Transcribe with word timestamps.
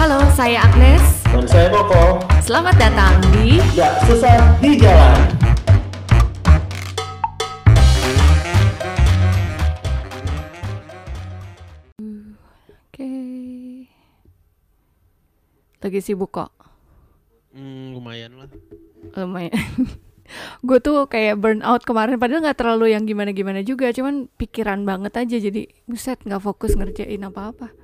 Halo, 0.00 0.16
saya 0.32 0.64
Agnes. 0.64 1.28
Dan 1.28 1.44
saya 1.44 1.68
Koko, 1.68 2.24
Selamat 2.40 2.72
datang 2.80 3.20
di 3.36 3.60
gak 3.76 4.00
susah 4.08 4.56
di 4.56 4.80
jalan. 4.80 5.20
Oke. 12.72 13.12
Lagi 15.84 16.00
sibuk 16.00 16.32
kok. 16.32 16.48
Hmm, 17.52 17.92
lumayan 17.92 18.40
lah. 18.40 18.48
Lumayan. 19.20 19.52
gue 20.64 20.78
tuh 20.80 21.12
kayak 21.12 21.36
burn 21.36 21.60
out 21.60 21.84
kemarin 21.84 22.16
padahal 22.16 22.40
nggak 22.40 22.56
terlalu 22.56 22.96
yang 22.96 23.04
gimana-gimana 23.04 23.60
juga 23.60 23.92
cuman 23.92 24.32
pikiran 24.40 24.80
banget 24.88 25.12
aja 25.18 25.36
jadi 25.42 25.68
buset 25.84 26.22
nggak 26.24 26.40
fokus 26.40 26.78
ngerjain 26.78 27.20
apa-apa 27.26 27.74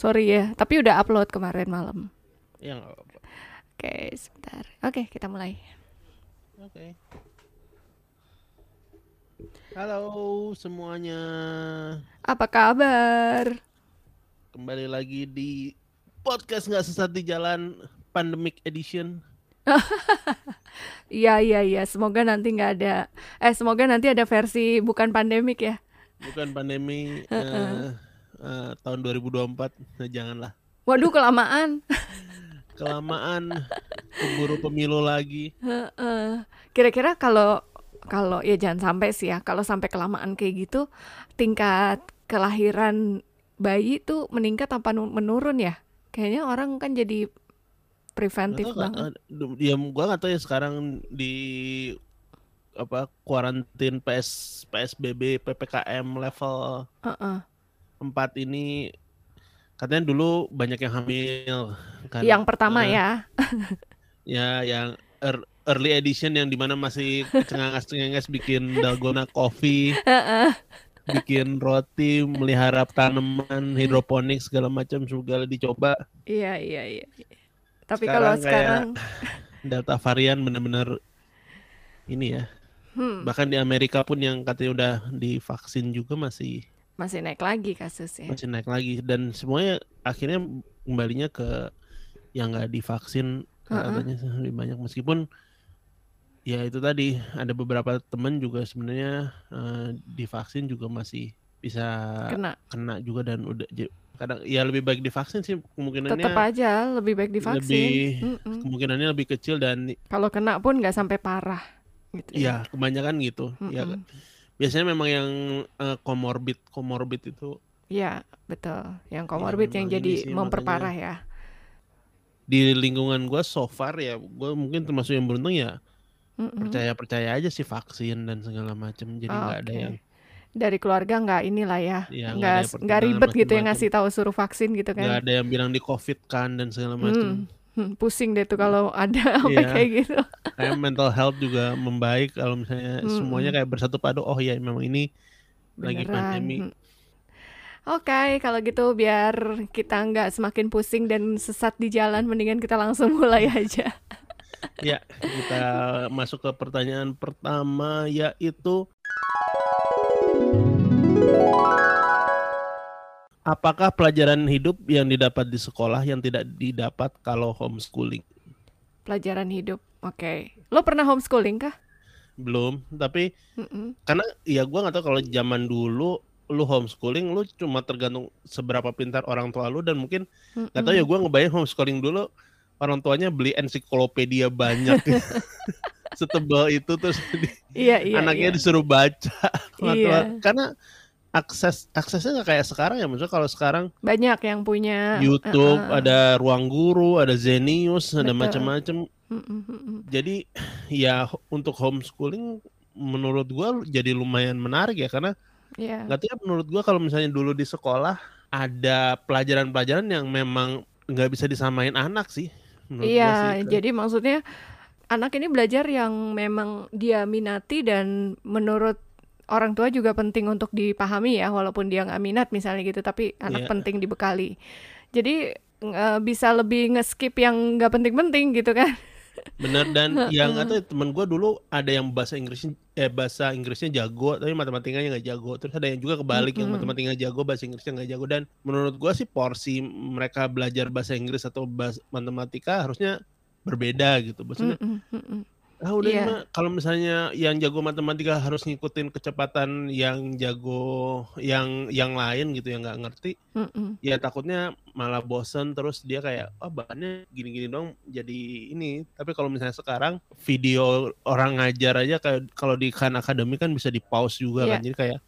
sorry 0.00 0.32
ya 0.32 0.56
tapi 0.56 0.80
udah 0.80 0.96
upload 0.96 1.28
kemarin 1.28 1.68
malam. 1.68 2.08
Ya 2.56 2.80
oke 2.80 4.16
sebentar. 4.16 4.64
Oke 4.80 5.04
kita 5.12 5.28
mulai. 5.28 5.60
Oke. 6.56 6.96
Halo 9.76 10.56
semuanya. 10.56 11.20
apa 12.24 12.48
kabar? 12.48 13.60
Kembali 14.56 14.88
lagi 14.88 15.28
di 15.28 15.76
podcast 16.24 16.72
nggak 16.72 16.84
sesat 16.88 17.12
di 17.12 17.20
jalan 17.20 17.76
pandemic 18.16 18.56
edition. 18.64 19.20
iya 21.12 21.44
iya 21.44 21.60
iya. 21.60 21.84
Semoga 21.84 22.24
nanti 22.24 22.56
nggak 22.56 22.72
ada 22.80 23.04
eh 23.36 23.52
semoga 23.52 23.84
nanti 23.84 24.08
ada 24.08 24.24
versi 24.24 24.80
bukan 24.80 25.12
pandemik 25.12 25.60
ya. 25.60 25.76
Bukan 26.24 26.56
pandemi 26.56 27.20
eh, 27.28 27.92
eh, 28.40 28.70
tahun 28.80 28.98
2024. 29.00 29.76
Nah, 30.00 30.08
janganlah. 30.08 30.52
waduh 30.88 31.12
kelamaan 31.12 31.84
Kelamaan 32.74 33.52
keburu 34.16 34.56
pemilu 34.58 35.04
lagi. 35.04 35.52
Kira-kira 36.72 37.12
kalau 37.14 37.60
kalau 38.08 38.40
ya 38.40 38.56
jangan 38.56 38.80
sampai 38.80 39.12
sih 39.12 39.28
ya, 39.28 39.44
kalau 39.44 39.60
sampai 39.60 39.92
kelamaan 39.92 40.32
kayak 40.32 40.66
gitu, 40.66 40.88
tingkat 41.36 42.00
kelahiran 42.24 43.20
bayi 43.60 44.00
tuh 44.00 44.24
meningkat 44.32 44.72
apa 44.72 44.96
nu- 44.96 45.12
menurun 45.12 45.60
ya? 45.60 45.76
Kayaknya 46.08 46.42
orang 46.48 46.80
kan 46.80 46.96
jadi 46.96 47.28
preventif 48.16 48.72
banget. 48.72 49.14
eh, 49.30 49.52
ya 49.60 49.74
gua 49.76 50.04
nggak 50.10 50.20
tahu 50.24 50.30
ya 50.32 50.40
sekarang 50.40 51.04
di 51.12 51.34
apa 52.74 53.10
kuarantin 53.28 54.00
PS 54.00 54.62
PSBB 54.72 55.42
PPKM 55.42 56.06
level 56.16 56.88
Heeh. 57.04 57.38
4 58.00 58.32
ini 58.40 58.88
katanya 59.76 60.08
dulu 60.08 60.48
banyak 60.48 60.80
yang 60.80 60.92
hamil 60.96 61.76
kan. 62.08 62.24
Yang 62.24 62.42
pertama 62.48 62.88
ya. 62.88 63.28
ya 64.24 64.64
yang 64.64 64.96
ear- 65.20 65.44
early 65.68 65.92
edition 65.92 66.32
yang 66.32 66.48
di 66.48 66.56
mana 66.56 66.72
masih 66.72 67.28
cengangas-cengangas 67.28 68.26
bikin 68.32 68.80
dalgona 68.80 69.28
coffee 69.28 69.92
bikin 71.10 71.60
roti 71.60 72.24
melihara 72.24 72.88
tanaman 72.88 73.76
hidroponik 73.76 74.40
segala 74.40 74.72
macam 74.72 75.04
segala 75.04 75.44
dicoba. 75.44 75.92
Iya 76.24 76.56
iya 76.56 76.82
iya. 77.00 77.06
Tapi 77.84 78.04
kalau 78.08 78.36
Sekarang 78.36 78.40
kayak- 78.40 78.48
sekarang, 78.48 78.88
delta 79.70 79.96
varian 80.00 80.38
benar-benar 80.40 80.88
ini 82.08 82.40
ya. 82.40 82.44
Hmm, 82.90 83.22
bahkan 83.22 83.46
di 83.46 83.54
Amerika 83.54 84.02
pun 84.02 84.18
yang 84.18 84.42
katanya 84.42 84.70
udah 84.74 84.94
divaksin 85.14 85.94
juga 85.94 86.18
masih 86.18 86.66
masih 87.00 87.24
naik 87.24 87.40
lagi 87.40 87.72
kasusnya. 87.72 88.28
masih 88.28 88.46
naik 88.52 88.68
lagi 88.68 89.00
dan 89.00 89.32
semuanya 89.32 89.80
akhirnya 90.04 90.38
kembalinya 90.84 91.28
ke 91.32 91.72
yang 92.36 92.52
nggak 92.52 92.68
divaksin 92.68 93.48
katanya 93.64 94.14
lebih 94.38 94.52
banyak 94.52 94.76
meskipun 94.76 95.18
ya 96.42 96.60
itu 96.64 96.78
tadi 96.80 97.16
ada 97.36 97.52
beberapa 97.52 98.00
teman 98.12 98.36
juga 98.36 98.64
sebenarnya 98.68 99.32
eh, 99.48 99.88
divaksin 100.04 100.68
juga 100.68 100.86
masih 100.88 101.32
bisa 101.60 101.84
Kena. 102.32 102.56
kena 102.72 102.96
juga 103.04 103.20
dan 103.32 103.44
udah 103.44 103.68
kadang 104.16 104.40
ya 104.44 104.64
lebih 104.64 104.80
baik 104.84 105.00
divaksin 105.00 105.40
sih 105.40 105.56
kemungkinannya 105.76 106.16
Tetap 106.16 106.36
aja 106.36 106.70
lebih 106.96 107.12
baik 107.16 107.30
divaksin. 107.32 107.60
lebih 107.64 107.88
Mm-mm. 108.20 108.56
kemungkinannya 108.64 109.08
lebih 109.12 109.26
kecil 109.36 109.56
dan 109.60 109.92
Kalau 110.08 110.28
kena 110.32 110.56
pun 110.60 110.76
nggak 110.80 110.92
sampai 110.96 111.16
parah. 111.20 111.60
Gitu 112.10 112.42
ya 112.42 112.66
kebanyakan 112.68 113.22
gitu 113.22 113.52
ya 113.70 113.84
Mm-mm. 113.86 114.04
Biasanya 114.60 114.86
memang 114.92 115.08
yang 115.16 115.28
comorbid 116.06 116.58
comorbid 116.74 117.22
itu 117.32 117.48
Iya, 117.94 118.10
betul. 118.50 118.80
Yang 119.14 119.24
comorbid 119.32 119.70
yang 119.76 119.86
memang 119.86 119.94
jadi 119.94 120.12
ini 120.12 120.16
sih, 120.22 120.34
memperparah 120.38 120.94
ya. 121.04 121.14
di 122.50 122.74
lingkungan 122.74 123.30
gue 123.30 123.42
so 123.46 123.64
far 123.70 123.94
ya 124.02 124.14
gue 124.18 124.50
mungkin 124.58 124.82
termasuk 124.86 125.14
yang 125.14 125.26
beruntung 125.30 125.54
ya 125.54 125.78
Mm-mm. 126.38 126.56
percaya 126.62 126.92
percaya 127.00 127.28
aja 127.38 127.50
sih 127.56 127.66
vaksin 127.74 128.18
dan 128.28 128.38
segala 128.46 128.72
macam 128.84 129.08
jadi 129.22 129.36
Oh, 129.36 129.42
nggak 129.42 129.58
ada 129.66 129.74
yang 129.74 129.94
dari 130.50 130.76
keluarga 130.82 131.14
nggak 131.22 131.42
inilah 131.46 131.80
ya, 131.80 131.98
Ya, 132.10 132.34
nggak 132.34 132.52
nggak 132.56 132.56
yang 132.58 132.68
nggak 132.84 133.00
ribet 133.06 133.30
gitu 133.38 133.52
ya 133.54 133.62
ngasih 133.66 133.88
tahu 133.94 134.06
suruh 134.10 134.34
vaksin 134.34 134.70
gitu 134.74 134.92
nggak 134.98 135.14
kan. 135.14 135.22
ada 135.22 135.30
yang 135.38 135.46
bilang 135.52 135.70
di 135.74 135.80
covid 135.88 136.18
kan 136.32 136.48
dan 136.58 136.68
segala 136.74 136.94
macam 137.06 137.30
Hmm, 137.30 137.46
hmm, 137.74 137.94
pusing 137.96 138.32
deh 138.32 138.44
tuh 138.44 138.56
kalau 138.56 138.90
ada 138.90 139.20
apa 139.44 139.50
Iya. 139.50 139.68
kayak 139.70 139.88
gitu. 140.02 140.16
kayak 140.56 140.74
mental 140.76 141.10
health 141.10 141.36
juga 141.38 141.74
membaik 141.74 142.34
kalau 142.34 142.58
misalnya 142.58 143.02
Mm-mm. 143.02 143.14
semuanya 143.16 143.50
kayak 143.52 143.68
bersatu 143.68 143.96
padu 143.96 144.22
oh 144.22 144.38
ya 144.38 144.54
memang 144.56 144.82
ini 144.82 145.10
lagi 145.76 146.04
Beneran. 146.04 146.12
pandemi 146.12 146.58
Hmm. 146.60 146.72
Oke, 147.88 148.36
kalau 148.44 148.60
gitu 148.60 148.92
biar 148.92 149.32
kita 149.72 150.04
nggak 150.04 150.36
semakin 150.36 150.68
pusing 150.68 151.08
dan 151.08 151.40
sesat 151.40 151.72
di 151.80 151.88
jalan, 151.88 152.28
mendingan 152.28 152.60
kita 152.60 152.76
langsung 152.76 153.16
mulai 153.16 153.48
aja. 153.60 153.88
ya 154.84 155.00
kita 155.16 155.62
masuk 156.12 156.44
ke 156.44 156.50
pertanyaan 156.52 157.16
pertama 157.16 158.04
yaitu 158.04 158.84
apakah 163.42 163.88
pelajaran 163.90 164.44
hidup 164.44 164.76
yang 164.86 165.06
didapat 165.06 165.48
di 165.48 165.56
sekolah 165.56 166.04
yang 166.04 166.20
tidak 166.20 166.44
didapat 166.56 167.10
kalau 167.20 167.50
homeschooling 167.50 168.22
Pelajaran 169.00 169.48
hidup. 169.48 169.80
Oke, 170.00 170.54
lo 170.68 170.80
pernah 170.80 171.04
homeschooling 171.04 171.58
kah? 171.58 171.74
belum 172.40 172.80
tapi 172.96 173.36
Mm-mm. 173.52 173.92
karena 174.08 174.24
ya 174.48 174.64
gua 174.64 174.88
nggak 174.88 174.96
tahu 174.96 175.04
kalau 175.12 175.20
zaman 175.20 175.68
dulu 175.68 176.24
lu 176.48 176.64
homeschooling 176.64 177.36
lu 177.36 177.44
cuma 177.60 177.84
tergantung 177.84 178.32
seberapa 178.48 178.88
pintar 178.96 179.20
orang 179.28 179.52
tua 179.52 179.68
lu 179.68 179.84
dan 179.84 180.00
mungkin 180.00 180.24
nggak 180.56 180.80
tahu 180.80 180.94
ya 180.96 181.04
gua 181.04 181.20
ngebayang 181.20 181.52
homeschooling 181.52 182.00
dulu 182.00 182.32
orang 182.80 183.04
tuanya 183.04 183.28
beli 183.28 183.52
ensiklopedia 183.60 184.48
banyak 184.48 185.04
setebal 186.18 186.72
itu 186.72 186.96
terus 186.96 187.20
di- 187.36 187.52
Iya 187.76 188.02
iya. 188.02 188.24
anaknya 188.24 188.48
iya. 188.48 188.54
disuruh 188.56 188.80
baca 188.82 189.36
Iya. 189.84 190.40
karena 190.40 190.72
akses 191.30 191.86
aksesnya 191.94 192.42
nggak 192.42 192.48
kayak 192.50 192.66
sekarang 192.66 192.98
ya 192.98 193.06
maksudnya 193.06 193.30
kalau 193.30 193.46
sekarang 193.46 193.84
Banyak 194.02 194.40
yang 194.42 194.66
punya 194.66 195.22
YouTube 195.22 195.78
uh-uh. 195.78 195.98
ada 196.02 196.34
ruang 196.42 196.66
guru 196.66 197.22
ada 197.22 197.38
Zenius 197.38 198.10
ada 198.18 198.34
Betul. 198.34 198.40
macam-macam 198.42 198.96
Mm-mm, 199.30 199.60
mm-mm. 199.62 199.98
jadi 200.10 200.42
ya 200.90 201.30
untuk 201.46 201.78
homeschooling 201.78 202.58
menurut 202.98 203.46
gua 203.46 203.78
jadi 203.86 204.10
lumayan 204.10 204.58
menarik 204.58 204.98
ya 204.98 205.06
karena 205.06 205.38
Iya. 205.78 206.02
nggak 206.02 206.18
tahu 206.18 206.28
ya 206.34 206.36
menurut 206.42 206.66
gua 206.66 206.82
kalau 206.82 206.98
misalnya 206.98 207.30
dulu 207.30 207.54
di 207.54 207.62
sekolah 207.62 208.18
ada 208.50 209.14
pelajaran-pelajaran 209.30 210.10
yang 210.10 210.26
memang 210.26 210.82
nggak 211.06 211.30
bisa 211.30 211.46
disamain 211.46 211.94
anak 211.94 212.26
sih 212.26 212.50
Iya, 212.90 213.62
sih. 213.62 213.70
jadi 213.70 213.94
maksudnya 213.94 214.42
anak 215.06 215.30
ini 215.38 215.46
belajar 215.46 215.86
yang 215.86 216.34
memang 216.34 216.90
dia 216.90 217.22
minati 217.22 217.86
dan 217.86 218.34
menurut 218.42 218.98
orang 219.50 219.74
tua 219.74 219.90
juga 219.90 220.14
penting 220.14 220.46
untuk 220.46 220.70
dipahami 220.70 221.42
ya, 221.42 221.50
walaupun 221.50 221.90
dia 221.90 222.06
nggak 222.06 222.22
minat 222.22 222.48
misalnya 222.54 222.82
gitu, 222.86 223.02
tapi 223.02 223.34
anak 223.42 223.66
Iya. 223.66 223.70
penting 223.70 223.98
dibekali. 223.98 224.54
Jadi 225.10 225.34
eh, 225.80 226.18
bisa 226.22 226.52
lebih 226.54 226.94
nge-skip 226.96 227.34
yang 227.36 227.76
nggak 227.76 227.90
penting-penting 227.92 228.54
gitu 228.54 228.72
kan? 228.72 228.94
bener 229.56 229.88
dan 229.96 230.10
yang 230.36 230.52
ya, 230.52 230.84
temen 230.84 231.16
gua 231.16 231.24
dulu 231.24 231.56
ada 231.72 231.88
yang 231.88 232.12
bahasa 232.12 232.36
Inggrisnya 232.36 232.76
eh 232.92 233.08
bahasa 233.08 233.56
Inggrisnya 233.56 233.88
jago 234.04 234.36
tapi 234.36 234.52
matematikanya 234.52 235.16
nggak 235.16 235.26
jago 235.32 235.56
terus 235.56 235.72
ada 235.72 235.88
yang 235.88 235.96
juga 235.96 236.20
kebalik 236.20 236.60
yang 236.60 236.68
matematikanya 236.68 237.16
jago 237.16 237.40
bahasa 237.46 237.64
Inggrisnya 237.64 237.92
nggak 237.96 238.10
jago 238.12 238.24
dan 238.28 238.42
menurut 238.60 238.94
gua 239.00 239.12
sih 239.16 239.24
porsi 239.24 239.80
mereka 239.80 240.44
belajar 240.44 240.92
bahasa 240.92 241.16
Inggris 241.16 241.48
atau 241.48 241.64
bahasa 241.64 242.04
matematika 242.12 242.84
harusnya 242.84 243.22
berbeda 243.64 244.20
gitu 244.24 244.44
maksudnya 244.44 244.76
Mm-mm, 244.76 245.00
mm-mm. 245.08 245.40
Ah 245.80 245.96
udah 245.96 246.06
Iya. 246.06 246.20
ini 246.20 246.28
mah 246.28 246.40
kalau 246.52 246.68
misalnya 246.68 247.32
yang 247.32 247.56
jago 247.56 247.80
matematika 247.80 248.36
harus 248.36 248.62
ngikutin 248.62 249.08
kecepatan 249.08 249.88
yang 249.88 250.36
jago 250.36 251.24
yang 251.40 251.88
yang 251.88 252.12
lain 252.12 252.52
gitu 252.52 252.68
yang 252.68 252.84
nggak 252.84 253.00
ngerti 253.00 253.40
Mm-mm. 253.56 253.96
ya 253.98 254.16
takutnya 254.16 254.76
malah 254.92 255.24
bosen 255.24 255.72
terus 255.72 256.04
dia 256.04 256.20
kayak 256.20 256.52
oh 256.60 256.68
bahannya 256.68 257.24
gini-gini 257.28 257.66
dong 257.66 257.96
jadi 258.04 258.40
ini 258.70 259.08
tapi 259.16 259.32
kalau 259.32 259.48
misalnya 259.48 259.72
sekarang 259.72 260.20
video 260.44 261.08
orang 261.24 261.56
ngajar 261.56 261.96
aja 261.96 262.20
kayak 262.20 262.52
kalau 262.52 262.76
di 262.76 262.92
Khan 262.92 263.16
Academy 263.16 263.56
kan 263.56 263.72
bisa 263.72 263.88
di 263.88 263.98
pause 263.98 264.36
juga 264.36 264.68
Iya. 264.68 264.72
kan 264.76 264.80
jadi 264.84 264.96
kayak 264.96 265.20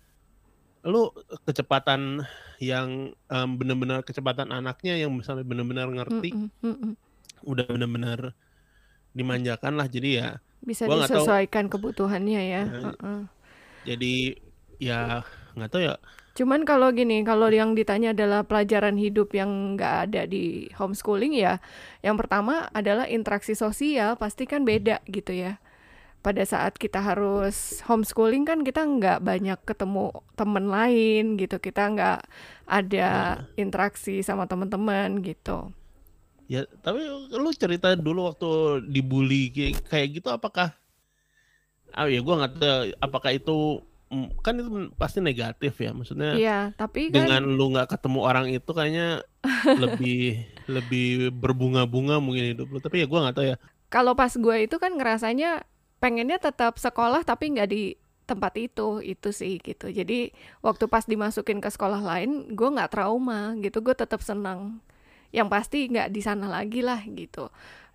lu 0.83 1.15
kecepatan 1.47 2.27
yang 2.59 2.89
um, 3.27 3.49
benar-benar 3.55 4.03
kecepatan 4.03 4.51
anaknya 4.51 4.99
yang 4.99 5.15
misalnya 5.15 5.47
benar-benar 5.47 5.89
ngerti 5.89 6.35
Mm-mm, 6.37 6.61
mm-mm. 6.61 6.93
udah 7.41 7.65
benar-benar 7.65 8.21
dimanjakan 9.13 9.73
lah 9.79 9.87
jadi 9.89 10.11
ya 10.19 10.29
Bisa 10.63 10.87
Gua 10.87 11.03
nggak 11.03 11.11
tahu. 11.11 11.25
disesuaikan 11.27 11.65
kebutuhannya 11.67 12.43
ya. 12.43 12.63
Ya, 12.65 12.81
Heeh. 12.93 13.21
jadi 13.83 14.15
ya 14.79 14.99
nggak 15.59 15.71
tahu 15.71 15.83
ya 15.85 15.97
Cuman 16.33 16.65
kalau 16.65 16.89
gini, 16.97 17.21
kalau 17.29 17.53
yang 17.53 17.77
ditanya 17.77 18.17
adalah 18.17 18.41
pelajaran 18.41 18.97
hidup 18.97 19.37
yang 19.37 19.77
nggak 19.77 20.09
ada 20.09 20.25
di 20.25 20.65
homeschooling 20.81 21.37
ya, 21.37 21.61
yang 22.01 22.17
pertama 22.17 22.73
adalah 22.73 23.05
interaksi 23.05 23.53
sosial 23.53 24.17
pasti 24.17 24.49
kan 24.49 24.65
beda 24.65 25.05
gitu 25.13 25.37
ya. 25.37 25.61
Pada 26.25 26.41
saat 26.49 26.81
kita 26.81 27.05
harus 27.05 27.85
homeschooling 27.85 28.49
kan 28.49 28.65
kita 28.65 28.81
nggak 28.81 29.21
banyak 29.21 29.59
ketemu 29.69 30.09
temen 30.39 30.73
lain 30.73 31.37
gitu, 31.37 31.61
kita 31.61 31.93
nggak 31.93 32.19
ada 32.65 33.09
interaksi 33.61 34.25
sama 34.25 34.49
teman-teman 34.49 35.21
gitu. 35.21 35.69
Ya 36.51 36.67
tapi 36.83 37.05
lu 37.33 37.51
cerita 37.55 37.95
dulu 37.95 38.29
waktu 38.29 38.83
dibully 38.89 39.51
kayak, 39.53 39.75
kayak 39.89 40.09
gitu 40.21 40.29
apakah? 40.29 40.75
Ah 41.93 42.09
ya 42.09 42.25
gua 42.25 42.45
nggak 42.45 42.53
tahu 42.57 42.83
apakah 43.05 43.31
itu 43.37 43.57
mm, 44.09 44.29
kan 44.41 44.55
itu 44.57 44.71
pasti 44.97 45.19
negatif 45.21 45.77
ya 45.77 45.93
maksudnya 45.93 46.33
Iya, 46.37 46.61
tapi 46.77 47.13
kan 47.13 47.29
dengan 47.29 47.43
lu 47.45 47.73
nggak 47.73 47.93
ketemu 47.97 48.21
orang 48.25 48.47
itu 48.49 48.71
kayaknya 48.73 49.21
lebih 49.83 50.43
lebih 50.69 51.35
berbunga-bunga 51.35 52.21
mungkin 52.21 52.57
hidup 52.57 52.69
lu. 52.73 52.79
Tapi 52.81 53.05
ya 53.05 53.07
gua 53.09 53.29
nggak 53.29 53.37
tahu 53.37 53.47
ya. 53.53 53.57
Kalau 53.93 54.17
pas 54.17 54.33
gue 54.33 54.57
itu 54.65 54.77
kan 54.81 54.97
ngerasanya 54.97 55.69
pengennya 56.01 56.41
tetap 56.41 56.81
sekolah 56.81 57.29
tapi 57.29 57.53
nggak 57.53 57.69
di 57.69 57.93
tempat 58.25 58.57
itu 58.57 59.05
itu 59.05 59.29
sih 59.37 59.61
gitu. 59.61 59.93
Jadi 59.93 60.33
waktu 60.65 60.89
pas 60.89 61.05
dimasukin 61.05 61.61
ke 61.61 61.69
sekolah 61.69 62.01
lain 62.01 62.57
gue 62.57 62.69
nggak 62.73 62.89
trauma 62.89 63.53
gitu 63.61 63.85
gue 63.85 63.93
tetap 63.93 64.25
senang 64.25 64.81
yang 65.33 65.49
pasti 65.49 65.89
nggak 65.89 66.09
di 66.09 66.21
sana 66.21 66.47
lagi 66.47 66.81
lah 66.81 67.01
gitu 67.03 67.49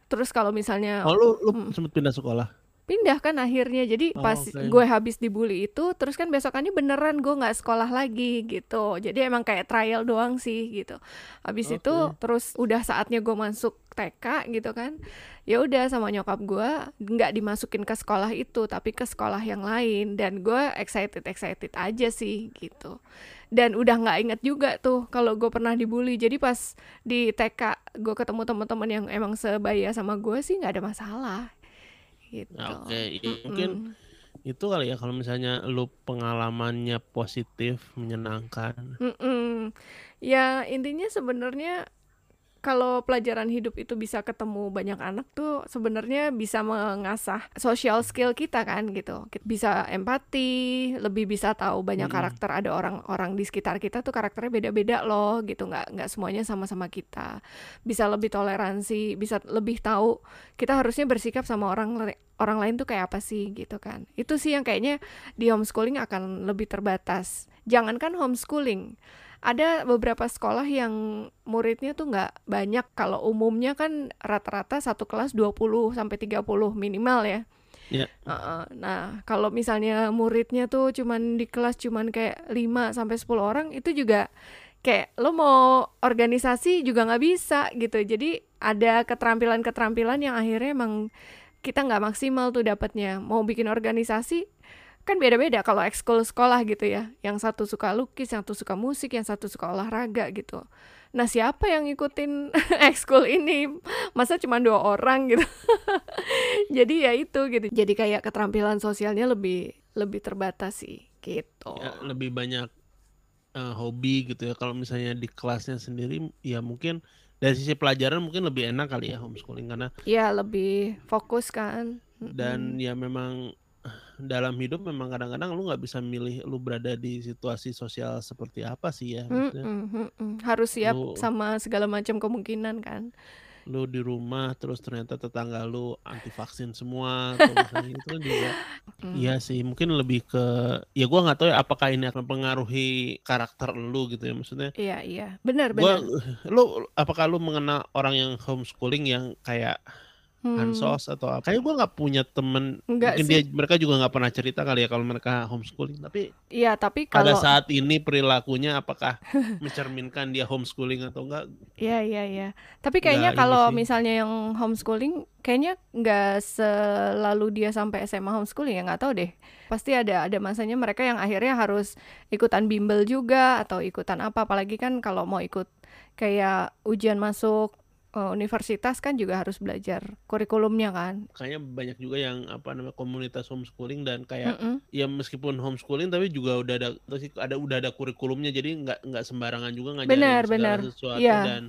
terus 0.07 0.34
kalau 0.34 0.50
misalnya 0.51 1.06
oh 1.06 1.13
lu 1.13 1.28
lu 1.39 1.51
Mm. 1.54 1.72
sempet 1.72 1.92
pindah 1.94 2.12
sekolah 2.12 2.48
pindah 2.88 3.19
kan 3.19 3.36
akhirnya. 3.36 3.84
Jadi 3.84 4.16
Oh, 4.16 4.24
pas 4.24 4.39
oke. 4.39 4.72
gue 4.72 4.84
habis 4.88 5.19
dibully 5.19 5.68
itu 5.68 5.92
terus 6.00 6.16
kan 6.16 6.31
besokannya 6.31 6.72
beneran 6.72 7.19
gue 7.19 7.36
nggak 7.36 7.60
sekolah 7.60 7.92
lagi 7.92 8.48
gitu. 8.48 8.95
Jadi 8.98 9.19
emang 9.28 9.44
kayak 9.44 9.68
trial 9.68 10.07
doang 10.07 10.39
sih 10.39 10.72
gitu. 10.72 10.95
Habis 11.44 11.68
itu 11.75 11.92
Oke. 11.92 12.16
terus 12.24 12.56
udah 12.56 12.80
saatnya 12.81 13.19
gue 13.19 13.36
masuk 13.36 13.75
TK 13.92 14.48
gitu 14.56 14.72
kan. 14.72 14.95
Ya 15.44 15.60
udah 15.60 15.92
sama 15.92 16.07
nyokap 16.12 16.39
gue 16.44 16.69
nggak 17.04 17.31
dimasukin 17.36 17.84
ke 17.84 17.95
sekolah 17.95 18.31
itu 18.31 18.63
tapi 18.72 18.95
ke 18.95 19.04
sekolah 19.04 19.44
yang 19.44 19.68
lain. 19.68 20.16
Dan 20.16 20.40
gue 20.40 20.72
excited 20.80 21.28
excited 21.28 21.75
aja 21.75 22.07
sih 22.07 22.56
gitu. 22.56 23.04
Dan 23.48 23.75
udah 23.75 23.95
nggak 24.00 24.18
inget 24.24 24.40
juga 24.44 24.75
tuh 24.80 25.07
kalau 25.12 25.36
gue 25.36 25.51
pernah 25.51 25.75
dibully. 25.75 26.16
Jadi 26.16 26.40
pas 26.40 26.56
di 27.04 27.36
TK 27.36 27.75
gue 28.00 28.16
ketemu 28.16 28.48
teman-teman 28.48 28.90
yang 28.92 29.06
emang 29.12 29.36
sebaya 29.36 29.92
sama 29.92 30.16
gue 30.16 30.40
sih 30.40 30.56
nggak 30.56 30.80
ada 30.80 30.83
masalah 30.83 31.44
gitu 32.35 32.71
oke 32.71 32.97
ya, 33.24 33.31
mungkin 33.44 33.69
Mm-mm. 33.69 33.95
itu 34.50 34.65
kali 34.71 34.83
ya 34.91 34.95
kalau 35.01 35.15
misalnya 35.21 35.51
lu 35.75 35.83
pengalamannya 36.07 36.97
positif 37.15 37.75
menyenangkan 38.01 38.83
Mm-mm. 38.97 39.69
Ya 40.21 40.65
intinya 40.65 41.06
sebenarnya 41.13 41.85
kalau 42.68 43.00
pelajaran 43.00 43.48
hidup 43.48 43.80
itu 43.80 43.96
bisa 43.96 44.19
ketemu 44.28 44.68
banyak 44.68 45.00
anak 45.00 45.24
tuh 45.31 45.64
sebenarnya 45.72 46.36
bisa 46.36 46.60
mengasah 46.68 47.48
social 47.56 48.04
skill 48.04 48.36
kita 48.36 48.68
kan 48.68 48.92
gitu. 48.92 49.24
Bisa 49.48 49.88
empati, 49.88 50.92
lebih 51.00 51.31
bisa 51.31 51.56
tahu 51.56 51.80
banyak 51.88 52.12
karakter 52.12 52.52
ada 52.52 52.75
orang-orang 52.75 53.40
di 53.40 53.48
sekitar 53.48 53.80
kita 53.80 54.04
tuh 54.04 54.12
karakternya 54.12 54.52
beda-beda 54.52 55.08
loh 55.08 55.40
gitu. 55.48 55.64
nggak 55.64 55.96
nggak 55.96 56.10
semuanya 56.12 56.44
sama-sama 56.44 56.92
kita. 56.92 57.40
Bisa 57.88 58.12
lebih 58.12 58.28
toleransi, 58.36 59.16
bisa 59.16 59.40
lebih 59.48 59.80
tahu 59.80 60.19
kita 60.60 60.84
harusnya 60.84 61.08
bersikap 61.08 61.48
sama 61.48 61.72
orang 61.72 62.12
orang 62.36 62.58
lain 62.60 62.75
tuh 62.75 62.84
kayak 62.84 63.16
apa 63.16 63.24
sih 63.24 63.56
gitu 63.56 63.80
kan. 63.80 64.04
Itu 64.19 64.36
sih 64.36 64.60
yang 64.60 64.68
kayaknya 64.68 65.00
di 65.40 65.48
homeschooling 65.48 65.96
akan 66.04 66.44
lebih 66.44 66.68
terbatas. 66.68 67.48
Jangankan 67.64 68.19
homeschooling, 68.19 69.00
ada 69.42 69.86
beberapa 69.86 70.25
sekolah 70.25 70.66
yang 70.66 70.94
muridnya 71.45 71.94
tuh 71.94 72.10
nggak 72.10 72.44
banyak. 72.50 72.86
Kalau 72.98 73.22
umumnya 73.24 73.78
kan 73.78 74.10
rata-rata 74.18 74.81
satu 74.81 75.06
kelas 75.06 75.38
20 75.38 75.94
sampai 75.94 76.18
30 76.18 76.42
minimal 76.74 77.19
ya. 77.24 77.42
ya 77.94 78.07
Heeh. 78.25 78.63
Nah, 78.75 79.22
kalau 79.24 79.54
misalnya 79.54 80.10
muridnya 80.10 80.66
tuh 80.68 80.89
cuman 80.92 81.38
di 81.38 81.45
kelas 81.45 81.78
cuman 81.78 82.10
kayak 82.10 82.50
5 82.50 82.98
sampai 82.98 83.16
10 83.16 83.38
orang 83.39 83.68
itu 83.72 83.94
juga 83.94 84.28
kayak 84.81 85.19
lo 85.19 85.34
mau 85.34 85.90
organisasi 86.01 86.81
juga 86.81 87.06
nggak 87.06 87.24
bisa 87.24 87.69
gitu. 87.78 88.01
Jadi 88.01 88.42
ada 88.57 89.06
keterampilan-keterampilan 89.06 90.19
yang 90.22 90.36
akhirnya 90.36 90.74
emang 90.74 90.94
kita 91.62 91.86
nggak 91.86 92.04
maksimal 92.04 92.50
tuh 92.50 92.66
dapatnya. 92.66 93.22
Mau 93.22 93.45
bikin 93.45 93.69
organisasi 93.69 94.50
kan 95.07 95.18
beda-beda 95.18 95.63
kalau 95.63 95.80
ekskul 95.81 96.19
sekolah 96.21 96.68
gitu 96.68 96.83
ya. 96.83 97.15
Yang 97.24 97.48
satu 97.48 97.63
suka 97.63 97.95
lukis, 97.95 98.27
yang 98.30 98.44
satu 98.44 98.51
suka 98.54 98.75
musik, 98.75 99.15
yang 99.15 99.24
satu 99.24 99.48
suka 99.48 99.71
olahraga 99.71 100.27
gitu. 100.30 100.68
Nah, 101.15 101.24
siapa 101.24 101.71
yang 101.71 101.88
ngikutin 101.88 102.51
ekskul 102.92 103.24
ini? 103.24 103.71
Masa 104.12 104.36
cuma 104.36 104.59
dua 104.59 104.77
orang 104.77 105.31
gitu. 105.31 105.48
Jadi 106.77 107.07
ya 107.07 107.15
itu 107.15 107.48
gitu. 107.48 107.71
Jadi 107.71 107.94
kayak 107.95 108.21
keterampilan 108.21 108.77
sosialnya 108.77 109.31
lebih 109.31 109.71
lebih 109.95 110.19
terbatas 110.21 110.83
sih 110.83 111.07
gitu. 111.24 111.74
ya, 111.80 111.98
lebih 112.06 112.30
banyak 112.30 112.69
eh, 113.51 113.74
hobi 113.74 114.30
gitu 114.30 114.45
ya 114.45 114.54
kalau 114.54 114.71
misalnya 114.71 115.12
di 115.12 115.25
kelasnya 115.25 115.75
sendiri 115.75 116.30
ya 116.39 116.62
mungkin 116.62 117.01
dari 117.38 117.54
sisi 117.54 117.74
pelajaran 117.74 118.21
mungkin 118.21 118.45
lebih 118.45 118.69
enak 118.69 118.88
kali 118.88 119.12
ya 119.12 119.18
homeschooling 119.18 119.68
karena 119.68 119.89
Ya 120.06 120.30
lebih 120.30 121.01
fokus 121.09 121.50
kan. 121.50 122.00
dan 122.18 122.77
ya 122.77 122.94
memang 122.94 123.54
dalam 124.19 124.56
hidup 124.56 124.81
memang 124.81 125.08
kadang-kadang 125.08 125.52
lu 125.52 125.66
nggak 125.66 125.80
bisa 125.80 125.98
milih 125.98 126.42
lu 126.44 126.58
berada 126.58 126.94
di 126.94 127.19
situasi 127.19 127.69
sosial 127.69 128.18
seperti 128.19 128.62
apa 128.62 128.90
sih 128.90 129.14
ya 129.14 129.24
maksudnya 129.25 129.62
Mm-mm, 129.62 129.81
mm-mm. 129.88 130.31
Harus 130.42 130.69
siap 130.72 130.92
Lu- 130.92 131.14
sama 131.14 131.58
segala 131.58 131.86
macam 131.86 132.18
kemungkinan 132.18 132.80
kan. 132.80 133.14
lu 133.66 133.84
di 133.84 134.00
rumah 134.00 134.56
terus 134.56 134.80
ternyata 134.80 135.19
tetangga 135.19 135.60
lu 135.62 135.92
anti 136.02 136.31
vaksin 136.31 136.72
semua 136.72 137.36
atau 137.36 137.52
misalnya 137.52 137.92
itu 137.92 138.06
kan 138.08 138.22
juga 138.22 138.50
Mm. 138.98 139.14
Iya 139.14 139.38
sih 139.38 139.60
mungkin 139.60 139.92
lebih 139.92 140.24
ke 140.24 140.44
ya 140.92 141.06
gua 141.06 141.22
nggak 141.22 141.38
tahu 141.38 141.48
ya 141.48 141.60
apakah 141.60 141.92
ini 141.92 142.08
akan 142.08 142.24
mempengaruhi 142.24 142.88
karakter 143.22 143.75
lu 143.75 144.08
gitu 144.08 144.24
ya 144.24 144.34
maksudnya 144.34 144.69
Iya 144.74 144.98
iya. 145.04 145.28
Benar 145.44 145.76
gua 145.76 146.00
benar. 146.00 146.47
lu 146.47 146.64
apakah 146.94 147.28
lu 147.28 147.38
mengenal 147.38 147.86
orang 147.92 148.16
yang 148.16 148.31
homeschooling 148.40 149.06
yang 149.06 149.24
kayak 149.44 149.78
Hmm, 150.37 150.53
ansos 150.69 151.09
atau 151.09 151.33
apa 151.33 151.49
kayak 151.49 151.65
gua 151.65 151.73
nggak 151.81 151.94
punya 151.97 152.21
temen 152.21 152.77
Enggak 152.85 153.17
mungkin 153.17 153.25
sih. 153.25 153.41
dia 153.41 153.49
mereka 153.49 153.73
juga 153.75 153.97
nggak 153.99 154.13
pernah 154.13 154.31
cerita 154.31 154.61
kali 154.61 154.85
ya 154.85 154.87
kalau 154.87 155.01
mereka 155.03 155.49
homeschooling 155.49 155.97
tapi 155.97 156.29
Iya, 156.47 156.79
tapi 156.79 157.09
pada 157.09 157.33
kalau 157.33 157.41
saat 157.41 157.67
ini 157.67 157.99
perilakunya 157.99 158.79
apakah 158.79 159.19
mencerminkan 159.63 160.31
dia 160.31 160.45
homeschooling 160.47 161.09
atau 161.09 161.25
enggak 161.27 161.49
Iya 161.75 161.99
iya 162.06 162.23
iya. 162.25 162.47
Tapi 162.79 163.01
kayaknya 163.01 163.33
kalau 163.33 163.69
misalnya 163.69 164.23
yang 164.23 164.56
homeschooling, 164.56 165.25
kayaknya 165.44 165.75
nggak 165.91 166.39
selalu 166.41 167.51
dia 167.53 167.69
sampai 167.75 168.06
SMA 168.07 168.31
homeschooling 168.31 168.77
ya 168.79 168.83
nggak 168.87 169.01
tahu 169.01 169.11
deh. 169.17 169.31
Pasti 169.67 169.91
ada 169.94 170.25
ada 170.25 170.37
masanya 170.39 170.73
mereka 170.79 171.03
yang 171.03 171.19
akhirnya 171.19 171.53
harus 171.53 171.99
ikutan 172.31 172.65
bimbel 172.71 173.03
juga 173.03 173.59
atau 173.61 173.83
ikutan 173.83 174.21
apa. 174.23 174.45
Apalagi 174.47 174.79
kan 174.79 175.03
kalau 175.03 175.27
mau 175.27 175.41
ikut 175.44 175.67
kayak 176.15 176.73
ujian 176.81 177.19
masuk 177.21 177.75
eh, 178.16 178.30
universitas 178.37 178.97
kan 179.04 179.16
juga 179.19 179.42
harus 179.44 179.57
belajar 179.59 180.16
kurikulumnya 180.30 180.90
kan. 180.95 181.16
kayaknya 181.37 181.59
banyak 181.61 181.97
juga 182.02 182.18
yang 182.18 182.37
apa 182.49 182.73
namanya 182.73 182.95
komunitas 182.97 183.45
homeschooling 183.52 184.02
dan 184.07 184.26
kayak 184.26 184.57
Mm-mm. 184.57 184.81
ya 184.90 185.06
meskipun 185.06 185.56
homeschooling 185.61 186.09
tapi 186.09 186.33
juga 186.33 186.57
udah 186.64 186.76
ada 186.81 186.90
ada 187.45 187.56
udah 187.61 187.78
ada 187.81 187.92
kurikulumnya 187.94 188.49
jadi 188.49 188.69
nggak 188.83 188.99
nggak 189.06 189.23
sembarangan 189.30 189.71
juga 189.78 189.90
ngajarin 190.02 190.09
Benar, 190.18 190.42
segala 190.42 190.54
benar. 190.57 190.78
sesuatu 190.81 191.21
Iya. 191.21 191.40
dan 191.45 191.64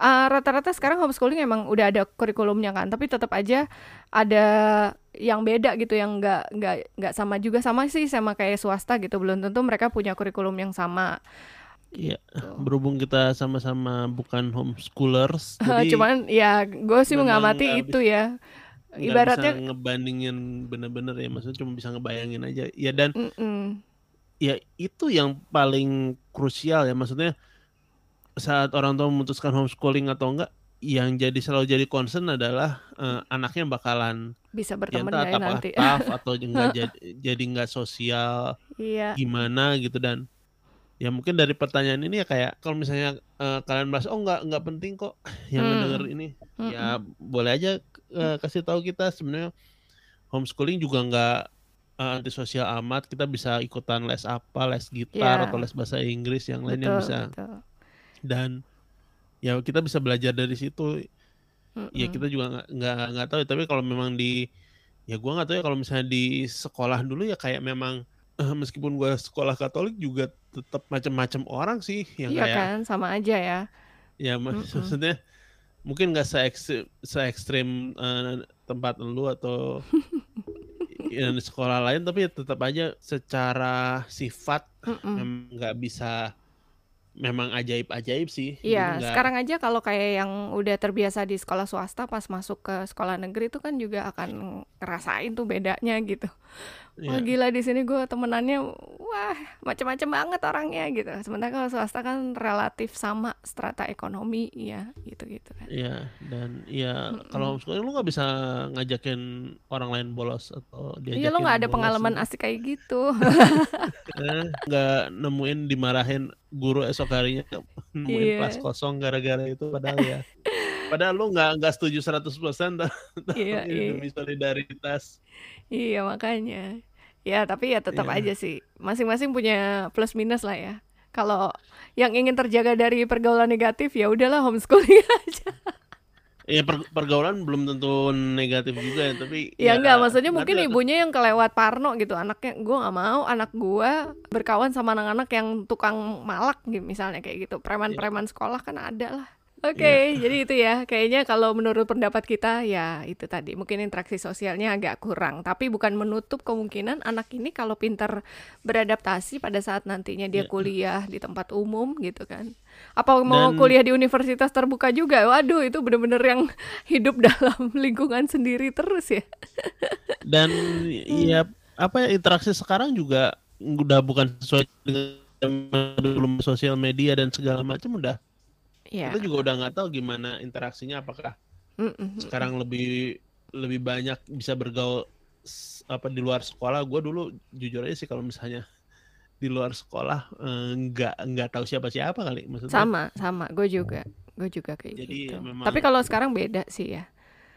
Ah, 0.00 0.24
rata-rata 0.32 0.72
sekarang 0.72 0.98
homeschooling 1.04 1.36
emang 1.44 1.68
udah 1.68 1.92
ada 1.92 2.02
kurikulumnya 2.08 2.72
kan, 2.72 2.88
tapi 2.88 3.12
tetap 3.12 3.28
aja 3.36 3.68
ada 4.08 4.44
yang 5.12 5.44
beda 5.44 5.76
gitu 5.76 5.92
yang 5.94 6.16
nggak 6.16 6.48
nggak 6.48 6.76
nggak 6.96 7.12
sama 7.12 7.36
juga 7.36 7.60
sama 7.60 7.84
sih 7.92 8.08
sama 8.08 8.32
kayak 8.32 8.56
swasta 8.56 8.96
gitu 8.96 9.20
belum 9.20 9.44
tentu 9.44 9.60
mereka 9.60 9.92
punya 9.92 10.16
kurikulum 10.16 10.56
yang 10.56 10.72
sama. 10.72 11.20
Iya, 11.92 12.16
Tuh. 12.32 12.56
berhubung 12.56 12.96
kita 12.96 13.36
sama-sama 13.36 14.08
bukan 14.08 14.48
homeschoolers 14.56 15.60
jadi 15.60 15.92
Cuman 15.92 16.24
ya 16.24 16.64
gue 16.64 17.00
sih 17.04 17.20
mengamati 17.20 17.68
nggak 17.68 17.82
itu 17.88 17.98
ya. 18.00 18.40
Ibaratnya 18.92 19.52
bisa 19.56 19.64
ngebandingin 19.72 20.36
bener-bener 20.68 21.16
ya 21.16 21.28
maksudnya 21.32 21.56
cuma 21.64 21.72
bisa 21.72 21.88
ngebayangin 21.92 22.44
aja 22.44 22.68
ya 22.76 22.92
dan 22.92 23.16
mm-mm. 23.16 23.80
ya 24.36 24.60
itu 24.76 25.08
yang 25.08 25.40
paling 25.48 26.16
krusial 26.28 26.84
ya 26.84 26.92
maksudnya 26.92 27.32
saat 28.36 28.72
orang 28.76 28.96
tua 28.96 29.08
memutuskan 29.08 29.52
homeschooling 29.52 30.12
atau 30.12 30.36
enggak 30.36 30.52
yang 30.82 31.14
jadi 31.14 31.38
selalu 31.38 31.64
jadi 31.72 31.86
concern 31.88 32.26
adalah 32.36 32.84
eh, 32.98 33.20
anaknya 33.32 33.64
bakalan 33.70 34.34
bisa 34.52 34.74
ya 34.76 34.80
berteman 34.80 35.12
ya 35.14 35.38
nanti. 35.40 35.70
tough 35.72 36.08
atau 36.12 36.32
enggak 36.42 36.68
jadi 36.76 36.98
jadi 37.16 37.42
enggak 37.48 37.68
sosial 37.72 38.60
Iya. 38.76 39.14
gimana 39.16 39.78
gitu 39.80 39.96
dan 40.02 40.28
ya 41.02 41.10
mungkin 41.10 41.34
dari 41.34 41.50
pertanyaan 41.50 41.98
ini 42.06 42.22
ya 42.22 42.26
kayak 42.26 42.62
kalau 42.62 42.78
misalnya 42.78 43.18
uh, 43.42 43.58
kalian 43.66 43.90
bahas 43.90 44.06
oh 44.06 44.22
nggak 44.22 44.46
nggak 44.46 44.62
penting 44.62 44.94
kok 44.94 45.18
yang 45.54 45.66
Hmm. 45.66 45.70
mendengar 45.74 46.02
ini 46.06 46.28
Mm-mm. 46.54 46.70
ya 46.70 47.02
boleh 47.18 47.50
aja 47.50 47.70
uh, 48.14 48.38
kasih 48.38 48.62
tahu 48.62 48.86
kita 48.86 49.10
sebenarnya 49.10 49.50
homeschooling 50.30 50.78
juga 50.78 51.02
nggak 51.02 51.38
uh, 51.98 52.12
antisosial 52.22 52.70
amat 52.78 53.10
kita 53.10 53.26
bisa 53.26 53.58
ikutan 53.58 54.06
les 54.06 54.22
apa 54.22 54.62
les 54.70 54.86
gitar 54.88 55.42
Ya. 55.42 55.50
atau 55.50 55.58
les 55.58 55.74
bahasa 55.74 55.98
Inggris 55.98 56.46
yang 56.46 56.62
lain 56.62 56.80
yang 56.80 57.02
bisa 57.02 57.26
betul. 57.28 57.58
dan 58.22 58.48
ya 59.42 59.58
kita 59.58 59.82
bisa 59.82 59.98
belajar 59.98 60.30
dari 60.30 60.54
situ 60.54 61.02
ya 61.02 62.06
Mm-mm. 62.06 62.12
kita 62.14 62.26
juga 62.30 62.62
nggak 62.70 62.94
nggak 63.10 63.26
tahu 63.26 63.40
ya. 63.42 63.46
tapi 63.48 63.62
kalau 63.66 63.82
memang 63.82 64.14
di 64.14 64.46
ya 65.02 65.18
gua 65.18 65.34
nggak 65.34 65.46
tahu 65.50 65.56
ya 65.58 65.64
kalau 65.66 65.74
misalnya 65.74 66.06
di 66.06 66.46
sekolah 66.46 67.02
dulu 67.02 67.26
ya 67.26 67.34
kayak 67.34 67.58
memang 67.58 68.06
meskipun 68.38 68.94
gua 68.94 69.18
sekolah 69.18 69.58
Katolik 69.58 69.98
juga 69.98 70.30
tetap 70.52 70.82
macam-macam 70.88 71.42
orang 71.48 71.78
sih 71.80 72.04
yang 72.20 72.32
Iya 72.32 72.44
kayak 72.44 72.56
kan, 72.56 72.76
sama 72.84 73.06
aja 73.16 73.36
ya. 73.36 73.60
ya 74.20 74.34
mak- 74.36 74.60
Mm-mm. 74.60 74.72
maksudnya 74.76 75.14
mungkin 75.82 76.14
nggak 76.14 76.28
se 76.28 76.38
se 77.02 77.18
ekstrim 77.26 77.96
eh, 77.96 78.44
tempat 78.68 79.00
lu 79.00 79.26
atau 79.26 79.80
di 81.12 81.42
sekolah 81.42 81.82
lain 81.84 82.02
tapi 82.06 82.24
ya 82.24 82.30
tetap 82.32 82.56
aja 82.64 82.96
secara 83.00 84.04
sifat 84.08 84.64
nggak 85.52 85.74
bisa 85.76 86.32
memang 87.12 87.52
ajaib-ajaib 87.52 88.32
sih 88.32 88.56
Iya, 88.64 88.96
nggak- 88.96 89.12
sekarang 89.12 89.34
aja 89.36 89.54
kalau 89.60 89.84
kayak 89.84 90.24
yang 90.24 90.56
udah 90.56 90.76
terbiasa 90.80 91.28
di 91.28 91.36
sekolah 91.36 91.68
swasta 91.68 92.08
pas 92.08 92.24
masuk 92.32 92.64
ke 92.64 92.76
sekolah 92.88 93.20
negeri 93.20 93.52
itu 93.52 93.60
kan 93.60 93.76
juga 93.76 94.08
akan 94.08 94.64
ngerasain 94.80 95.36
tuh 95.36 95.44
bedanya 95.44 96.00
gitu. 96.00 96.32
Wah 96.92 97.16
ya, 97.16 97.24
gila 97.24 97.48
di 97.48 97.60
sini 97.60 97.82
gue 97.82 98.04
temenannya 98.04 98.60
wah 99.00 99.36
macem-macem 99.60 100.04
banget 100.06 100.40
orangnya 100.44 100.84
gitu. 100.88 101.08
Sementara 101.24 101.48
kalau 101.50 101.68
swasta 101.68 102.00
kan 102.00 102.36
relatif 102.36 102.92
sama 102.92 103.32
strata 103.40 103.84
ekonomi 103.84 104.52
ya 104.52 104.92
gitu-gitu 105.02 105.56
kan. 105.56 105.66
Iya, 105.66 106.12
dan 106.28 106.68
ya 106.68 107.16
kalau 107.28 107.56
homeschooling 107.56 107.80
lu 107.80 107.92
nggak 107.92 108.08
bisa 108.08 108.24
ngajakin 108.70 109.20
orang 109.68 109.88
lain 109.88 110.08
bolos 110.12 110.52
atau 110.52 110.92
diajakin 111.00 111.20
Iya 111.20 111.32
lo 111.32 111.38
nggak 111.40 111.58
ada 111.60 111.68
pengalaman 111.68 112.12
gitu. 112.12 112.22
asik 112.22 112.40
kayak 112.40 112.58
gitu. 112.60 113.02
Nggak 114.68 115.02
nemuin 115.10 115.58
dimarahin 115.66 116.22
guru 116.52 116.84
esok 116.84 117.08
harinya 117.10 117.44
nemuin 117.96 118.20
Iya. 118.22 118.36
kelas 118.38 118.56
kosong 118.60 119.00
gara-gara 119.00 119.44
itu 119.44 119.68
padahal 119.68 119.98
ya 120.00 120.20
padahal 120.92 121.16
lu 121.16 121.32
nggak 121.32 121.56
nggak 121.56 121.72
setuju 121.72 122.04
100% 122.04 122.76
tapi 122.76 122.92
Iya, 123.40 123.64
iya. 123.64 123.96
demi 123.96 124.12
solidaritas 124.12 125.24
Iya 125.66 126.04
makanya. 126.04 126.84
Ya 127.24 127.48
tapi 127.48 127.72
ya 127.72 127.80
tetap 127.80 128.04
Iya. 128.04 128.20
aja 128.20 128.32
sih. 128.36 128.60
Masing-masing 128.76 129.32
punya 129.32 129.88
plus 129.90 130.12
minus 130.12 130.44
lah 130.44 130.52
ya. 130.52 130.74
Kalau 131.10 131.48
yang 131.94 132.12
ingin 132.12 132.36
terjaga 132.36 132.72
dari 132.72 133.04
pergaulan 133.04 133.48
negatif 133.48 133.92
ya 133.92 134.12
udahlah 134.12 134.44
homeschooling 134.44 135.00
aja. 135.24 135.50
ya 136.42 136.66
per- 136.66 136.90
pergaulan 136.90 137.46
belum 137.46 137.64
tentu 137.64 138.10
negatif 138.10 138.74
juga 138.74 139.02
ya 139.08 139.14
tapi 139.14 139.54
Ya 139.54 139.78
enggak, 139.78 140.02
maksudnya 140.02 140.34
mungkin 140.34 140.58
ibunya 140.58 141.00
yang 141.00 141.14
kelewat 141.14 141.54
parno 141.54 141.94
gitu. 141.94 142.18
Anaknya 142.18 142.58
gue 142.58 142.76
nggak 142.82 142.92
mau 142.92 143.22
anak 143.24 143.54
gua 143.54 144.10
berkawan 144.26 144.74
sama 144.74 144.92
anak-anak 144.92 145.30
yang 145.30 145.64
tukang 145.64 145.94
malak 146.26 146.58
gitu 146.66 146.82
misalnya 146.82 147.22
kayak 147.22 147.46
gitu. 147.46 147.62
Preman-preman 147.62 148.26
sekolah 148.26 148.58
kan 148.58 148.74
ada 148.76 149.22
lah. 149.22 149.28
Oke, 149.62 150.18
jadi 150.18 150.36
itu 150.42 150.54
ya. 150.58 150.82
Kayaknya 150.90 151.22
kalau 151.22 151.54
menurut 151.54 151.86
pendapat 151.86 152.26
kita 152.26 152.66
ya 152.66 153.06
itu 153.06 153.30
tadi 153.30 153.54
mungkin 153.54 153.78
interaksi 153.78 154.18
sosialnya 154.18 154.74
agak 154.74 154.98
kurang, 154.98 155.46
tapi 155.46 155.70
bukan 155.70 155.94
menutup 155.94 156.42
kemungkinan 156.42 156.98
anak 157.06 157.30
ini 157.30 157.54
kalau 157.54 157.78
pintar 157.78 158.26
beradaptasi 158.66 159.38
pada 159.38 159.62
saat 159.62 159.86
nantinya 159.86 160.26
dia 160.26 160.42
Ya. 160.42 160.50
kuliah 160.50 161.00
di 161.06 161.22
tempat 161.22 161.54
umum 161.54 161.94
gitu 162.02 162.26
kan. 162.26 162.58
Apa 162.98 163.22
mau 163.22 163.54
Dan- 163.54 163.58
kuliah 163.62 163.86
di 163.86 163.94
universitas 163.94 164.50
terbuka 164.50 164.90
juga? 164.90 165.30
Waduh, 165.30 165.62
itu 165.62 165.78
bener-bener 165.78 166.18
yang 166.26 166.40
hidup 166.90 167.22
dalam 167.22 167.70
lingkungan 167.86 168.26
sendiri 168.26 168.74
terus 168.74 169.14
ya. 169.14 169.22
dan 170.26 170.50
ya 171.30 171.46
apa 171.78 172.02
ya 172.02 172.08
interaksi 172.10 172.50
sekarang 172.50 172.98
juga 172.98 173.38
udah 173.62 174.02
bukan 174.02 174.26
sesuai 174.42 174.66
dengan 175.38 175.94
dulu 176.02 176.42
sosial 176.42 176.74
media 176.74 177.14
dan 177.14 177.30
segala 177.30 177.62
macam 177.62 177.94
udah 177.94 178.18
Ya. 178.92 179.08
kita 179.08 179.24
juga 179.24 179.36
udah 179.42 179.54
nggak 179.58 179.74
tahu 179.74 179.86
gimana 179.90 180.36
interaksinya 180.38 181.00
apakah 181.00 181.32
Mm-mm. 181.80 182.20
sekarang 182.20 182.60
lebih 182.60 183.16
lebih 183.50 183.80
banyak 183.80 184.20
bisa 184.28 184.52
bergaul 184.52 185.08
apa 185.86 186.06
di 186.06 186.20
luar 186.20 186.40
sekolah 186.40 186.84
gue 186.84 187.00
dulu 187.02 187.22
jujur 187.50 187.82
aja 187.82 187.96
sih 187.96 188.06
kalau 188.06 188.22
misalnya 188.22 188.68
di 189.36 189.50
luar 189.50 189.72
sekolah 189.72 190.30
eh, 190.38 190.70
nggak 190.86 191.14
nggak 191.18 191.48
tahu 191.50 191.64
siapa 191.64 191.88
siapa 191.88 192.22
kali 192.22 192.46
maksudnya 192.46 192.70
Sama, 192.70 193.10
sama. 193.18 193.50
Gue 193.50 193.66
juga, 193.66 194.06
gue 194.38 194.46
juga 194.46 194.78
kayak 194.78 194.94
Jadi, 194.94 195.16
gitu. 195.26 195.42
memang- 195.42 195.66
Tapi 195.66 195.78
kalau 195.80 195.98
sekarang 195.98 196.30
beda 196.30 196.62
sih 196.68 196.94
ya. 196.94 197.10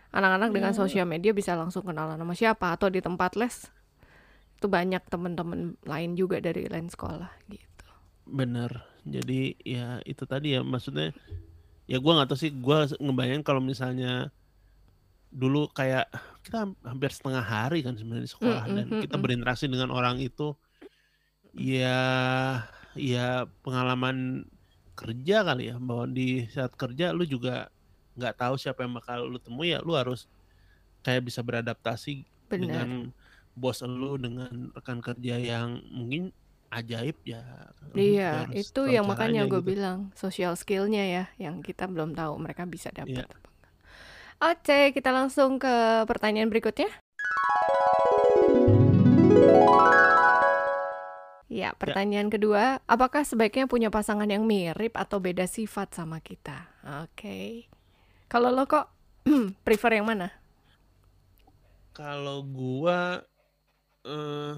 Anak-anak 0.10 0.50
dengan 0.50 0.72
Ya. 0.74 0.80
sosial 0.80 1.06
media 1.06 1.30
bisa 1.30 1.54
langsung 1.54 1.84
kenalan 1.84 2.16
sama 2.16 2.34
siapa 2.34 2.74
atau 2.74 2.88
di 2.90 3.04
tempat 3.04 3.36
les 3.36 3.68
itu 4.56 4.66
banyak 4.66 5.04
temen-temen 5.06 5.76
lain 5.84 6.16
juga 6.16 6.40
dari 6.40 6.66
lain 6.66 6.88
sekolah 6.88 7.28
gitu. 7.46 7.86
bener 8.26 8.82
jadi 9.06 9.42
ya 9.62 9.88
itu 10.04 10.26
tadi 10.26 10.58
ya 10.58 10.66
maksudnya 10.66 11.14
ya 11.86 12.02
gue 12.02 12.12
nggak 12.12 12.30
tahu 12.34 12.40
sih 12.42 12.52
gue 12.52 12.78
ngebayangin 12.98 13.46
kalau 13.46 13.62
misalnya 13.62 14.34
dulu 15.30 15.70
kayak 15.70 16.10
kita 16.42 16.74
hampir 16.82 17.12
setengah 17.14 17.46
hari 17.46 17.86
kan 17.86 17.94
sebenarnya 17.94 18.26
di 18.26 18.32
sekolah 18.34 18.64
Mm, 18.66 18.76
dan 18.76 18.86
mm, 18.90 19.02
kita 19.06 19.16
mm. 19.20 19.24
berinteraksi 19.24 19.66
dengan 19.70 19.90
orang 19.94 20.18
itu 20.18 20.58
ya 21.54 22.02
ya 22.96 23.46
pengalaman 23.62 24.48
kerja 24.96 25.44
kali 25.44 25.70
ya 25.70 25.78
bahwa 25.78 26.08
di 26.08 26.48
saat 26.48 26.72
kerja 26.74 27.12
lu 27.12 27.28
juga 27.28 27.68
nggak 28.16 28.36
tahu 28.40 28.56
siapa 28.56 28.88
yang 28.88 28.96
bakal 28.96 29.28
lu 29.28 29.38
temui 29.38 29.76
ya 29.76 29.84
lu 29.84 29.94
harus 29.94 30.32
kayak 31.04 31.28
bisa 31.28 31.44
beradaptasi 31.44 32.24
Benar. 32.48 32.60
dengan 32.64 32.90
bos 33.56 33.84
lu 33.84 34.16
dengan 34.16 34.72
rekan 34.72 35.04
kerja 35.04 35.36
yang 35.36 35.84
mungkin 35.92 36.32
ajaib 36.76 37.18
ya 37.24 37.42
Iya, 37.96 38.52
itu 38.52 38.92
yang 38.92 39.08
makanya 39.08 39.48
gue 39.48 39.64
gitu. 39.64 39.72
bilang 39.72 40.12
social 40.20 40.60
skillnya 40.60 41.04
ya, 41.08 41.24
yang 41.40 41.64
kita 41.64 41.88
belum 41.88 42.12
tahu 42.12 42.36
mereka 42.44 42.68
bisa 42.68 42.92
dapat 42.92 43.24
Iya. 43.24 43.46
Oke, 44.44 44.92
kita 44.92 45.16
langsung 45.16 45.56
ke 45.56 46.04
pertanyaan 46.04 46.52
berikutnya. 46.52 46.92
Ya, 51.48 51.72
pertanyaan 51.80 52.28
kedua, 52.28 52.84
apakah 52.84 53.24
sebaiknya 53.24 53.64
punya 53.64 53.88
pasangan 53.88 54.28
yang 54.28 54.44
mirip 54.44 54.92
atau 55.00 55.24
beda 55.24 55.48
sifat 55.48 55.96
sama 55.96 56.20
kita? 56.20 56.68
Oke. 57.08 57.72
Kalau 58.28 58.52
lo 58.52 58.68
kok 58.68 58.92
prefer 59.66 60.04
yang 60.04 60.12
mana? 60.12 60.36
Kalau 61.96 62.44
gua 62.44 63.24
eh 64.04 64.56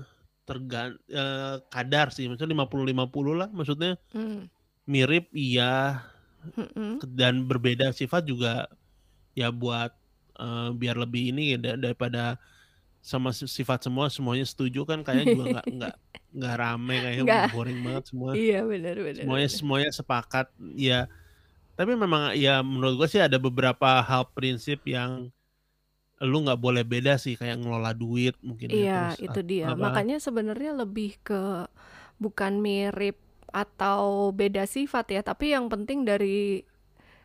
tergan 0.47 0.95
eh, 1.11 1.55
kadar 1.67 2.07
sih, 2.15 2.25
maksudnya 2.31 2.55
50-50 2.55 3.35
lah, 3.35 3.49
maksudnya 3.51 3.99
Hmm. 4.15 4.47
mirip 4.87 5.27
iya 5.35 5.99
mm-mm. 6.55 7.03
dan 7.03 7.43
berbeda 7.43 7.91
sifat 7.91 8.23
juga 8.23 8.71
ya 9.35 9.51
buat 9.51 9.91
eh, 10.39 10.69
biar 10.73 10.95
lebih 10.97 11.35
ini 11.35 11.55
ya 11.55 11.57
da- 11.59 11.79
daripada 11.79 12.39
sama 13.03 13.31
si- 13.35 13.47
sifat 13.47 13.83
semua 13.87 14.07
semuanya 14.11 14.43
setuju 14.47 14.83
kan 14.87 15.03
kayaknya 15.03 15.25
juga 15.35 15.45
nggak 15.59 15.65
nggak 15.77 15.95
nggak 16.37 16.55
rame 16.59 16.95
kayaknya 17.03 17.23
Nggak. 17.27 17.45
boring 17.55 17.79
banget 17.83 18.03
semua 18.09 18.31
Iya, 18.35 18.59
benar 18.67 18.95
benar. 18.99 19.21
semuanya 19.23 19.47
benar. 19.47 19.57
semuanya 19.59 19.91
sepakat 19.95 20.47
ya 20.75 20.99
tapi 21.77 21.93
memang 21.93 22.33
ya 22.33 22.65
menurut 22.65 22.95
gua 22.99 23.07
sih 23.11 23.21
ada 23.21 23.37
beberapa 23.37 24.01
hal 24.01 24.23
prinsip 24.33 24.81
yang 24.87 25.29
lu 26.19 26.41
nggak 26.41 26.57
boleh 26.57 26.81
beda 26.81 27.15
sih 27.15 27.33
kayak 27.33 27.61
ngelola 27.61 27.93
duit 27.93 28.33
mungkin 28.41 28.69
ya, 28.69 28.75
Iya, 28.75 28.99
terus 29.13 29.21
itu 29.23 29.39
at- 29.39 29.47
dia. 29.47 29.65
apa, 29.69 29.77
Makanya 29.77 30.17
sebenarnya 30.17 30.73
lebih 30.73 31.21
ke 31.21 31.69
bukan 32.17 32.57
mirip 32.57 33.21
atau 33.47 34.29
beda 34.31 34.65
sifat 34.65 35.05
ya, 35.11 35.21
tapi 35.21 35.53
yang 35.53 35.69
penting 35.69 36.03
dari 36.03 36.65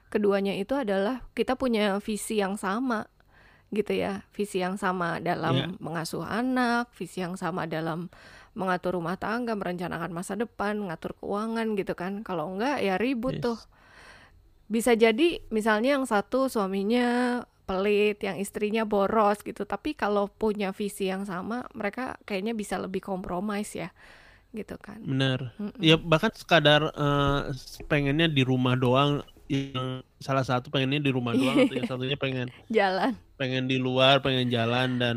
keduanya 0.07 0.53
itu 0.53 0.77
adalah 0.77 1.25
kita 1.33 1.57
punya 1.57 1.97
visi 1.99 2.37
yang 2.37 2.55
sama 2.55 3.09
gitu 3.73 3.97
ya. 3.97 4.29
Visi 4.31 4.61
yang 4.61 4.77
sama 4.77 5.17
dalam 5.19 5.55
Iya. 5.57 5.67
mengasuh 5.81 6.21
anak, 6.21 6.93
visi 6.93 7.25
yang 7.25 7.41
sama 7.41 7.65
dalam 7.65 8.13
mengatur 8.53 9.01
rumah 9.01 9.17
tangga, 9.17 9.57
merencanakan 9.57 10.13
masa 10.13 10.37
depan, 10.37 10.77
ngatur 10.85 11.17
keuangan 11.17 11.73
gitu 11.75 11.97
kan. 11.97 12.21
Kalau 12.21 12.53
enggak 12.53 12.85
ya 12.85 13.01
ribut 13.01 13.41
Yes. 13.41 13.45
tuh. 13.49 13.59
Bisa 14.69 14.93
jadi 14.93 15.41
misalnya 15.49 15.97
yang 15.97 16.05
satu 16.05 16.49
suaminya 16.49 17.41
pelit, 17.69 18.19
yang 18.26 18.37
istrinya 18.40 18.83
boros 18.85 19.40
gitu. 19.42 19.62
Tapi 19.64 19.95
kalau 19.97 20.28
punya 20.28 20.71
visi 20.75 21.09
yang 21.12 21.25
sama, 21.28 21.64
mereka 21.76 22.19
kayaknya 22.28 22.52
bisa 22.57 22.76
lebih 22.81 23.02
kompromis 23.04 23.73
ya, 23.76 23.90
gitu 24.52 24.76
kan. 24.81 25.00
bener 25.02 25.50
Mm-mm. 25.59 25.83
ya 25.83 25.99
bahkan 25.99 26.31
sekadar 26.31 26.83
eh, 26.95 27.40
pengennya 27.90 28.31
di 28.31 28.42
rumah 28.47 28.78
doang 28.78 29.19
yang 29.50 30.00
salah 30.23 30.47
satu 30.47 30.71
pengennya 30.71 31.02
di 31.02 31.11
rumah 31.11 31.35
doang 31.35 31.66
atau 31.66 31.75
yang 31.78 31.88
satunya 31.90 32.14
pengen 32.14 32.49
Jalan. 32.71 33.12
pengen 33.40 33.66
di 33.66 33.76
luar 33.83 34.23
pengen 34.23 34.47
jalan 34.52 34.88
dan 35.02 35.16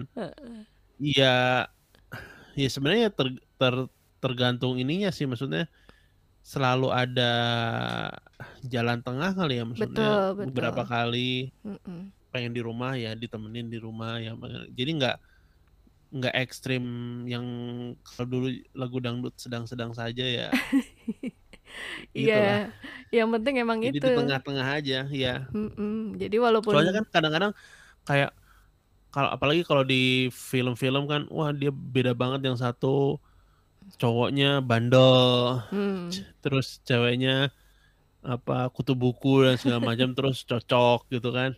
ya 1.00 1.68
ya 2.56 2.68
sebenarnya 2.72 3.12
ter, 3.12 3.28
ter- 3.60 3.92
tergantung 4.24 4.80
ininya 4.82 5.12
sih 5.14 5.28
maksudnya 5.30 5.70
selalu 6.46 6.90
ada 6.94 7.32
jalan 8.66 9.00
tengah 9.06 9.32
kali 9.38 9.54
ya 9.62 9.64
maksudnya 9.68 10.10
Betul, 10.10 10.36
betul. 10.36 10.46
beberapa 10.52 10.84
kali 10.86 11.52
Mm-mm. 11.66 12.00
Pengen 12.36 12.52
di 12.52 12.60
rumah 12.60 13.00
ya 13.00 13.16
ditemenin 13.16 13.72
di 13.72 13.80
rumah 13.80 14.20
ya 14.20 14.36
jadi 14.76 14.92
nggak 15.00 15.18
nggak 16.16 16.36
ekstrim 16.44 16.84
yang 17.28 17.46
kalau 18.04 18.28
dulu 18.28 18.48
lagu 18.76 18.98
dangdut 19.00 19.36
sedang-sedang 19.40 19.96
saja 19.96 20.26
ya 20.28 20.48
Iya, 22.16 22.72
yang 23.12 23.28
penting 23.36 23.60
emang 23.60 23.84
jadi 23.84 24.00
itu. 24.00 24.08
di 24.08 24.16
tengah-tengah 24.16 24.68
aja 24.80 25.00
ya 25.12 25.36
Mm-mm. 25.52 26.16
Jadi 26.16 26.36
walaupun 26.40 26.72
soalnya 26.72 26.94
kan 27.02 27.06
kadang-kadang 27.10 27.52
kayak 28.06 28.32
kalau 29.12 29.30
apalagi 29.32 29.64
kalau 29.64 29.84
di 29.84 30.28
film-film 30.32 31.08
kan 31.08 31.28
wah 31.32 31.52
dia 31.52 31.72
beda 31.72 32.12
banget 32.16 32.48
yang 32.48 32.56
satu 32.60 33.18
cowoknya 33.98 34.60
bandel 34.64 35.60
Hmm, 35.72 36.12
terus 36.40 36.80
ceweknya 36.86 37.52
apa 38.26 38.68
kutu 38.74 38.98
buku 38.98 39.46
dan 39.46 39.56
segala 39.62 39.82
macam 39.94 40.12
terus 40.18 40.42
cocok 40.44 41.08
gitu 41.14 41.30
kan 41.30 41.54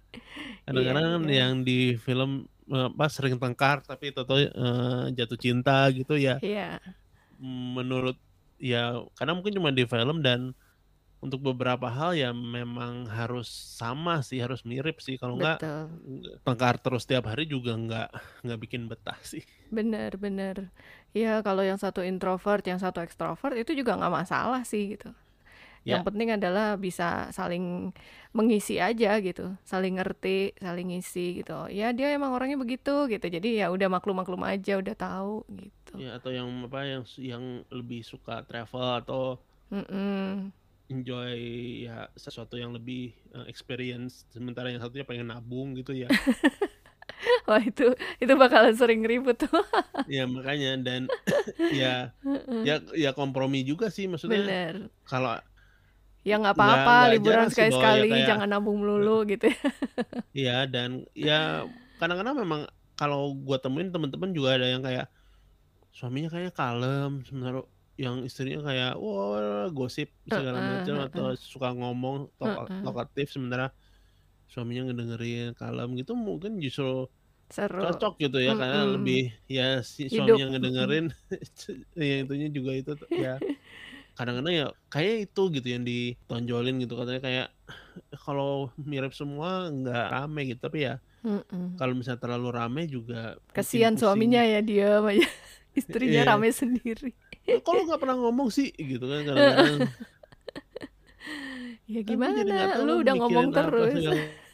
kadang-kadang 0.67 1.05
kan 1.07 1.21
iya. 1.31 1.35
yang 1.47 1.53
di 1.63 1.95
film 1.95 2.45
eh, 2.69 2.87
apa 2.91 3.05
sering 3.07 3.39
tengkar 3.39 3.81
tapi 3.81 4.11
toto 4.11 4.35
jatuh 5.15 5.39
cinta 5.39 5.87
gitu 5.95 6.19
ya 6.19 6.37
Iya, 6.43 6.79
menurut 7.41 8.17
ya 8.57 8.99
karena 9.15 9.37
mungkin 9.37 9.53
cuma 9.55 9.69
di 9.71 9.85
film 9.85 10.19
dan 10.25 10.51
untuk 11.17 11.41
beberapa 11.41 11.89
hal 11.89 12.13
ya 12.13 12.29
memang 12.29 13.09
harus 13.09 13.49
sama 13.49 14.21
sih 14.21 14.37
harus 14.37 14.61
mirip 14.61 15.01
sih 15.01 15.17
kalau 15.17 15.33
enggak 15.37 15.65
betul. 15.65 15.85
tengkar 16.45 16.75
terus 16.77 17.09
tiap 17.09 17.25
hari 17.25 17.49
juga 17.49 17.73
nggak 17.73 18.09
nggak 18.45 18.59
bikin 18.61 18.85
betah 18.85 19.17
sih 19.25 19.41
Bener, 19.67 20.15
bener. 20.15 20.71
Ya 21.11 21.43
kalau 21.43 21.59
yang 21.59 21.75
satu 21.75 21.99
introvert, 21.99 22.63
yang 22.63 22.79
satu 22.79 23.03
ekstrovert 23.03 23.55
itu 23.59 23.75
juga 23.75 23.99
nggak 23.99 24.13
masalah 24.23 24.63
sih 24.63 24.95
gitu. 24.95 25.11
Yang 25.87 26.01
Ya. 26.03 26.07
penting 26.07 26.29
adalah 26.35 26.75
bisa 26.75 27.31
saling 27.31 27.95
mengisi 28.35 28.75
aja 28.77 29.17
gitu, 29.23 29.55
saling 29.63 29.97
ngerti, 29.97 30.51
saling 30.59 30.91
ngisi 30.91 31.41
gitu. 31.41 31.71
Ya 31.71 31.95
dia 31.97 32.11
emang 32.11 32.35
orangnya 32.35 32.59
begitu 32.59 33.07
gitu. 33.07 33.25
Jadi 33.35 33.47
ya 33.63 33.71
udah 33.71 33.87
maklum-maklum 33.95 34.43
aja, 34.45 34.77
udah 34.81 34.95
tahu 34.99 35.47
gitu. 35.55 35.93
ya 35.95 36.19
atau 36.19 36.29
yang 36.35 36.47
apa 36.67 36.79
yang 36.83 37.03
yang 37.17 37.43
lebih 37.71 38.03
suka 38.03 38.43
travel 38.43 38.85
atau 39.01 39.21
Mm-mm. 39.71 40.51
enjoy 40.87 41.35
ya 41.83 42.07
sesuatu 42.15 42.55
yang 42.55 42.71
lebih 42.71 43.11
eh, 43.35 43.45
experience 43.51 44.23
sementara 44.31 44.71
yang 44.71 44.79
satunya 44.79 45.03
pengen 45.03 45.27
nabung 45.31 45.75
gitu 45.75 45.91
ya 45.91 46.07
Wah 47.47 47.63
itu 47.63 47.95
itu 48.21 48.33
bakalan 48.37 48.75
sering 48.77 49.01
ribut 49.03 49.39
tuh. 49.39 49.49
ya 50.07 50.23
makanya 50.29 50.77
dan 50.79 51.01
ya 51.81 52.11
ya 52.63 52.75
ya 52.95 53.11
kompromi 53.15 53.63
juga 53.67 53.87
sih 53.91 54.07
maksudnya 54.07 54.43
Bener. 54.43 54.75
kalau 55.07 55.35
Ya 56.27 56.35
nggak 56.43 56.55
apa-apa, 56.59 57.15
liburan 57.15 57.47
ya 57.47 57.51
sekali-sekali, 57.55 58.07
kayak 58.11 58.27
jangan 58.27 58.47
nabung 58.51 58.83
melulu 58.83 59.23
gitu. 59.23 59.47
ya 60.35 60.67
dan 60.67 61.07
ya 61.15 61.63
kadang-kadang 62.03 62.35
memang 62.35 62.61
kalau 62.99 63.31
gua 63.31 63.55
temuin 63.63 63.87
teman-teman 63.95 64.35
juga 64.35 64.59
ada 64.59 64.67
yang 64.67 64.83
kayak 64.83 65.07
suaminya 65.95 66.27
kayaknya 66.27 66.51
kalem 66.53 67.23
sementara 67.23 67.63
yang 67.97 68.21
istrinya 68.27 68.61
kayak 68.61 68.93
wah 68.99 69.71
gosip 69.73 70.11
segala 70.27 70.59
macam 70.61 70.95
atau 71.07 71.33
heeh. 71.33 71.39
suka 71.39 71.73
ngomong 71.73 72.29
tok- 72.37 72.69
Heeh. 72.69 72.83
talkative 72.85 73.29
sementara 73.33 73.73
suaminya 74.51 74.91
ngedengerin 74.91 75.57
kalem 75.57 75.97
gitu 75.97 76.13
mungkin 76.13 76.61
justru 76.61 77.09
Seru. 77.49 77.79
cocok 77.81 78.19
gitu 78.19 78.37
ya 78.43 78.53
karena 78.53 78.83
Mm-mm. 78.83 78.93
lebih 78.99 79.23
ya 79.49 79.79
si 79.81 80.05
Hidup. 80.11 80.35
suaminya 80.37 80.45
ngedengerin 80.53 81.05
yang 81.97 82.19
itunya 82.27 82.47
juga 82.51 82.71
itu 82.75 82.91
ya 83.15 83.39
kadang-kadang 84.17 84.53
ya 84.55 84.67
kayak 84.89 85.29
itu 85.29 85.41
gitu 85.53 85.67
yang 85.69 85.83
ditonjolin 85.85 86.81
gitu 86.81 86.97
katanya 86.97 87.21
kayak 87.21 87.47
kalau 88.17 88.73
mirip 88.75 89.13
semua 89.13 89.69
nggak 89.69 90.05
rame 90.09 90.41
gitu 90.49 90.59
tapi 90.59 90.89
ya 90.89 90.97
Mm-mm. 91.21 91.77
kalau 91.77 91.93
misalnya 91.93 92.17
terlalu 92.19 92.49
rame 92.49 92.81
juga 92.85 93.37
Kasihan 93.51 93.93
suaminya 93.93 94.41
ya 94.41 94.59
dia 94.61 94.97
aja. 94.97 95.21
Istrinya 95.77 96.25
Iya. 96.25 96.29
rame 96.33 96.49
sendiri. 96.49 97.13
kalau 97.61 97.85
nggak 97.85 98.01
pernah 98.01 98.17
ngomong 98.17 98.49
sih 98.49 98.73
gitu 98.73 99.05
kan 99.05 99.21
kadang-kadang 99.21 99.85
Ya 101.87 102.03
gimana? 102.03 102.43
tahu 102.43 102.83
Lu 102.83 102.93
udah 102.99 103.15
ngomong 103.15 103.47
terus. 103.55 103.93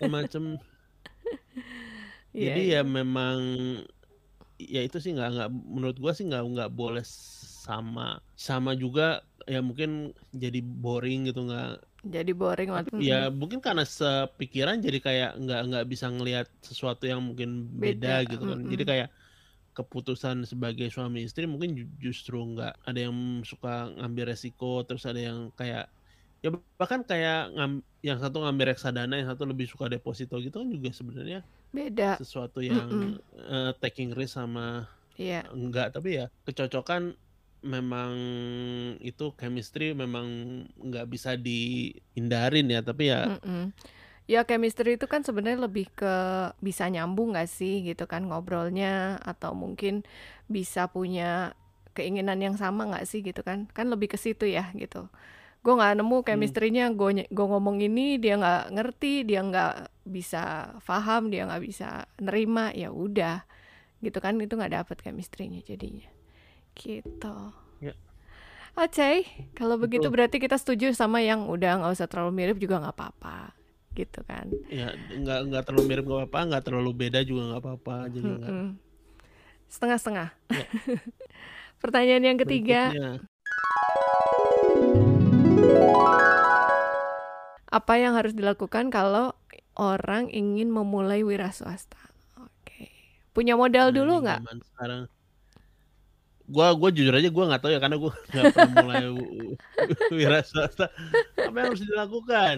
macem 0.05 0.43
Iya, 2.33 2.49
jadi 2.49 2.61
iya. 2.65 2.81
ya 2.81 2.81
memang 2.81 3.37
ya 4.57 4.81
itu 4.81 4.97
sih 4.97 5.13
nggak 5.13 5.29
nggak 5.37 5.49
menurut 5.53 5.97
gua 6.01 6.17
sih 6.17 6.25
nggak 6.25 6.41
nggak 6.41 6.71
boleh 6.73 7.05
sama 7.05 8.17
sama 8.33 8.73
juga 8.73 9.21
ya 9.53 9.59
mungkin 9.67 9.89
jadi 10.43 10.59
boring 10.83 11.19
gitu 11.29 11.39
nggak 11.47 11.67
Jadi 12.13 12.31
boring 12.39 12.69
waktu 12.77 12.97
ya 13.09 13.15
mungkin 13.33 13.59
karena 13.65 13.83
sepikiran 13.87 14.77
jadi 14.85 14.99
kayak 15.01 15.29
nggak 15.41 15.59
nggak 15.69 15.85
bisa 15.91 16.05
ngelihat 16.13 16.47
sesuatu 16.61 17.03
yang 17.09 17.21
mungkin 17.25 17.49
beda, 17.83 18.09
Beda, 18.09 18.29
gitu 18.29 18.43
kan 18.49 18.59
jadi 18.69 18.83
mm-mm. 18.83 18.89
kayak 18.89 19.07
keputusan 19.77 20.45
sebagai 20.51 20.87
suami 20.93 21.25
istri 21.27 21.45
mungkin 21.49 21.71
ju- 21.79 21.93
justru 22.11 22.37
nggak 22.53 22.73
ada 22.87 22.99
yang 23.09 23.15
suka 23.45 23.89
ngambil 23.99 24.25
resiko 24.35 24.83
terus 24.87 25.03
ada 25.09 25.21
yang 25.21 25.39
kayak 25.59 25.89
ya 26.43 26.49
bahkan 26.81 27.01
kayak 27.07 27.51
ngam, 27.55 27.73
yang 28.05 28.17
satu 28.23 28.37
ngambil 28.43 28.65
reksadana 28.75 29.13
yang 29.19 29.29
satu 29.31 29.45
lebih 29.49 29.67
suka 29.69 29.87
deposito 29.93 30.35
gitu 30.43 30.55
kan 30.61 30.69
juga 30.71 30.89
sebenarnya 30.95 31.39
beda. 31.73 32.19
sesuatu 32.19 32.59
yang 32.63 32.91
Mm-mm. 32.91 33.17
eh, 33.35 33.71
taking 33.81 34.11
risk 34.17 34.37
sama 34.39 34.87
Iya, 35.17 35.43
enggak 35.53 35.87
tapi 35.95 36.09
ya 36.19 36.25
kecocokan 36.47 37.03
memang 37.63 38.11
itu 38.99 39.31
chemistry 39.39 39.95
memang 39.95 40.27
nggak 40.77 41.07
bisa 41.09 41.31
dihindarin 41.39 42.67
ya 42.69 42.79
tapi 42.83 43.03
ya 43.11 43.31
mm-mm. 43.31 43.71
Ya 44.23 44.47
chemistry 44.47 44.95
itu 44.95 45.05
kan 45.11 45.21
sebenarnya 45.27 45.67
lebih 45.67 45.91
ke 45.91 46.15
bisa 46.63 46.87
nyambung 46.87 47.35
gak 47.35 47.51
sih 47.51 47.83
gitu 47.83 48.07
kan 48.07 48.23
ngobrolnya 48.29 49.19
atau 49.23 49.51
mungkin 49.51 50.07
bisa 50.47 50.87
punya 50.87 51.59
keinginan 51.97 52.39
yang 52.39 52.55
sama 52.55 52.87
nggak 52.89 53.05
sih 53.09 53.19
gitu 53.19 53.43
kan? 53.43 53.67
Kan 53.75 53.91
lebih 53.91 54.15
ke 54.15 54.17
situ 54.19 54.47
ya 54.47 54.71
gitu. 54.79 55.11
Gue 55.63 55.73
nggak 55.79 55.99
nemu 55.99 56.17
chemistry-nya 56.27 56.91
gue 56.95 57.27
gue 57.27 57.47
ngomong 57.51 57.83
ini 57.83 58.15
dia 58.23 58.39
nggak 58.39 58.63
ngerti, 58.75 59.27
dia 59.27 59.41
nggak 59.43 59.73
bisa 60.07 60.75
paham, 60.87 61.27
dia 61.33 61.43
nggak 61.49 61.63
bisa 61.67 62.07
nerima, 62.23 62.71
ya 62.75 62.95
udah 62.95 63.43
gitu 64.05 64.19
kan 64.23 64.39
itu 64.39 64.53
nggak 64.59 64.73
dapet 64.83 64.97
chemistry-nya 65.03 65.63
jadinya. 65.67 66.12
Gitu. 66.73 67.35
Ya. 67.79 67.93
Oke, 68.73 69.29
kalau 69.53 69.77
begitu 69.77 70.09
Betul. 70.09 70.13
berarti 70.17 70.37
kita 70.41 70.57
setuju 70.57 70.89
sama 70.97 71.21
yang 71.21 71.45
udah 71.45 71.77
nggak 71.79 71.93
usah 71.93 72.09
terlalu 72.09 72.33
mirip 72.33 72.57
juga 72.57 72.81
nggak 72.81 72.95
apa-apa, 72.97 73.53
gitu 73.93 74.25
kan? 74.25 74.49
ya 74.73 74.89
nggak 74.97 75.39
nggak 75.53 75.63
terlalu 75.69 75.83
mirip 75.85 76.03
nggak 76.09 76.19
apa-apa 76.25 76.39
nggak 76.49 76.63
terlalu 76.65 76.91
beda 76.97 77.19
juga 77.21 77.41
nggak 77.53 77.61
apa-apa 77.61 77.95
jadi 78.09 78.29
nggak 78.33 78.49
Mm-mm. 78.49 78.67
Setengah-setengah. 79.69 80.29
Ya. 80.49 80.65
Pertanyaan 81.81 82.23
yang 82.25 82.37
ketiga, 82.41 82.89
berikutnya. 82.89 83.09
apa 87.69 87.93
yang 87.97 88.13
harus 88.13 88.33
dilakukan 88.33 88.89
kalau 88.89 89.33
orang 89.73 90.29
ingin 90.29 90.69
memulai 90.69 91.21
wira 91.21 91.49
swasta? 91.49 91.97
Oke, 92.37 92.89
punya 93.33 93.53
modal 93.53 93.89
Nah, 93.89 93.95
dulu 93.97 94.13
nggak? 94.25 94.41
sekarang 94.73 95.01
gua 96.43 96.75
gua 96.75 96.89
jujur 96.89 97.11
aja 97.11 97.29
gua 97.29 97.45
nggak 97.47 97.61
tahu 97.61 97.71
ya 97.71 97.79
karena 97.79 97.97
gua 97.97 98.11
nggak 98.31 98.45
pernah 98.51 98.71
mulai 98.83 99.03
wira 100.09 100.39
swasta 100.41 100.91
apa 101.39 101.55
yang 101.55 101.67
harus 101.71 101.81
dilakukan? 101.81 102.57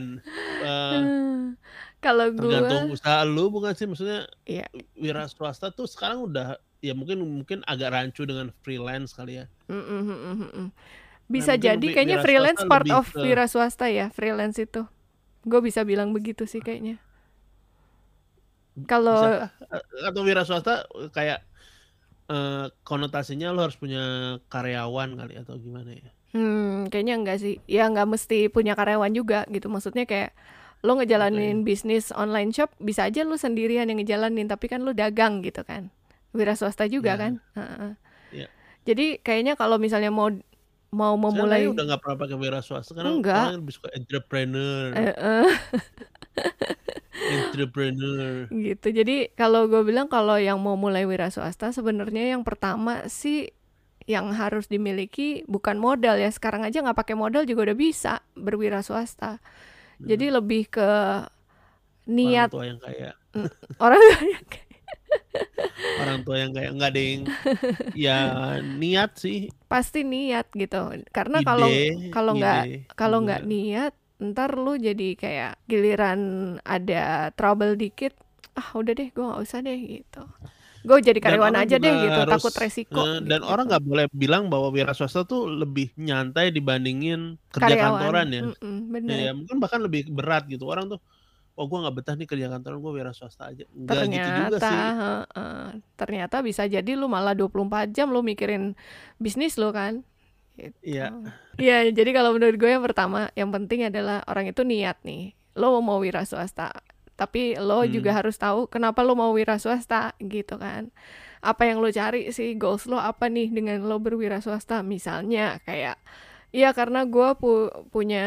Hmm, 0.65 1.53
Kalau 1.99 2.29
tergantung 2.31 2.89
gue, 2.89 2.95
usaha 2.95 3.21
lu 3.23 3.49
bukan 3.49 3.73
sih? 3.73 3.85
Maksudnya 3.85 4.25
Iya. 4.43 4.65
wira 4.93 5.25
swasta 5.25 5.69
tuh 5.69 5.85
sekarang 5.85 6.21
udah 6.23 6.55
ya 6.79 6.93
mungkin 6.93 7.17
mungkin 7.21 7.59
agak 7.65 7.93
rancu 7.93 8.25
dengan 8.25 8.53
freelance 8.61 9.13
kali 9.13 9.41
ya. 9.41 9.45
Bisa 11.25 11.57
mungkin 11.57 11.65
jadi 11.65 11.87
kayaknya 11.91 12.17
freelance 12.21 12.61
part 12.65 12.85
of 12.89 13.09
ke- 13.09 13.21
wira 13.21 13.49
swasta 13.49 13.89
ya, 13.89 14.13
freelance 14.13 14.57
itu. 14.57 14.85
Gue 15.45 15.61
bisa 15.61 15.81
bilang 15.81 16.13
begitu 16.13 16.45
sih 16.45 16.61
kayaknya. 16.61 17.01
Kalau 18.85 19.47
atau 20.03 20.21
wira 20.21 20.43
swasta 20.43 20.83
kayak 21.09 21.41
eh, 22.29 22.65
konotasinya 22.83 23.53
lu 23.53 23.59
harus 23.65 23.77
punya 23.77 24.01
karyawan 24.49 25.09
kali 25.19 25.33
atau 25.41 25.55
gimana 25.59 25.91
ya 25.93 26.11
Hmm, 26.35 26.91
kayaknya 26.91 27.15
enggak 27.15 27.37
sih. 27.39 27.63
Ya 27.63 27.87
nggak 27.87 28.11
mesti 28.11 28.51
punya 28.51 28.75
karyawan 28.75 29.07
juga 29.15 29.47
gitu. 29.47 29.71
Maksudnya 29.71 30.03
kayak 30.03 30.35
lo 30.83 30.99
ngejalanin 30.99 31.63
bisnis 31.63 32.11
online 32.11 32.51
shop 32.51 32.75
bisa 32.77 33.07
aja 33.07 33.23
lu 33.23 33.39
sendirian 33.39 33.87
yang 33.87 33.95
ngejalanin, 34.03 34.43
tapi 34.51 34.67
kan 34.67 34.83
lu 34.83 34.91
dagang 34.91 35.39
gitu 35.39 35.63
kan. 35.63 35.87
Wira 36.35 36.59
swasta 36.59 36.91
juga 36.91 37.15
Ya. 37.15 37.21
kan. 37.23 37.33
Heeh. 37.55 37.91
Ya. 38.35 38.47
Jadi 38.83 39.23
kayaknya 39.23 39.55
kalau 39.55 39.79
misalnya 39.79 40.11
mau 40.11 40.27
mau 40.91 41.15
memulai 41.15 41.63
kayaknya 41.63 41.71
udah 41.71 41.83
nggak 41.91 42.01
pernah 42.03 42.17
pakai 42.19 42.35
wira 42.35 42.59
swasta 42.63 42.91
karena 42.95 43.11
Enggak. 43.15 43.43
orang 43.47 43.59
lebih 43.63 43.73
suka 43.75 43.89
entrepreneur 43.95 44.91
Eh, 44.95 45.15
eh, 45.15 45.47
entrepreneur 47.15 48.45
gitu. 48.49 48.87
Jadi 48.91 49.31
kalau 49.33 49.65
gue 49.65 49.81
bilang 49.81 50.05
kalau 50.05 50.35
yang 50.35 50.59
mau 50.59 50.75
mulai 50.75 51.03
wira 51.03 51.27
swasta 51.27 51.71
sebenarnya 51.71 52.35
yang 52.35 52.43
pertama 52.43 53.07
sih 53.07 53.49
yang 54.05 54.29
harus 54.31 54.67
dimiliki 54.67 55.41
bukan 55.45 55.79
modal 55.79 56.15
ya. 56.15 56.29
Sekarang 56.29 56.61
aja 56.61 56.79
nggak 56.79 56.97
pakai 56.97 57.15
modal 57.17 57.43
juga 57.43 57.71
udah 57.71 57.77
bisa 57.77 58.13
berwira 58.33 58.79
swasta. 58.79 59.39
Jadi 59.97 60.27
lebih 60.27 60.67
ke 60.67 60.89
niat 62.05 62.51
orang 62.51 62.53
tua 62.53 62.65
yang 62.67 62.79
kaya 62.79 63.09
orang 63.79 64.01
yang 64.29 64.45
kayak- 64.45 64.63
orang 65.97 66.19
tua 66.21 66.35
yang 66.37 66.51
kayak 66.53 66.71
nggak 66.77 66.91
yang 66.93 67.23
ya 67.97 68.17
niat 68.61 69.11
sih 69.17 69.49
pasti 69.65 70.03
niat 70.05 70.51
gitu. 70.53 71.01
Karena 71.09 71.41
kalau 71.41 71.67
kalau 72.11 72.33
nggak 72.37 72.61
kalau 72.93 73.17
nggak 73.23 73.41
niat 73.41 73.93
ntar 74.31 74.55
lu 74.55 74.79
jadi 74.79 75.13
kayak 75.19 75.51
giliran 75.69 76.19
ada 76.63 77.29
trouble 77.35 77.75
dikit 77.75 78.15
ah 78.55 78.71
udah 78.73 78.93
deh 78.95 79.11
gue 79.11 79.23
nggak 79.23 79.41
usah 79.43 79.59
deh 79.61 79.75
gitu. 79.75 80.23
Gue 80.85 81.01
jadi 81.01 81.17
karyawan 81.17 81.57
aja 81.57 81.81
deh 81.81 81.89
juga 81.89 82.03
gitu 82.05 82.19
harus, 82.23 82.33
takut 82.37 82.53
resiko 82.61 83.01
eh, 83.01 83.17
dan 83.25 83.41
gitu. 83.41 83.49
orang 83.49 83.65
nggak 83.67 83.83
boleh 83.83 84.05
bilang 84.13 84.43
bahwa 84.53 84.69
wira 84.69 84.93
swasta 84.93 85.25
tuh 85.25 85.49
lebih 85.49 85.91
nyantai 85.97 86.53
dibandingin 86.53 87.41
kerja 87.49 87.73
karyawan. 87.73 87.99
kantoran 87.99 88.27
ya. 88.29 88.41
Bener. 88.63 89.17
Ya 89.17 89.31
mungkin 89.33 89.57
bahkan 89.57 89.81
lebih 89.81 90.07
berat 90.13 90.45
gitu. 90.45 90.69
Orang 90.69 90.87
tuh 90.87 91.01
oh 91.55 91.65
gue 91.65 91.77
nggak 91.83 91.95
betah 91.95 92.15
nih 92.15 92.27
kerja 92.29 92.47
kantoran 92.53 92.77
gue 92.79 92.93
wira 92.95 93.11
swasta 93.11 93.49
aja. 93.49 93.65
Nggak 93.73 94.03
gitu 94.13 94.29
juga 94.29 94.57
ternyata 94.61 94.69
sih. 94.69 94.79
heeh, 95.01 95.65
ternyata 95.97 96.35
bisa 96.45 96.63
jadi 96.69 96.91
lu 96.93 97.09
malah 97.09 97.33
24 97.33 97.91
jam 97.91 98.07
lu 98.13 98.21
mikirin 98.21 98.77
bisnis 99.17 99.57
lu 99.57 99.73
kan 99.73 100.05
gitu. 100.57 100.77
Iya. 100.83 101.05
Iya, 101.55 101.87
jadi 101.95 102.09
kalau 102.11 102.35
menurut 102.35 102.55
gue 102.59 102.67
yang 102.67 102.83
pertama 102.83 103.31
yang 103.39 103.49
penting 103.55 103.87
adalah 103.87 104.23
orang 104.27 104.51
itu 104.51 104.61
niat 104.67 104.99
nih 105.07 105.31
lo 105.55 105.79
mau 105.79 106.03
wira 106.03 106.27
swasta 106.27 106.71
tapi 107.15 107.55
lo 107.55 107.87
Hmm. 107.87 107.91
juga 107.95 108.11
harus 108.11 108.35
tahu 108.35 108.67
kenapa 108.67 108.99
lo 109.07 109.15
mau 109.15 109.31
wira 109.31 109.55
swasta 109.55 110.11
gitu 110.19 110.59
kan 110.59 110.91
apa 111.39 111.63
yang 111.69 111.79
lo 111.79 111.87
cari 111.87 112.27
sih 112.35 112.59
goals 112.59 112.83
lo 112.91 112.99
apa 112.99 113.31
nih 113.31 113.47
dengan 113.55 113.79
lo 113.87 113.95
berwira 114.03 114.43
swasta 114.43 114.83
misalnya 114.83 115.63
kayak 115.63 115.95
Iya 116.55 116.71
karena 116.71 117.03
gue 117.03 117.35
pu- 117.35 117.67
punya 117.91 118.23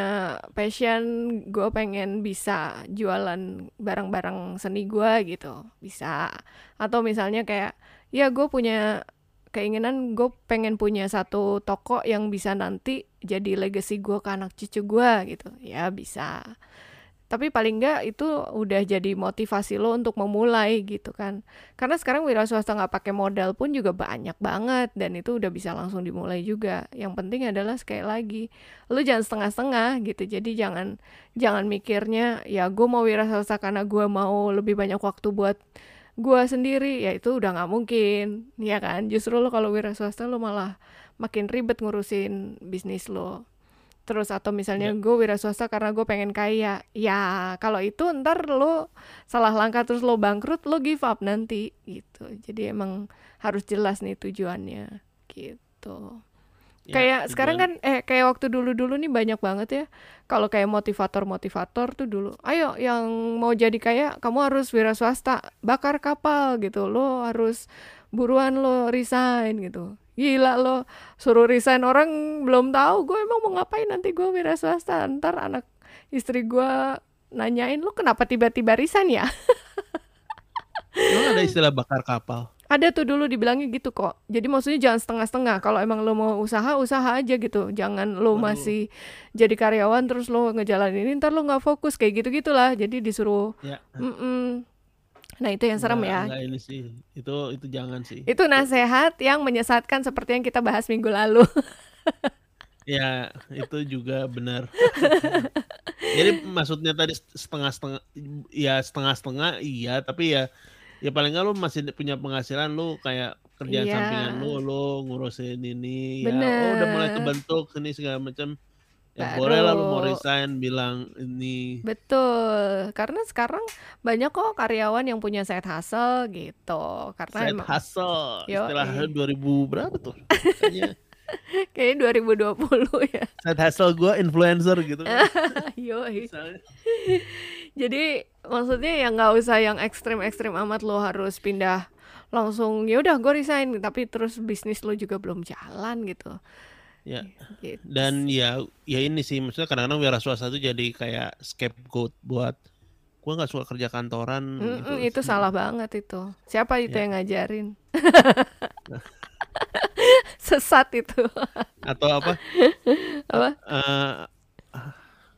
passion 0.53 1.03
gue 1.49 1.69
pengen 1.73 2.21
bisa 2.21 2.85
jualan 2.93 3.73
barang-barang 3.81 4.61
seni 4.61 4.85
gue 4.85 5.13
gitu 5.33 5.65
bisa 5.81 6.29
atau 6.77 7.01
misalnya 7.01 7.49
kayak 7.49 7.73
ya 8.13 8.29
gue 8.29 8.47
punya 8.53 9.01
keinginan 9.59 10.15
gue 10.15 10.31
pengen 10.47 10.79
punya 10.79 11.11
satu 11.11 11.59
toko 11.59 11.99
yang 12.07 12.31
bisa 12.31 12.55
nanti 12.55 13.11
jadi 13.19 13.59
legacy 13.59 13.99
gue 13.99 14.23
ke 14.23 14.31
anak 14.31 14.55
cucu 14.55 14.87
gue 14.87 15.11
gitu. 15.35 15.51
Ya 15.59 15.91
bisa. 15.91 16.47
Tapi 17.29 17.53
paling 17.53 17.77
enggak 17.77 18.09
itu 18.09 18.25
udah 18.57 18.81
jadi 18.89 19.13
motivasi 19.13 19.77
lo 19.77 19.93
untuk 19.93 20.17
memulai 20.17 20.81
gitu 20.81 21.13
kan. 21.13 21.45
Karena 21.77 22.01
sekarang 22.01 22.25
wira 22.25 22.49
swasta 22.49 22.73
nggak 22.73 22.89
pakai 22.89 23.13
modal 23.13 23.53
pun 23.53 23.69
juga 23.77 23.93
banyak 23.93 24.33
banget 24.41 24.89
dan 24.97 25.13
itu 25.13 25.37
udah 25.37 25.53
bisa 25.53 25.77
langsung 25.77 26.07
dimulai 26.07 26.41
juga. 26.41 26.89
Yang 26.97 27.13
penting 27.21 27.45
adalah 27.45 27.77
sekali 27.77 28.01
lagi 28.07 28.45
lo 28.89 29.05
jangan 29.05 29.27
setengah-setengah 29.27 29.91
gitu. 30.09 30.23
Jadi 30.25 30.57
jangan 30.57 30.97
jangan 31.37 31.69
mikirnya 31.69 32.47
ya 32.49 32.71
gue 32.73 32.87
mau 32.89 33.05
wira 33.05 33.29
swasta 33.29 33.61
karena 33.61 33.85
gue 33.85 34.09
mau 34.09 34.49
lebih 34.49 34.73
banyak 34.73 35.03
waktu 35.03 35.29
buat 35.29 35.61
gue 36.19 36.41
sendiri 36.51 37.07
ya 37.07 37.15
itu 37.15 37.39
udah 37.39 37.55
nggak 37.55 37.71
mungkin 37.71 38.51
ya 38.59 38.83
kan? 38.83 39.07
Justru 39.07 39.39
lo 39.39 39.55
kalau 39.55 39.71
wira 39.71 39.95
swasta 39.95 40.27
lo 40.27 40.43
malah 40.43 40.77
makin 41.23 41.47
ribet 41.47 41.79
ngurusin 41.79 42.59
bisnis 42.59 43.07
lo. 43.07 43.47
Terus 44.03 44.35
atau 44.35 44.51
misalnya 44.51 44.91
gue 44.91 45.15
wira 45.15 45.39
swasta 45.39 45.71
karena 45.71 45.95
gue 45.95 46.03
pengen 46.03 46.35
kaya 46.35 46.83
ya 46.91 47.21
kalau 47.63 47.79
itu 47.79 48.11
ntar 48.11 48.51
lo 48.51 48.91
salah 49.31 49.55
langkah 49.55 49.87
terus 49.87 50.03
lo 50.03 50.19
bangkrut 50.19 50.67
lo 50.67 50.83
give 50.83 51.07
up 51.07 51.23
nanti 51.23 51.71
gitu. 51.87 52.27
Jadi 52.43 52.75
emang 52.75 53.07
harus 53.39 53.63
jelas 53.63 54.03
nih 54.03 54.19
tujuannya 54.19 54.99
gitu 55.31 56.19
Ya, 56.89 56.95
kayak 56.97 57.21
sekarang 57.29 57.57
kan 57.61 57.71
eh 57.85 58.01
kayak 58.01 58.33
waktu 58.33 58.49
dulu-dulu 58.49 58.97
nih 58.97 59.13
banyak 59.13 59.37
banget 59.45 59.69
ya. 59.69 59.85
Kalau 60.25 60.49
kayak 60.49 60.73
motivator-motivator 60.73 61.93
tuh 61.93 62.09
dulu 62.09 62.33
ayo 62.49 62.81
yang 62.81 63.05
mau 63.37 63.53
jadi 63.53 63.77
kaya 63.77 64.17
kamu 64.25 64.49
harus 64.49 64.73
wira 64.73 64.97
swasta 64.97 65.45
bakar 65.61 66.01
kapal 66.01 66.57
gitu. 66.65 66.89
Lo 66.89 67.29
harus 67.29 67.69
buruan 68.09 68.57
lo 68.57 68.89
resign 68.89 69.61
gitu. 69.61 70.01
Gila 70.17 70.57
lo 70.57 70.89
suruh 71.21 71.45
resign 71.45 71.85
orang 71.85 72.43
belum 72.49 72.73
tahu 72.73 73.05
gue 73.05 73.19
emang 73.21 73.41
mau 73.45 73.53
ngapain 73.61 73.87
nanti 73.93 74.17
gue 74.17 74.29
wira 74.33 74.57
swasta. 74.57 75.05
Ntar 75.05 75.37
anak 75.37 75.69
istri 76.09 76.49
gue 76.49 76.97
nanyain 77.33 77.81
lo 77.81 77.93
kenapa 77.93 78.25
tiba-tiba 78.25 78.73
resign 78.73 79.13
ya 79.13 79.29
Emang 80.97 81.37
ada 81.37 81.43
istilah 81.45 81.69
bakar 81.69 82.01
kapal 82.01 82.49
ada 82.69 82.93
tuh 82.93 83.09
dulu 83.09 83.25
dibilangnya 83.25 83.67
gitu 83.73 83.91
kok. 83.97 84.21
Jadi 84.29 84.47
maksudnya 84.47 84.79
jangan 84.79 85.01
setengah-setengah. 85.01 85.57
Kalau 85.65 85.81
emang 85.81 86.05
lo 86.05 86.13
mau 86.13 86.37
usaha 86.37 86.77
usaha 86.77 87.17
aja 87.17 87.35
gitu. 87.41 87.73
Jangan 87.73 88.21
lo 88.21 88.37
masih 88.37 88.93
jadi 89.33 89.57
karyawan 89.57 90.05
terus 90.05 90.29
lo 90.29 90.53
ngejalanin. 90.53 91.09
Ini 91.09 91.13
ntar 91.17 91.33
lo 91.33 91.41
nggak 91.49 91.65
fokus. 91.65 91.97
Kayak 91.97 92.23
gitu 92.25 92.29
gitulah 92.45 92.77
jadi 92.77 93.01
disuruh 93.01 93.57
ya. 93.65 93.81
Nah 95.39 95.51
itu 95.55 95.65
yang 95.65 95.81
serem 95.81 96.05
nggak- 96.05 96.13
ya. 96.13 96.21
nggak 96.29 96.43
ini 96.45 96.59
sih. 96.61 96.81
Itu 97.17 97.57
itu 97.57 97.67
jangan 97.73 98.05
sih. 98.05 98.21
Itu 98.29 98.45
nasehat 98.45 99.17
yang 99.19 99.41
menyesatkan 99.41 100.05
seperti 100.05 100.37
yang 100.37 100.45
kita 100.45 100.61
bahas 100.61 100.85
minggu 100.93 101.09
lalu. 101.09 101.43
Ya, 102.89 103.29
itu 103.53 103.85
juga 103.85 104.25
benar. 104.25 104.65
Jadi 106.01 106.41
maksudnya 106.49 106.97
tadi 106.97 107.13
setengah-setengah, 107.37 108.01
ya 108.49 108.81
setengah-setengah, 108.81 109.61
iya. 109.61 110.01
Tapi 110.01 110.33
ya, 110.33 110.49
ya 110.99 111.11
paling 111.11 111.31
nggak 111.31 111.45
lu 111.45 111.55
masih 111.55 111.87
punya 111.91 112.15
penghasilan 112.15 112.71
lu 112.71 112.97
kayak 112.99 113.37
kerjaan 113.55 113.85
Iya. 113.85 113.95
sampingan 113.95 114.35
lu, 114.39 114.53
lu 114.59 114.85
ngurusin 115.05 115.59
ini, 115.59 116.23
ya. 116.23 116.31
Oh 116.31 116.71
udah 116.75 116.89
mulai 116.89 117.11
kebentuk 117.13 117.65
ini 117.75 117.91
segala 117.91 118.19
macam. 118.19 118.55
Ya 119.13 119.35
Baru. 119.35 119.51
boleh 119.51 119.59
lah 119.59 119.73
lu 119.75 119.85
mau 119.85 119.99
resign, 119.99 120.63
bilang 120.63 121.11
ini. 121.19 121.83
betul 121.83 122.95
karena 122.95 123.19
sekarang 123.27 123.67
banyak 123.99 124.31
kok 124.31 124.55
karyawan 124.55 125.03
yang 125.03 125.19
punya 125.19 125.43
side 125.43 125.67
hustle 125.67 126.31
gitu 126.31 126.87
karena 127.19 127.39
Side 127.43 127.51
emang 127.51 127.67
hustle, 127.67 128.47
Yoi. 128.47 128.63
istilahnya 128.71 129.05
2000 129.11 129.67
berapa 129.67 129.97
tuh? 129.99 130.15
Kayaknya 130.63 130.95
kayaknya 131.75 132.25
2020 132.25 133.11
ya 133.11 133.25
side 133.43 133.59
hustle 133.61 133.93
gua 133.93 134.17
influencer 134.17 134.79
gitu. 134.87 135.03
Yoi. 135.91 136.31
Jadi 137.79 138.27
maksudnya 138.43 138.93
ya 138.99 139.09
nggak 139.09 139.33
usah 139.39 139.57
yang 139.63 139.79
ekstrim-ekstrim 139.79 140.51
amat 140.67 140.83
lo 140.83 140.99
harus 140.99 141.39
pindah 141.39 141.87
langsung 142.29 142.85
ya 142.85 143.01
udah 143.01 143.17
gue 143.17 143.33
resign 143.39 143.79
tapi 143.79 144.05
terus 144.05 144.37
bisnis 144.37 144.83
lo 144.83 144.93
juga 144.93 145.17
belum 145.17 145.47
jalan 145.47 146.05
gitu. 146.05 146.37
Ya. 147.07 147.25
Gitu 147.63 147.81
dan 147.89 148.29
ya 148.29 148.61
ya 148.85 149.01
ini 149.01 149.25
sih 149.25 149.41
maksudnya 149.41 149.65
kadang-kadang 149.65 150.03
wira 150.03 150.19
swasta 150.21 150.51
itu 150.51 150.61
jadi 150.61 150.87
kayak 150.93 151.31
scapegoat 151.41 152.13
buat 152.21 152.59
gua 153.25 153.33
nggak 153.39 153.49
suka 153.49 153.65
kerja 153.65 153.89
kantoran 153.89 154.61
gitu. 154.61 154.93
itu 155.01 155.21
salah 155.23 155.49
banget 155.49 156.05
itu. 156.05 156.33
Siapa 156.45 156.81
itu 156.81 156.97
Ya. 156.97 157.01
yang 157.05 157.13
ngajarin? 157.17 157.67
Sesat 160.39 160.89
itu. 160.97 161.23
atau 161.83 162.09
apa 162.13 162.37
Apa? 163.33 163.49
ah, 163.65 164.29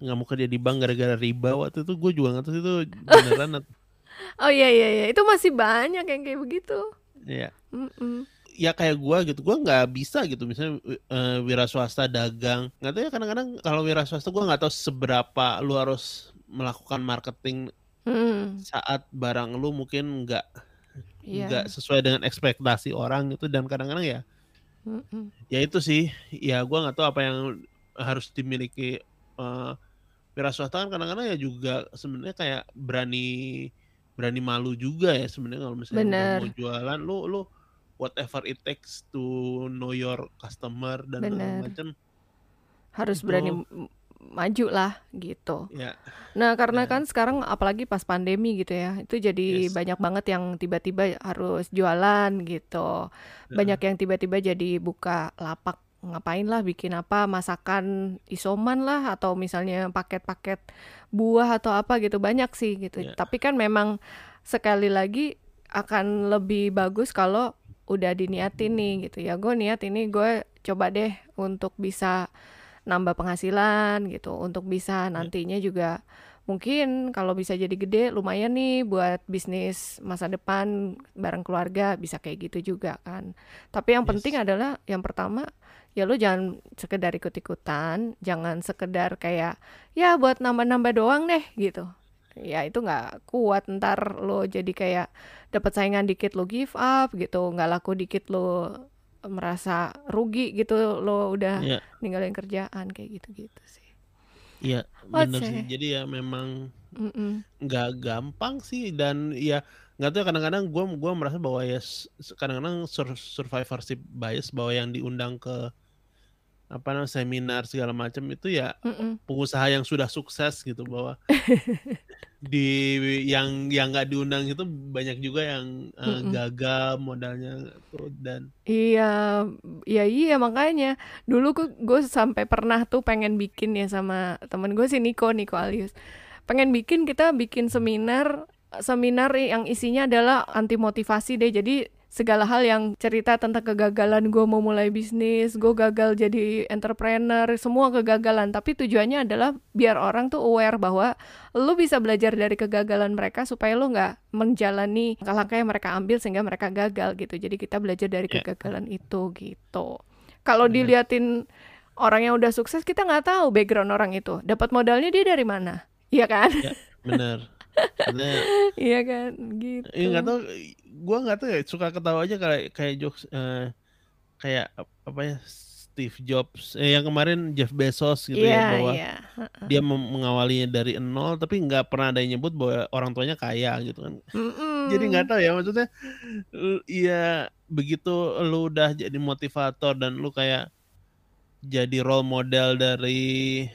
nggak 0.01 0.17
mau 0.17 0.27
kerja 0.29 0.47
di 0.49 0.59
bank 0.59 0.77
gara-gara 0.83 1.15
riba 1.17 1.51
waktu 1.61 1.85
itu 1.85 1.93
gue 1.95 2.11
juga 2.17 2.29
nggak 2.39 2.45
tahu 2.47 2.57
itu 2.61 2.73
beneran 3.05 3.51
Oh 4.43 4.51
iya 4.53 4.69
iya 4.69 4.89
iya, 4.97 5.05
itu 5.13 5.23
masih 5.25 5.51
banyak 5.55 6.05
yang 6.05 6.23
kayak 6.27 6.41
begitu. 6.41 6.79
ya 7.25 7.53
Mm-mm. 7.71 8.25
ya 8.57 8.73
kayak 8.73 8.97
gua 9.01 9.23
gitu 9.25 9.41
gua 9.41 9.57
nggak 9.61 9.85
bisa 9.93 10.25
gitu 10.25 10.45
misalnya 10.49 10.81
eh, 11.09 11.39
wira 11.45 11.65
swasta 11.69 12.09
dagang 12.09 12.73
nggak 12.81 12.93
tahu 12.93 13.03
ya 13.07 13.11
kadang-kadang 13.13 13.49
kalau 13.61 13.81
wira 13.85 14.03
swasta 14.09 14.29
gua 14.33 14.49
nggak 14.49 14.61
tahu 14.67 14.73
seberapa 14.73 15.47
lu 15.61 15.77
harus 15.77 16.33
melakukan 16.49 17.01
marketing 17.01 17.71
Mm, 18.09 18.65
saat 18.65 19.05
barang 19.13 19.53
lu 19.61 19.77
mungkin 19.77 20.25
nggak 20.25 20.45
Iya. 21.21 21.45
nggak 21.47 21.65
sesuai 21.69 22.01
dengan 22.01 22.23
ekspektasi 22.25 22.97
orang 22.97 23.37
gitu 23.37 23.45
dan 23.53 23.69
kadang-kadang 23.69 24.05
ya 24.05 24.21
Mm-mm. 24.89 25.29
ya 25.53 25.61
itu 25.61 25.79
sih 25.85 26.09
ya 26.33 26.65
gua 26.65 26.89
nggak 26.89 26.97
tahu 26.97 27.07
apa 27.13 27.21
yang 27.21 27.39
harus 27.95 28.33
dimiliki 28.33 28.97
eh 29.37 29.73
wira 30.41 30.51
swasta 30.57 30.89
kan 30.89 30.89
kadang-kadang 30.89 31.29
ya 31.29 31.37
juga 31.37 31.85
sebenarnya 31.93 32.33
kayak 32.33 32.63
berani 32.73 33.69
berani 34.17 34.41
malu 34.41 34.73
juga 34.73 35.13
ya 35.13 35.29
sebenarnya 35.29 35.69
kalau 35.69 35.77
misalnya 35.77 36.01
Bener. 36.09 36.41
mau 36.41 36.49
jualan 36.49 37.01
lu 37.01 37.19
lu 37.29 37.41
whatever 38.01 38.41
it 38.49 38.57
takes 38.65 39.05
to 39.13 39.21
know 39.69 39.93
your 39.93 40.17
customer 40.41 41.05
dan 41.05 41.29
macam 41.61 41.93
Harus 42.97 43.21
berani 43.21 43.53
maju 44.21 44.67
lah 44.69 44.93
gitu. 45.13 45.69
ya 45.73 45.93
Nah, 46.31 46.55
karena 46.55 46.87
Ya. 46.87 46.91
kan 46.95 47.03
sekarang 47.11 47.43
apalagi 47.43 47.91
pas 47.91 48.07
pandemi 48.07 48.55
gitu 48.63 48.71
ya, 48.71 49.03
itu 49.03 49.19
jadi 49.19 49.67
Yes. 49.67 49.75
banyak 49.75 49.99
banget 49.99 50.25
yang 50.31 50.55
tiba-tiba 50.63 51.19
harus 51.19 51.67
jualan 51.75 52.31
gitu. 52.47 53.11
Banyak 53.51 53.81
yang 53.83 53.97
tiba-tiba 53.99 54.39
jadi 54.39 54.79
buka 54.79 55.35
lapak 55.35 55.83
ngapain 56.01 56.49
lah 56.49 56.65
bikin 56.65 56.97
apa 56.97 57.29
masakan 57.29 58.17
isoman 58.33 58.89
lah 58.89 59.13
atau 59.13 59.37
misalnya 59.37 59.93
paket-paket 59.93 60.61
buah 61.13 61.61
atau 61.61 61.77
apa 61.77 62.01
gitu 62.01 62.17
banyak 62.17 62.49
sih 62.57 62.81
gitu. 62.81 63.05
Ya. 63.05 63.13
Tapi 63.13 63.37
kan 63.37 63.57
memang 63.57 64.01
sekali 64.41 64.89
lagi 64.89 65.37
akan 65.71 66.33
lebih 66.33 66.73
bagus 66.73 67.13
kalau 67.13 67.53
udah 67.87 68.15
diniatin 68.15 68.79
nih 68.79 68.95
gitu 69.11 69.19
ya 69.27 69.35
gue 69.35 69.51
niat 69.51 69.83
ini 69.83 70.07
gue 70.07 70.47
coba 70.63 70.95
deh 70.95 71.11
untuk 71.35 71.75
bisa 71.75 72.31
nambah 72.87 73.19
penghasilan 73.19 74.07
gitu 74.15 74.31
untuk 74.35 74.63
bisa 74.67 75.11
nantinya 75.11 75.59
juga 75.59 76.03
mungkin 76.47 77.11
kalau 77.15 77.35
bisa 77.35 77.55
jadi 77.55 77.71
gede 77.71 78.11
lumayan 78.15 78.55
nih 78.55 78.83
buat 78.87 79.23
bisnis 79.27 79.99
masa 80.03 80.27
depan 80.27 80.99
bareng 81.15 81.43
keluarga 81.43 81.95
bisa 81.99 82.19
kayak 82.23 82.51
gitu 82.51 82.75
juga 82.75 82.99
kan 83.03 83.35
tapi 83.75 83.95
yang 83.95 84.07
Yes. 84.07 84.11
penting 84.19 84.35
adalah 84.39 84.79
yang 84.87 85.03
pertama 85.03 85.47
ya 85.97 86.07
lu 86.07 86.15
jangan 86.15 86.59
sekedar 86.79 87.13
ikut-ikutan 87.19 88.15
jangan 88.23 88.63
sekedar 88.63 89.19
kayak 89.19 89.59
ya 89.99 90.15
buat 90.21 90.39
nambah-nambah 90.39 90.93
doang 90.95 91.27
deh 91.27 91.43
gitu 91.59 91.91
ya 92.39 92.63
itu 92.63 92.79
nggak 92.81 93.27
kuat 93.27 93.67
ntar 93.67 93.99
lo 94.23 94.47
jadi 94.47 94.71
kayak 94.71 95.09
dapat 95.51 95.73
saingan 95.75 96.07
dikit 96.07 96.39
lo 96.39 96.47
give 96.47 96.73
up 96.79 97.11
gitu 97.13 97.51
nggak 97.51 97.69
laku 97.69 97.99
dikit 97.99 98.31
lo 98.31 98.71
merasa 99.27 99.93
rugi 100.09 100.55
gitu 100.57 101.03
lo 101.03 101.35
udah 101.35 101.61
Iya. 101.61 101.79
ninggalin 102.01 102.33
kerjaan 102.33 102.89
kayak 102.95 103.21
gitu-gitu 103.21 103.63
sih 103.67 103.85
Iya, 104.61 104.85
Oke. 105.09 105.13
bener 105.13 105.41
sih. 105.41 105.61
Jadi 105.73 105.87
ya 105.97 106.03
memang 106.05 106.69
nggak 107.61 107.89
gampang 108.01 108.61
sih 108.61 108.93
dan 108.93 109.33
ya 109.37 109.65
nggak 110.01 110.11
tahu 110.17 110.25
kadang-kadang 110.25 110.65
gue 110.73 110.85
gua 110.97 111.13
merasa 111.13 111.37
bahwa 111.37 111.61
ya 111.61 111.77
kadang-kadang 112.41 112.89
sur- 112.89 113.21
survivorship 113.21 114.01
bias 114.01 114.49
bahwa 114.49 114.73
yang 114.73 114.89
diundang 114.97 115.37
ke 115.37 115.69
apa 116.71 116.95
namanya 116.95 117.11
seminar 117.11 117.67
segala 117.67 117.91
macam 117.91 118.23
itu 118.31 118.47
ya 118.47 118.79
Mm-mm. 118.87 119.19
pengusaha 119.27 119.67
yang 119.75 119.83
sudah 119.83 120.07
sukses 120.07 120.63
gitu 120.63 120.87
bahwa 120.87 121.19
di 122.41 122.97
yang 123.27 123.69
yang 123.69 123.91
nggak 123.91 124.07
diundang 124.09 124.47
itu 124.49 124.63
banyak 124.65 125.19
juga 125.19 125.45
yang 125.45 125.91
Mm-mm. 125.93 126.31
gagal 126.31 126.97
modalnya 127.03 127.75
tuh 127.91 128.09
dan 128.23 128.49
Iya, 128.65 129.45
ya 129.83 130.05
iya 130.07 130.39
makanya 130.39 130.95
dulu 131.27 131.75
gue 131.75 132.01
sampai 132.07 132.47
pernah 132.47 132.87
tuh 132.87 133.03
pengen 133.03 133.35
bikin 133.35 133.75
ya 133.75 133.91
sama 133.91 134.39
temen 134.47 134.73
gue 134.79 134.87
si 134.87 135.03
Niko 135.03 135.35
Niko 135.35 135.59
Alius 135.59 135.91
pengen 136.47 136.71
bikin 136.71 137.03
kita 137.03 137.35
bikin 137.35 137.67
seminar 137.67 138.47
seminar 138.79 139.35
yang 139.35 139.67
isinya 139.67 140.07
adalah 140.07 140.47
anti 140.47 140.79
motivasi 140.79 141.35
deh 141.35 141.51
jadi 141.51 141.77
segala 142.11 142.43
hal 142.43 142.67
yang 142.67 142.83
cerita 142.99 143.39
tentang 143.39 143.63
kegagalan 143.63 144.35
gue 144.35 144.43
mau 144.43 144.59
mulai 144.59 144.91
bisnis 144.91 145.55
gue 145.55 145.71
gagal 145.71 146.19
jadi 146.19 146.67
entrepreneur 146.67 147.47
semua 147.55 147.95
kegagalan 147.95 148.51
tapi 148.51 148.75
tujuannya 148.75 149.23
adalah 149.23 149.55
biar 149.79 149.95
orang 149.95 150.27
tuh 150.27 150.43
aware 150.43 150.75
bahwa 150.75 151.15
lu 151.55 151.79
bisa 151.79 152.03
belajar 152.03 152.35
dari 152.35 152.59
kegagalan 152.59 153.15
mereka 153.15 153.47
supaya 153.47 153.79
lu 153.79 153.95
nggak 153.95 154.19
menjalani 154.35 155.15
langkah-langkah 155.23 155.57
yang 155.63 155.71
mereka 155.71 155.89
ambil 155.95 156.17
sehingga 156.19 156.43
mereka 156.43 156.67
gagal 156.71 157.15
gitu. 157.15 157.35
Jadi 157.39 157.55
kita 157.59 157.79
belajar 157.79 158.11
dari 158.11 158.27
Ya. 158.27 158.43
kegagalan 158.43 158.91
itu 158.91 159.31
gitu. 159.39 160.03
Kalau 160.43 160.67
Benar. 160.67 160.75
diliatin 161.07 161.47
orang 161.95 162.27
yang 162.27 162.35
udah 162.35 162.51
sukses 162.51 162.83
kita 162.83 163.07
nggak 163.07 163.23
tahu 163.31 163.55
background 163.55 163.95
orang 163.95 164.19
itu. 164.19 164.43
Dapat 164.43 164.75
modalnya 164.75 165.15
dia 165.15 165.23
dari 165.23 165.47
mana? 165.47 165.87
Iya 166.11 166.27
kan? 166.27 166.51
ya 166.59 166.75
bener 167.07 167.47
Karena 167.47 167.60
Iya 168.77 169.01
kan? 169.05 169.31
Gitu. 169.59 169.89
Iya 169.93 170.07
nggak 170.11 170.25
tahu, 170.25 170.39
gue 170.83 171.19
nggak 171.25 171.39
tahu 171.39 171.49
ya 171.51 171.61
suka 171.65 171.87
ketawa 171.91 172.25
aja 172.25 172.37
kayak 172.37 172.63
kayak 172.73 172.95
jokes 172.99 173.23
eh, 173.31 173.71
kayak 174.39 174.67
ap- 174.75 174.99
apa 175.05 175.21
ya 175.23 175.37
Steve 175.91 176.17
Jobs 176.23 176.79
eh, 176.79 176.95
yang 176.97 177.05
kemarin 177.05 177.53
Jeff 177.53 177.75
Bezos 177.75 178.25
gitu 178.25 178.41
Iya, 178.41 178.57
ya 178.57 178.65
bahwa 178.73 178.93
iya. 178.95 179.13
dia 179.69 179.81
mengawalinya 179.83 180.69
dari 180.71 180.97
nol 180.97 181.37
tapi 181.37 181.61
nggak 181.61 181.91
pernah 181.93 182.15
ada 182.15 182.23
yang 182.23 182.39
nyebut 182.39 182.55
bahwa 182.57 182.87
orang 182.95 183.11
tuanya 183.13 183.37
kaya 183.37 183.75
gitu 183.85 184.07
kan. 184.07 184.15
Mm-mm. 184.33 184.89
Jadi 184.89 185.05
nggak 185.11 185.27
tahu 185.29 185.41
ya 185.43 185.51
maksudnya 185.53 185.87
l- 186.55 186.85
ya 186.89 187.25
begitu 187.69 188.15
lu 188.43 188.71
udah 188.73 188.95
jadi 188.97 189.19
motivator 189.19 189.93
dan 189.95 190.17
lu 190.17 190.31
kayak 190.31 190.71
jadi 191.61 192.01
role 192.01 192.25
model 192.25 192.81
dari 192.81 193.69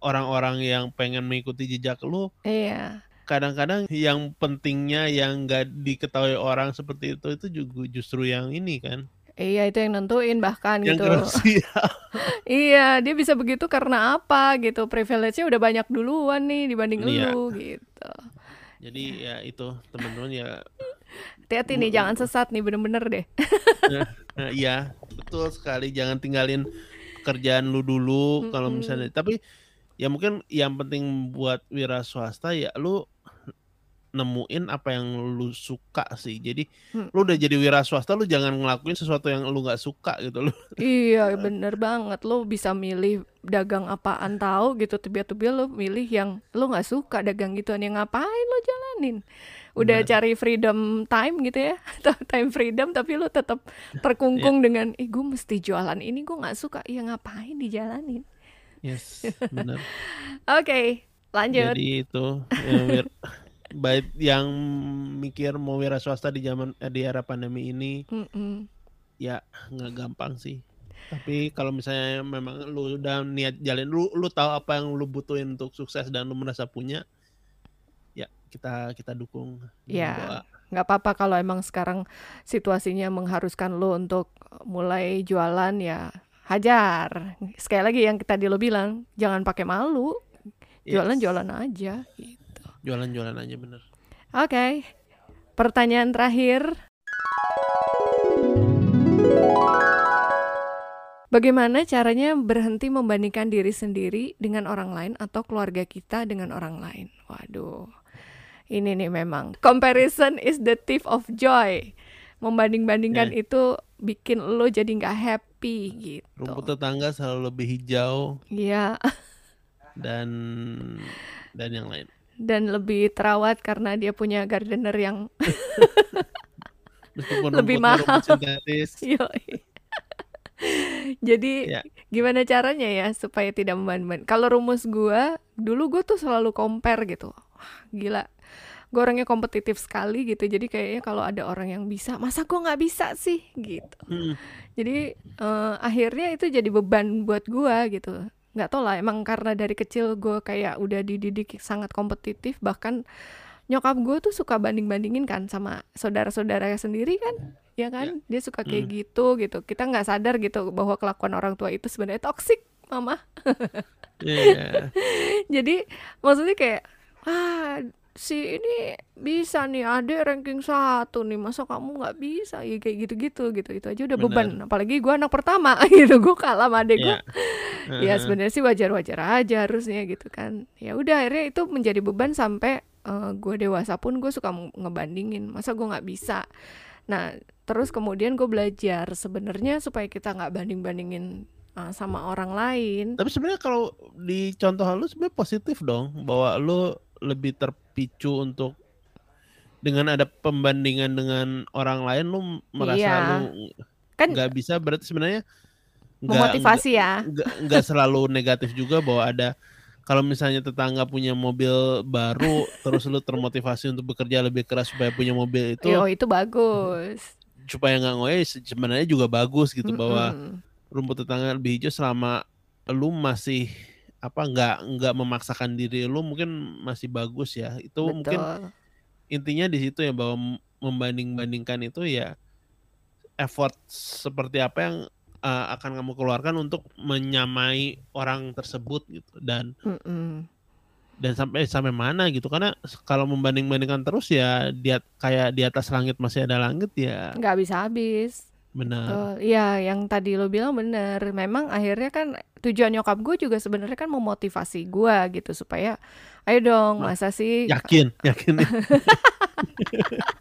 orang-orang 0.00 0.60
yang 0.60 0.84
pengen 0.92 1.24
mengikuti 1.24 1.64
jejak 1.64 2.00
lu 2.04 2.28
Iya. 2.44 3.00
Kadang-kadang 3.30 3.86
yang 3.86 4.34
pentingnya 4.42 5.06
yang 5.06 5.46
nggak 5.46 5.70
diketahui 5.86 6.34
orang 6.34 6.74
seperti 6.74 7.14
itu 7.14 7.26
itu 7.38 7.46
juga 7.62 7.86
justru 7.86 8.26
yang 8.26 8.50
ini 8.50 8.82
kan 8.82 9.06
Iya 9.40 9.72
itu 9.72 9.78
yang 9.80 9.96
nentuin 9.96 10.36
bahkan 10.44 10.84
yang 10.84 11.00
gitu. 11.00 11.06
Iya, 12.44 13.00
dia 13.00 13.14
bisa 13.16 13.32
begitu 13.38 13.64
karena 13.72 14.18
apa 14.18 14.58
gitu. 14.60 14.84
Privilege-nya 14.84 15.48
udah 15.48 15.60
banyak 15.62 15.86
duluan 15.88 16.44
nih 16.44 16.68
dibanding 16.68 17.00
Iya. 17.06 17.30
lu 17.32 17.48
gitu. 17.54 18.10
jadi 18.80 19.04
ya 19.20 19.34
itu 19.44 19.66
teman-teman 19.92 20.32
ya 20.32 20.48
Hati-hati 21.44 21.74
nih, 21.76 21.90
jangan 21.90 22.14
sesat 22.16 22.48
nih 22.54 22.62
bener-bener 22.62 23.02
deh. 23.10 23.24
nah, 24.38 24.50
iya 24.54 24.94
betul 25.18 25.50
sekali 25.50 25.90
jangan 25.90 26.22
tinggalin 26.22 26.62
pekerjaan 27.20 27.68
lu 27.68 27.82
dulu 27.84 28.48
kalau 28.54 28.70
Mm-mm. 28.72 28.80
misalnya 28.80 29.08
tapi 29.12 29.42
ya 30.00 30.08
mungkin 30.08 30.40
yang 30.48 30.78
penting 30.80 31.34
buat 31.34 31.60
wira 31.68 32.00
swasta 32.06 32.56
ya 32.56 32.72
lu 32.80 33.04
nemuin 34.10 34.68
apa 34.68 34.92
yang 34.92 35.06
lu 35.34 35.50
suka 35.50 36.04
sih 36.14 36.38
jadi 36.38 36.66
Hmm. 36.90 37.06
lu 37.10 37.22
udah 37.22 37.34
jadi 37.34 37.54
wira 37.54 37.80
swasta 37.80 38.14
lu 38.14 38.26
jangan 38.26 38.50
ngelakuin 38.54 38.94
sesuatu 38.94 39.30
yang 39.30 39.46
lu 39.46 39.62
nggak 39.62 39.78
suka 39.78 40.18
gitu 40.18 40.50
lu 40.50 40.52
Iya, 40.76 41.34
bener 41.36 41.74
banget. 41.74 42.26
Lo 42.26 42.42
bisa 42.42 42.74
milih 42.74 43.22
dagang 43.40 43.86
apaan 43.86 44.36
tahu 44.36 44.74
gitu. 44.76 44.98
Tiba-tiba 44.98 45.50
lo 45.50 45.64
milih 45.66 46.06
yang 46.06 46.30
lo 46.50 46.66
nggak 46.68 46.82
suka 46.84 47.22
dagang 47.22 47.54
gituan 47.54 47.80
yang 47.80 47.94
ngapain 47.94 48.26
lo 48.50 48.58
jalanin. 48.66 49.22
Udah 49.72 50.02
Benar. 50.02 50.10
cari 50.10 50.32
freedom 50.34 50.78
time 51.06 51.46
gitu 51.46 51.70
ya, 51.70 51.76
time 52.32 52.50
freedom 52.50 52.90
tapi 52.90 53.14
lo 53.14 53.30
tetap 53.30 53.62
terkungkung 53.96 54.58
dengan, 54.60 54.92
ih 54.98 55.06
gue 55.06 55.22
mesti 55.22 55.62
jualan 55.62 56.02
ini 56.02 56.26
gue 56.26 56.36
nggak 56.36 56.58
suka. 56.58 56.82
Ya 56.90 57.06
ngapain 57.06 57.54
dijalanin? 57.54 58.26
yes 58.80 59.28
benar 59.52 59.76
Oke, 60.58 61.04
lanjut. 61.30 61.76
Jadi 61.76 62.00
itu 62.02 62.26
ya, 62.88 63.04
baik 63.70 64.12
yang 64.18 64.46
mikir 65.18 65.54
mau 65.56 65.78
wira 65.78 66.02
swasta 66.02 66.28
di 66.28 66.42
zaman 66.42 66.74
eh, 66.78 66.90
di 66.90 67.06
era 67.06 67.22
pandemi 67.22 67.70
ini 67.70 68.02
Mm-mm. 68.10 68.66
ya 69.16 69.40
nggak 69.70 69.92
gampang 69.94 70.34
sih. 70.36 70.58
Tapi 71.10 71.50
kalau 71.50 71.74
misalnya 71.74 72.22
memang 72.22 72.70
lu 72.70 72.94
udah 72.94 73.26
niat 73.26 73.58
jalin 73.58 73.86
lu 73.86 74.06
lu 74.14 74.30
tahu 74.30 74.50
apa 74.54 74.78
yang 74.78 74.94
lu 74.94 75.06
butuhin 75.06 75.58
untuk 75.58 75.74
sukses 75.74 76.06
dan 76.10 76.30
lu 76.30 76.38
merasa 76.38 76.70
punya 76.70 77.02
ya 78.14 78.30
kita 78.50 78.94
kita 78.94 79.14
dukung 79.14 79.58
Ya. 79.86 80.42
nggak 80.70 80.86
apa-apa 80.86 81.18
kalau 81.18 81.34
emang 81.34 81.66
sekarang 81.66 82.06
situasinya 82.46 83.10
mengharuskan 83.10 83.74
lo 83.82 83.98
untuk 83.98 84.30
mulai 84.62 85.26
jualan 85.26 85.74
ya 85.82 86.14
hajar. 86.46 87.38
Sekali 87.54 87.82
lagi 87.86 88.00
yang 88.06 88.18
tadi 88.18 88.50
lo 88.50 88.58
bilang, 88.58 89.06
jangan 89.14 89.46
pakai 89.46 89.62
malu, 89.62 90.14
Yes. 90.82 90.96
jualan-jualan 90.96 91.48
aja. 91.50 92.02
Jualan-jualan 92.80 93.36
aja 93.36 93.56
bener. 93.60 93.82
Oke. 94.32 94.84
Pertanyaan 95.52 96.16
terakhir. 96.16 96.90
Bagaimana 101.30 101.86
caranya 101.86 102.34
berhenti 102.34 102.90
membandingkan 102.90 103.54
diri 103.54 103.70
sendiri 103.70 104.34
dengan 104.42 104.66
orang 104.66 104.90
lain 104.90 105.12
atau 105.22 105.46
keluarga 105.46 105.86
kita 105.86 106.26
dengan 106.26 106.50
orang 106.50 106.82
lain? 106.82 107.06
Waduh. 107.30 107.86
Ini 108.66 108.98
nih 108.98 109.10
memang 109.10 109.54
comparison 109.62 110.42
is 110.42 110.62
the 110.62 110.74
thief 110.74 111.06
of 111.06 111.26
joy. 111.30 111.94
Membanding-bandingkan 112.42 113.30
itu 113.30 113.78
bikin 114.00 114.40
lo 114.40 114.66
jadi 114.66 114.90
nggak 114.90 115.16
happy 115.20 115.78
gitu. 116.00 116.26
Rumput 116.40 116.74
tetangga 116.74 117.12
selalu 117.12 117.52
lebih 117.52 117.66
hijau 117.78 118.40
Iya, 118.48 118.96
dan 120.04 120.28
dan 121.52 121.70
yang 121.70 121.86
lain. 121.86 122.08
Dan 122.40 122.72
lebih 122.72 123.12
terawat 123.12 123.60
karena 123.60 124.00
dia 124.00 124.16
punya 124.16 124.48
gardener 124.48 124.96
yang 124.96 125.28
Meskipun 127.20 127.52
Lebih 127.52 127.76
mahal. 127.82 128.22
Jadi 131.24 131.72
Ya. 131.72 131.80
gimana 132.12 132.44
caranya 132.44 132.88
ya 132.88 133.08
supaya 133.16 133.48
tidak 133.50 133.76
membanding? 133.80 134.28
Kalau 134.28 134.52
rumus 134.52 134.84
gua, 134.84 135.40
dulu 135.56 135.98
gua 135.98 136.02
tuh 136.04 136.20
selalu 136.20 136.52
compare 136.52 137.04
gitu. 137.08 137.32
Wah, 137.32 137.72
gila. 137.92 138.24
Gue 138.90 139.00
orangnya 139.06 139.22
kompetitif 139.22 139.78
sekali 139.78 140.26
gitu. 140.26 140.50
Jadi 140.50 140.66
kayaknya 140.66 141.00
kalau 141.00 141.22
ada 141.22 141.46
orang 141.46 141.70
yang 141.70 141.84
bisa, 141.86 142.18
masa 142.18 142.42
gua 142.44 142.66
nggak 142.66 142.80
bisa 142.82 143.14
sih 143.16 143.40
gitu. 143.56 143.98
Hmm. 144.04 144.34
Jadi 144.74 145.14
eh, 145.16 145.74
akhirnya 145.80 146.34
itu 146.34 146.50
jadi 146.50 146.68
beban 146.68 147.24
buat 147.24 147.46
gua 147.48 147.86
gitu. 147.88 148.28
Nggak 148.50 148.68
tau 148.70 148.82
lah, 148.82 148.98
emang 148.98 149.22
karena 149.22 149.54
dari 149.54 149.78
kecil 149.78 150.18
gue 150.18 150.42
kayak 150.42 150.82
udah 150.82 151.00
dididik 151.06 151.58
sangat 151.62 151.94
kompetitif. 151.94 152.58
Bahkan 152.58 153.06
nyokap 153.70 153.96
gue 154.02 154.16
tuh 154.18 154.32
suka 154.34 154.58
banding-bandingin 154.58 155.22
kan 155.26 155.46
sama 155.46 155.86
saudara-saudaranya 155.94 156.78
sendiri 156.78 157.16
kan. 157.22 157.54
Ya 157.78 157.88
kan, 157.88 158.20
dia 158.28 158.40
suka 158.42 158.66
kayak 158.66 158.90
gitu 158.92 159.38
gitu. 159.40 159.62
Kita 159.64 159.88
nggak 159.88 160.04
sadar 160.04 160.36
gitu 160.42 160.68
bahwa 160.74 160.98
kelakuan 161.00 161.32
orang 161.32 161.54
tua 161.56 161.72
itu 161.72 161.88
sebenarnya 161.88 162.20
toksik, 162.20 162.60
mama. 162.92 163.16
Iya. 164.20 164.92
Jadi 165.54 165.88
maksudnya 166.20 166.52
kayak, 166.58 166.82
ah 167.24 167.80
si 168.20 168.60
ini 168.60 168.92
bisa 169.16 169.64
nih 169.64 169.80
adek 169.80 170.20
ranking 170.28 170.60
satu 170.60 171.24
nih 171.24 171.40
masa 171.40 171.64
kamu 171.64 171.96
nggak 172.04 172.16
bisa? 172.20 172.60
Ya 172.60 172.76
kayak 172.76 173.08
gitu-gitu 173.08 173.48
gitu. 173.56 173.70
Itu 173.72 173.86
aja 173.88 174.02
udah 174.04 174.18
Bener. 174.20 174.28
beban. 174.28 174.48
Apalagi 174.68 175.00
gue 175.00 175.12
anak 175.16 175.32
pertama 175.32 175.80
gitu. 175.88 176.20
Gue 176.20 176.36
kalah 176.36 176.68
sama 176.68 176.84
adek 176.84 176.98
gue 177.00 177.16
Iya. 177.90 178.12
ya 178.12 178.14
sebenarnya 178.20 178.52
sih 178.52 178.62
wajar-wajar 178.62 179.18
aja 179.40 179.64
harusnya 179.64 180.04
gitu 180.04 180.28
kan. 180.28 180.68
Ya 180.76 180.94
udah 181.00 181.24
akhirnya 181.24 181.48
itu 181.48 181.64
menjadi 181.64 182.04
beban 182.04 182.36
sampai 182.36 182.84
gue 183.40 183.54
dewasa 183.56 183.96
pun 183.96 184.20
gue 184.20 184.28
suka 184.28 184.52
ngebandingin. 184.76 185.48
Masa 185.48 185.72
gue 185.72 185.88
nggak 185.88 186.04
bisa? 186.04 186.44
Nah 187.08 187.32
terus 187.64 187.88
kemudian 187.88 188.36
gue 188.36 188.44
belajar 188.46 189.08
sebenarnya 189.16 189.80
supaya 189.80 190.06
kita 190.06 190.36
nggak 190.36 190.52
banding-bandingin 190.52 191.48
uh, 191.74 191.90
sama 191.90 192.28
orang 192.30 192.52
lain. 192.52 193.06
Tapi 193.16 193.30
sebenarnya 193.32 193.58
kalau 193.58 193.96
di 194.12 194.52
contoh 194.54 194.84
lu 194.92 195.08
sebenarnya 195.08 195.34
positif 195.34 195.80
dong 195.80 196.28
bahwa 196.28 196.60
lu 196.60 196.92
lebih 197.20 197.52
terpicu 198.00 198.40
untuk 198.40 198.72
dengan 199.84 200.12
ada 200.16 200.24
pembandingan 200.24 201.12
dengan 201.12 201.46
orang 201.76 202.04
lain 202.08 202.24
lu 202.32 202.40
merasa 202.72 202.96
Iya. 202.96 203.16
lu 203.28 203.68
kan 204.16 204.28
nggak 204.32 204.52
bisa 204.56 204.76
berarti 204.80 205.04
sebenarnya 205.08 205.40
nggak 206.20 206.32
memotivasi 206.36 206.90
ya 206.96 207.24
nggak 207.64 207.84
selalu 207.84 208.28
negatif 208.28 208.72
juga 208.76 209.00
bahwa 209.00 209.24
ada 209.24 209.48
kalau 210.04 210.20
misalnya 210.24 210.60
tetangga 210.64 211.04
punya 211.04 211.32
mobil 211.36 212.04
baru 212.04 212.68
terus 212.84 213.04
lu 213.08 213.20
termotivasi 213.20 213.92
untuk 213.92 214.16
bekerja 214.16 214.44
lebih 214.44 214.64
keras 214.64 214.92
supaya 214.92 215.08
punya 215.12 215.32
mobil 215.32 215.76
itu 215.76 215.88
Yo, 215.88 216.04
itu 216.08 216.24
bagus 216.28 217.36
supaya 217.64 217.96
nggak 218.00 218.16
ngoyo 218.16 218.40
sebenarnya 218.64 219.06
juga 219.08 219.28
bagus 219.28 219.72
gitu 219.72 219.92
bahwa 219.96 220.32
Mm-mm. 220.36 220.60
rumput 220.92 221.24
tetangga 221.24 221.56
lebih 221.56 221.80
hijau 221.80 221.92
selama 221.92 222.44
lu 222.88 223.08
masih 223.12 223.72
apa 224.20 224.40
nggak 224.44 224.76
nggak 224.84 225.14
memaksakan 225.16 225.80
diri 225.80 226.04
lu 226.04 226.20
mungkin 226.20 226.48
masih 226.84 227.08
bagus 227.08 227.56
ya. 227.56 227.80
Itu 227.80 228.12
mungkin 228.12 228.36
betul. 228.36 228.68
intinya 229.32 229.66
di 229.66 229.78
situ 229.80 230.04
ya 230.04 230.12
bahwa 230.12 230.60
membanding-bandingkan 230.80 231.80
itu 231.88 232.04
ya 232.04 232.36
effort 233.40 233.76
seperti 233.88 234.60
apa 234.60 234.78
yang 234.84 234.96
uh, 235.40 235.66
akan 235.76 235.96
kamu 235.96 236.12
keluarkan 236.12 236.54
untuk 236.60 236.84
menyamai 237.00 238.00
orang 238.12 238.52
tersebut 238.52 239.08
gitu. 239.08 239.40
Dan 239.40 239.72
Mm-mm. 239.80 240.44
dan 241.20 241.32
sampai 241.36 241.64
sampai 241.64 241.92
mana 241.92 242.28
gitu. 242.28 242.52
Karena 242.52 242.76
kalau 243.08 243.24
membanding-bandingkan 243.24 244.04
terus 244.04 244.28
ya 244.28 244.68
dia 244.68 245.00
kayak 245.16 245.56
di 245.56 245.64
atas 245.64 245.88
langit 245.88 246.20
masih 246.20 246.44
ada 246.44 246.60
langit 246.60 246.92
ya 246.96 247.32
nggak 247.36 247.56
bisa 247.56 247.88
habis 247.88 248.49
benar. 248.70 249.36
Iya, 249.42 249.82
yang 249.82 250.06
tadi 250.06 250.38
lo 250.38 250.46
bilang 250.46 250.76
bener. 250.78 251.18
Memang 251.34 251.68
akhirnya 251.70 252.10
kan 252.14 252.38
tujuan 252.60 252.92
nyokap 252.94 253.18
gue 253.24 253.48
juga 253.48 253.56
sebenarnya 253.56 253.96
kan 253.96 254.10
memotivasi 254.12 254.86
gue 254.86 255.16
gitu 255.40 255.50
supaya, 255.56 255.96
ayo 256.44 256.58
dong, 256.60 257.02
masa 257.02 257.32
sih? 257.32 257.66
yakin 257.66 258.12
yakin 258.22 258.60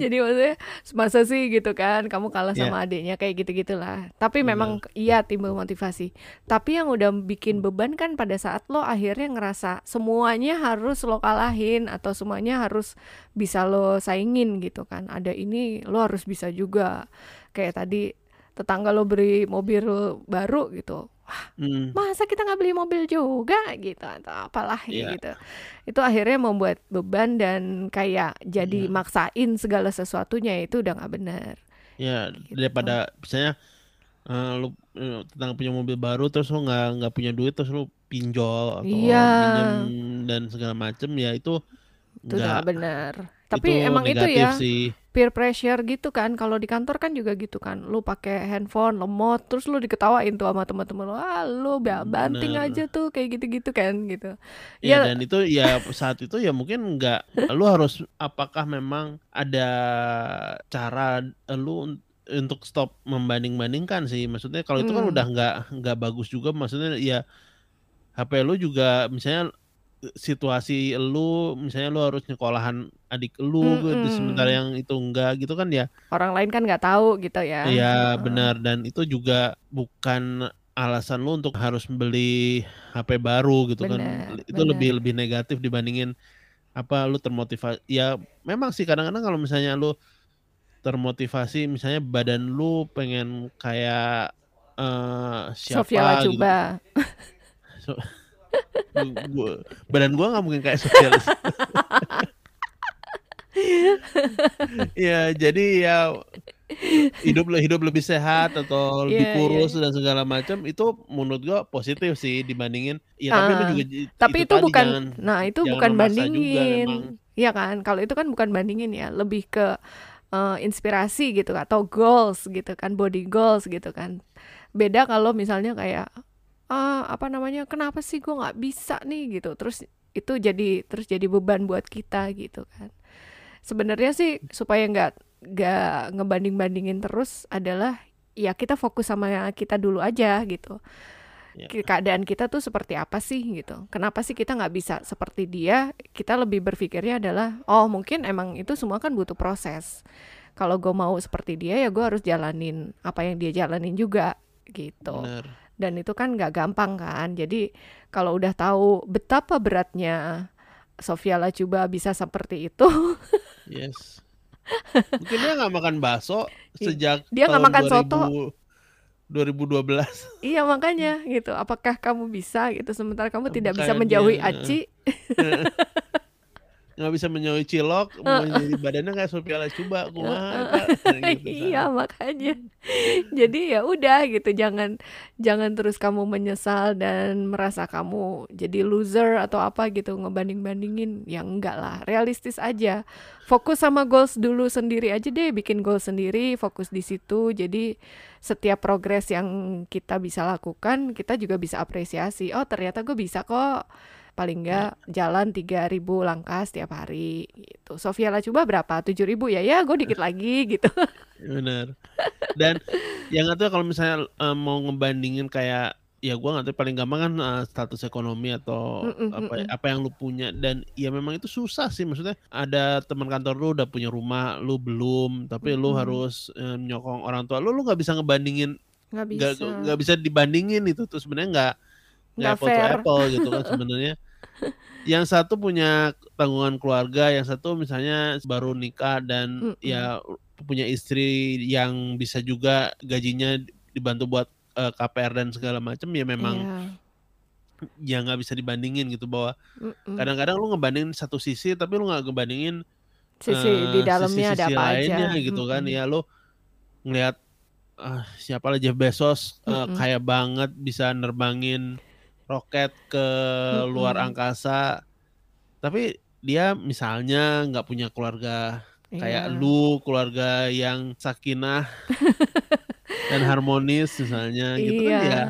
Jadi 0.00 0.16
maksudnya 0.18 0.54
masa 0.96 1.20
sih 1.28 1.52
gitu 1.52 1.76
kan, 1.76 2.08
kamu 2.08 2.32
kalah 2.32 2.56
ya 2.56 2.66
sama 2.66 2.88
adiknya 2.88 3.20
kayak 3.20 3.44
gitu-gitulah. 3.44 4.08
Tapi 4.16 4.40
benar 4.40 4.48
memang 4.56 4.70
iya 4.96 5.20
timbul 5.20 5.52
motivasi. 5.52 6.16
Tapi 6.48 6.80
yang 6.80 6.88
udah 6.88 7.12
bikin 7.12 7.60
beban 7.60 7.94
kan 7.94 8.16
pada 8.16 8.34
saat 8.40 8.64
lo 8.72 8.80
akhirnya 8.80 9.28
ngerasa 9.36 9.84
semuanya 9.84 10.56
harus 10.56 11.04
lo 11.04 11.20
kalahin 11.20 11.92
atau 11.92 12.16
semuanya 12.16 12.64
harus 12.64 12.96
bisa 13.36 13.68
lo 13.68 14.00
saingin 14.00 14.58
gitu 14.64 14.88
kan. 14.88 15.12
Ada 15.12 15.36
ini 15.36 15.84
lo 15.84 16.00
harus 16.00 16.24
bisa 16.24 16.48
juga. 16.48 17.04
Kayak 17.52 17.84
tadi 17.84 18.16
tetangga 18.56 18.96
lo 18.96 19.04
beri 19.04 19.44
mobil 19.44 19.84
baru 20.24 20.72
gitu. 20.72 21.11
Hmm, 21.56 21.92
Masa 21.94 22.24
kita 22.24 22.44
nggak 22.44 22.58
beli 22.60 22.72
mobil 22.72 23.02
juga? 23.08 23.58
Gitu 23.76 24.02
atau 24.02 24.48
apalah 24.48 24.80
kayak 24.84 24.92
iya. 24.92 25.08
gitu. 25.16 25.32
Itu 25.88 26.00
akhirnya 26.00 26.38
membuat 26.38 26.78
beban 26.88 27.40
dan 27.40 27.88
kayak 27.88 28.38
jadi 28.44 28.86
iya. 28.86 28.92
maksain 28.92 29.50
segala 29.56 29.88
sesuatunya 29.90 30.64
itu 30.64 30.80
udah 30.80 30.92
nggak 30.98 31.12
benar. 31.12 31.54
Ya 32.00 32.32
gitu. 32.32 32.56
daripada 32.56 33.12
misalnya 33.20 33.52
eh, 34.28 34.52
lu 34.58 34.68
eh, 34.96 35.20
tentang 35.34 35.52
punya 35.58 35.72
mobil 35.74 35.96
baru 35.98 36.26
terus 36.32 36.48
lu 36.50 36.64
nggak 36.64 36.86
nggak 37.02 37.12
punya 37.14 37.32
duit 37.34 37.52
terus 37.54 37.70
lu 37.72 37.88
pinjol 38.12 38.84
atau 38.84 38.86
Iya, 38.86 39.24
pinjam 39.24 39.70
dan 40.28 40.40
segala 40.52 40.74
macem 40.76 41.10
ya 41.16 41.32
itu 41.32 41.62
itu 42.22 42.36
udah 42.36 42.60
nggak 42.62 42.76
nggak 42.76 43.26
benar. 43.52 43.60
itu 43.60 43.70
Tapi 43.70 43.82
emang 43.88 44.04
itu 44.12 44.24
ya 44.28 44.48
sih 44.58 44.76
peer 45.12 45.28
pressure 45.36 45.80
gitu 45.84 46.08
kan. 46.14 46.30
Kalau 46.40 46.56
di 46.62 46.66
kantor 46.70 46.96
kan 47.02 47.12
juga 47.18 47.32
gitu 47.36 47.58
kan. 47.60 47.84
Lu 47.92 48.00
pakai 48.00 48.48
handphone 48.50 48.96
lemot, 49.02 49.40
terus 49.48 49.64
lu 49.70 49.76
diketawain 49.84 50.34
tuh 50.40 50.46
sama 50.50 50.64
teman-teman 50.68 51.04
lu. 51.10 51.14
Ah, 51.16 51.44
lu 51.48 51.68
ba- 51.84 52.06
banting 52.08 52.54
bener 52.54 52.62
aja 52.64 52.88
tuh 52.88 53.12
kayak 53.14 53.28
gitu-gitu 53.38 53.70
kan 53.76 53.94
gitu. 54.12 54.26
ya 54.82 54.98
Ya, 54.98 54.98
dan 54.98 55.22
itu 55.22 55.46
ya 55.46 55.78
saat 55.94 56.18
itu 56.24 56.36
ya 56.42 56.50
mungkin 56.50 56.98
nggak 56.98 57.18
lu 57.54 57.64
harus 57.70 58.02
apakah 58.18 58.64
memang 58.66 59.22
ada 59.30 59.66
cara 60.72 61.22
lu 61.54 61.72
un- 61.90 62.02
untuk 62.32 62.62
stop 62.64 62.96
membanding-bandingkan 63.04 64.06
sih 64.06 64.30
maksudnya 64.30 64.62
kalau 64.62 64.80
itu 64.82 64.94
kan 64.94 65.02
hmm, 65.02 65.10
udah 65.10 65.24
nggak 65.32 65.52
nggak 65.82 65.96
bagus 65.98 66.30
juga 66.30 66.54
maksudnya 66.54 66.94
ya 66.98 67.26
HP 68.16 68.32
lu 68.46 68.54
juga 68.60 69.08
misalnya 69.12 69.52
situasi 70.18 70.98
lu 70.98 71.54
misalnya 71.54 71.94
lu 71.94 72.02
harus 72.02 72.26
nyekolahan 72.26 72.90
adik 73.06 73.38
lu 73.38 73.62
gitu, 73.86 74.06
sementara 74.10 74.50
yang 74.50 74.74
itu 74.74 74.90
enggak 74.98 75.38
gitu 75.38 75.54
kan 75.54 75.70
ya 75.70 75.86
Orang 76.10 76.34
lain 76.34 76.50
kan 76.50 76.66
nggak 76.66 76.82
tahu 76.82 77.22
gitu 77.22 77.38
ya. 77.38 77.70
ya 77.70 78.18
Heeh. 78.18 78.18
benar 78.18 78.58
dan 78.58 78.82
itu 78.82 79.06
juga 79.06 79.54
bukan 79.70 80.50
alasan 80.74 81.22
lu 81.22 81.38
untuk 81.38 81.54
harus 81.54 81.86
beli 81.86 82.66
HP 82.96 83.20
baru 83.22 83.70
gitu 83.70 83.86
kan 83.86 84.00
Benar, 84.00 84.42
itu 84.42 84.62
lebih 84.66 84.88
benar. 84.90 84.96
lebih 84.98 85.12
negatif 85.14 85.56
dibandingin 85.62 86.18
apa 86.72 87.04
lu 87.06 87.20
termotivasi 87.20 87.84
ya 87.86 88.16
memang 88.42 88.72
sih 88.72 88.88
kadang-kadang 88.88 89.20
kalau 89.22 89.36
misalnya 89.38 89.76
lu 89.76 89.92
termotivasi 90.82 91.70
misalnya 91.70 92.02
badan 92.02 92.50
lu 92.50 92.88
pengen 92.90 93.52
kayak 93.60 94.34
Sofia 95.54 95.54
siapa 95.54 96.26
gitu 96.26 96.40
Lacuba. 96.42 96.56
So, 97.82 97.98
gua, 99.34 99.50
badan 99.88 100.12
gua 100.16 100.26
nggak 100.36 100.44
mungkin 100.44 100.62
kayak 100.64 100.80
sosialis 100.84 101.32
ya 104.96 105.32
jadi 105.36 105.60
ya 105.84 105.96
hidup 107.26 107.46
hidup 107.64 107.80
lebih 107.84 108.02
sehat 108.04 108.56
atau 108.56 109.04
lebih 109.08 109.26
Iya, 109.26 109.28
iya. 109.46 109.60
kurus 109.60 109.76
dan 109.76 109.92
segala 109.92 110.22
macam 110.24 110.64
itu 110.70 110.82
menurut 111.08 111.42
gua 111.44 111.58
positif 111.68 112.10
sih 112.22 112.42
dibandingin 112.48 112.96
ya 113.20 113.30
tapi 113.36 113.50
lu 113.58 113.62
Ah, 113.62 113.70
juga 113.70 113.82
tapi 114.20 114.36
itu 114.36 114.44
itu 114.44 114.54
tadi 114.54 114.66
bukan, 114.66 114.86
jangan 114.86 115.04
nah 115.18 115.38
itu 115.48 115.60
jangan 115.64 115.72
bukan 115.72 115.92
bandingin, 116.00 116.88
Iya 117.32 117.48
kan? 117.56 117.80
Kalau 117.86 118.00
itu 118.04 118.12
kan 118.12 118.28
bukan 118.28 118.52
bandingin 118.52 118.92
ya, 118.92 119.08
lebih 119.08 119.48
ke 119.48 119.80
eh, 120.34 120.56
inspirasi 120.66 121.22
gitu 121.38 121.52
atau 121.56 121.80
goals 121.88 122.44
gitu 122.50 122.72
kan, 122.76 122.92
body 123.00 123.24
goals 123.28 123.64
gitu 123.68 123.90
kan. 123.98 124.20
Beda 124.76 125.06
kalau 125.10 125.32
misalnya 125.36 125.72
kayak 125.76 126.08
ah 126.72 127.04
apa 127.14 127.28
namanya, 127.28 127.68
kenapa 127.68 128.00
sih 128.00 128.18
gue 128.24 128.32
nggak 128.32 128.56
bisa 128.56 128.96
nih 129.04 129.40
gitu, 129.40 129.52
terus 129.60 129.84
itu 130.16 130.32
jadi 130.40 130.84
terus 130.88 131.04
jadi 131.08 131.26
beban 131.28 131.68
buat 131.68 131.84
kita 131.84 132.32
gitu 132.36 132.64
kan. 132.72 132.88
Sebenarnya 133.62 134.10
sih 134.16 134.30
supaya 134.50 134.84
nggak 134.88 135.12
nggak 135.52 136.16
ngebanding-bandingin 136.16 136.98
terus 137.04 137.44
adalah 137.52 138.00
ya 138.32 138.56
kita 138.56 138.74
fokus 138.80 139.10
sama 139.12 139.28
kita 139.52 139.76
dulu 139.76 140.00
aja 140.00 140.40
gitu 140.48 140.80
ke- 141.68 141.84
keadaan 141.84 142.24
kita 142.24 142.48
tuh 142.48 142.60
seperti 142.64 142.96
apa 142.96 143.20
sih 143.20 143.42
gitu. 143.60 143.84
Kenapa 143.92 144.24
sih 144.24 144.32
kita 144.32 144.56
nggak 144.56 144.72
bisa 144.72 144.94
seperti 145.04 145.44
dia? 145.48 145.92
Kita 146.16 146.36
lebih 146.40 146.64
berpikirnya 146.64 147.20
adalah, 147.20 147.60
oh 147.68 147.86
mungkin 147.92 148.24
emang 148.24 148.56
itu 148.56 148.72
semua 148.78 148.98
kan 149.02 149.12
butuh 149.12 149.36
proses. 149.36 150.00
Kalau 150.56 150.76
gue 150.80 150.92
mau 150.92 151.16
seperti 151.20 151.56
dia 151.56 151.80
ya 151.80 151.88
gue 151.88 152.04
harus 152.04 152.20
jalanin 152.24 152.92
apa 153.04 153.24
yang 153.24 153.36
dia 153.40 153.52
jalanin 153.64 153.96
juga 153.96 154.36
gitu. 154.68 155.24
benar 155.24 155.61
Dan 155.82 155.98
itu 155.98 156.14
kan 156.14 156.38
nggak 156.38 156.54
gampang 156.54 156.94
kan. 156.94 157.34
Jadi 157.34 157.74
kalau 158.14 158.38
udah 158.38 158.54
tahu 158.54 159.02
betapa 159.10 159.58
beratnya 159.58 160.46
Sofia 161.02 161.34
Lacuba 161.42 161.90
bisa 161.90 162.14
seperti 162.14 162.70
itu, 162.70 162.86
yes 163.66 164.22
mungkin 165.18 165.38
dia 165.42 165.52
nggak 165.58 165.72
makan 165.72 165.96
bakso 165.98 166.46
sejak 166.82 167.26
dia 167.28 167.50
nggak 167.50 167.64
makan 167.66 167.84
soto. 167.90 168.22
2000 168.30 168.62
2012 169.32 170.44
Iya 170.44 170.60
makanya 170.68 171.24
gitu. 171.24 171.56
Apakah 171.56 171.96
kamu 171.96 172.28
bisa 172.28 172.68
gitu 172.68 172.92
sementara 172.92 173.32
kamu 173.32 173.48
tidak 173.48 173.72
bisa 173.80 173.96
makanya 173.96 174.00
menjauhi 174.04 174.36
Aci? 174.52 174.84
nggak 176.92 177.12
bisa 177.12 177.26
menjauhi 177.32 177.64
cilok 177.64 178.20
mau 178.20 178.44
jadi 178.44 178.76
badannya 178.76 179.12
kayak 179.16 179.30
Sophia 179.32 179.58
kumaha 180.12 180.68
Kak? 180.68 180.88
Nah, 181.08 181.32
gitu 181.32 181.48
Iya 181.72 181.88
kan 181.88 181.96
makanya. 181.96 182.54
Jadi 183.32 183.60
ya 183.72 183.80
udah 183.86 184.20
gitu 184.28 184.50
jangan 184.52 185.00
jangan 185.40 185.72
terus 185.72 185.96
kamu 185.96 186.28
menyesal 186.28 186.92
dan 186.98 187.48
merasa 187.48 187.88
kamu 187.88 188.50
jadi 188.52 188.84
loser 188.84 189.40
atau 189.40 189.62
apa 189.62 189.88
gitu 189.88 190.18
ngebanding-bandingin. 190.20 191.24
Ya 191.24 191.40
enggak 191.40 191.76
lah, 191.80 191.96
realistis 192.04 192.60
aja. 192.60 193.08
Fokus 193.48 193.80
sama 193.80 194.04
goals 194.04 194.36
dulu 194.36 194.68
sendiri 194.68 195.10
aja 195.12 195.28
deh, 195.28 195.50
bikin 195.50 195.80
goal 195.80 195.98
sendiri, 195.98 196.54
fokus 196.60 196.92
di 196.92 197.00
situ. 197.00 197.56
Jadi 197.56 197.96
setiap 198.42 198.84
progres 198.84 199.30
yang 199.30 199.46
kita 199.86 200.18
bisa 200.18 200.44
lakukan, 200.44 201.14
kita 201.16 201.38
juga 201.40 201.56
bisa 201.56 201.80
apresiasi. 201.80 202.50
Oh, 202.52 202.66
ternyata 202.66 203.00
gue 203.06 203.16
bisa 203.16 203.46
kok 203.46 203.86
paling 204.32 204.64
enggak 204.64 204.96
jalan 205.08 205.52
3000 205.52 206.00
langkah 206.24 206.62
setiap 206.64 206.90
hari 206.96 207.46
gitu. 207.54 208.00
Sofia 208.00 208.32
Lacuba 208.32 208.64
berapa? 208.64 209.04
7000 209.04 209.52
ya? 209.52 209.60
Ya, 209.62 209.76
gue 209.84 209.96
dikit 210.00 210.18
lagi 210.24 210.66
gitu. 210.78 210.88
Bener. 211.40 211.96
Dan 212.54 212.78
yang 213.32 213.48
itu 213.52 213.64
kalau 213.72 213.84
misalnya 213.86 214.28
uh, 214.38 214.56
mau 214.56 214.78
ngebandingin 214.84 215.48
kayak 215.50 215.96
ya 216.22 216.38
gue 216.38 216.50
nggak 216.54 216.70
tahu 216.70 216.76
paling 216.78 216.94
gampang 216.94 217.20
kan 217.26 217.32
uh, 217.42 217.62
status 217.66 218.06
ekonomi 218.06 218.54
atau 218.54 219.10
Mm-mm, 219.10 219.30
apa 219.34 219.54
mm-mm. 219.58 219.66
apa 219.66 219.84
yang 219.90 220.06
lu 220.06 220.10
punya 220.14 220.54
dan 220.54 220.86
ya 220.94 221.10
memang 221.10 221.34
itu 221.34 221.50
susah 221.50 221.90
sih 221.90 222.06
maksudnya 222.06 222.38
ada 222.46 223.02
teman 223.02 223.26
kantor 223.26 223.54
lu 223.58 223.68
udah 223.74 223.90
punya 223.90 224.06
rumah 224.06 224.62
lu 224.62 224.78
belum 224.78 225.50
tapi 225.50 225.74
lu 225.74 225.90
Mm-mm. 225.90 225.98
harus 225.98 226.46
uh, 226.54 226.78
nyokong 226.78 227.26
orang 227.26 227.42
tua 227.50 227.58
lu 227.58 227.74
lu 227.74 227.82
nggak 227.82 227.98
bisa 227.98 228.14
ngebandingin 228.14 228.78
Nggak 229.12 229.26
bisa. 229.28 229.50
nggak 229.50 229.52
nggak 229.82 229.98
bisa 229.98 230.14
dibandingin 230.16 230.82
itu 230.86 231.04
tuh 231.10 231.18
sebenarnya 231.18 231.50
nggak 231.52 231.74
nggak 232.32 232.38
Nggak 232.38 232.54
apple 232.54 232.66
to 232.66 232.72
fair. 232.72 232.92
apple 232.96 233.22
gitu 233.30 233.48
kan 233.48 233.62
sebenarnya 233.72 234.14
yang 235.02 235.24
satu 235.24 235.54
punya 235.54 236.14
tanggungan 236.34 236.78
keluarga 236.78 237.28
yang 237.28 237.42
satu 237.42 237.74
misalnya 237.74 238.38
baru 238.42 238.72
nikah 238.72 239.18
dan 239.18 239.74
Mm-mm. 239.74 239.82
ya 239.82 240.22
punya 240.62 240.86
istri 240.86 241.58
yang 241.60 242.14
bisa 242.14 242.38
juga 242.38 242.94
gajinya 242.98 243.58
dibantu 243.90 244.30
buat 244.30 244.46
eh, 244.72 244.92
KPR 244.92 245.32
dan 245.34 245.48
segala 245.50 245.78
macam 245.78 246.06
ya 246.08 246.22
memang 246.22 246.56
Iya. 246.56 246.78
ya 247.98 248.22
nggak 248.22 248.38
bisa 248.38 248.54
dibandingin 248.54 249.10
gitu 249.10 249.26
bahwa 249.26 249.58
kadang-kadang 250.06 250.54
lu 250.54 250.70
ngebandingin 250.70 251.10
satu 251.10 251.36
sisi 251.36 251.74
tapi 251.74 251.98
lu 251.98 252.06
nggak 252.06 252.22
ngebandingin 252.22 252.86
Sisi 253.42 253.66
eh, 253.66 253.90
di 253.90 254.00
dalamnya 254.06 254.54
ada 254.54 254.70
sisi-sisi 254.70 254.70
apa 254.70 254.82
aja. 254.86 254.94
lainnya 254.94 255.28
gitu 255.42 255.62
kan 255.66 255.82
Mm-mm. 255.82 255.96
ya 255.98 256.06
lu 256.06 256.22
ngelihat 257.02 257.34
ah, 257.98 258.22
siapa 258.38 258.70
lah 258.70 258.78
Jeff 258.78 258.94
Bezos 258.94 259.58
Mm-mm. 259.66 259.98
kaya 259.98 260.22
banget 260.22 260.70
bisa 260.72 261.10
nerbangin 261.10 261.98
roket 262.52 262.92
ke 263.08 263.26
luar 263.86 264.14
Mm-mm. 264.14 264.26
angkasa 264.28 265.00
tapi 265.78 266.14
dia 266.38 266.72
misalnya 266.72 267.64
nggak 267.64 267.86
punya 267.86 268.06
keluarga 268.08 268.82
kayak 269.08 269.44
Iya. 269.46 269.52
lu 269.52 270.00
keluarga 270.00 270.66
yang 270.66 271.12
sakinah 271.16 271.84
dan 273.30 273.40
harmonis 273.42 274.12
misalnya 274.16 274.76
gitu 274.76 275.02
Iya. 275.04 275.18
kan 275.18 275.24
ya 275.24 275.44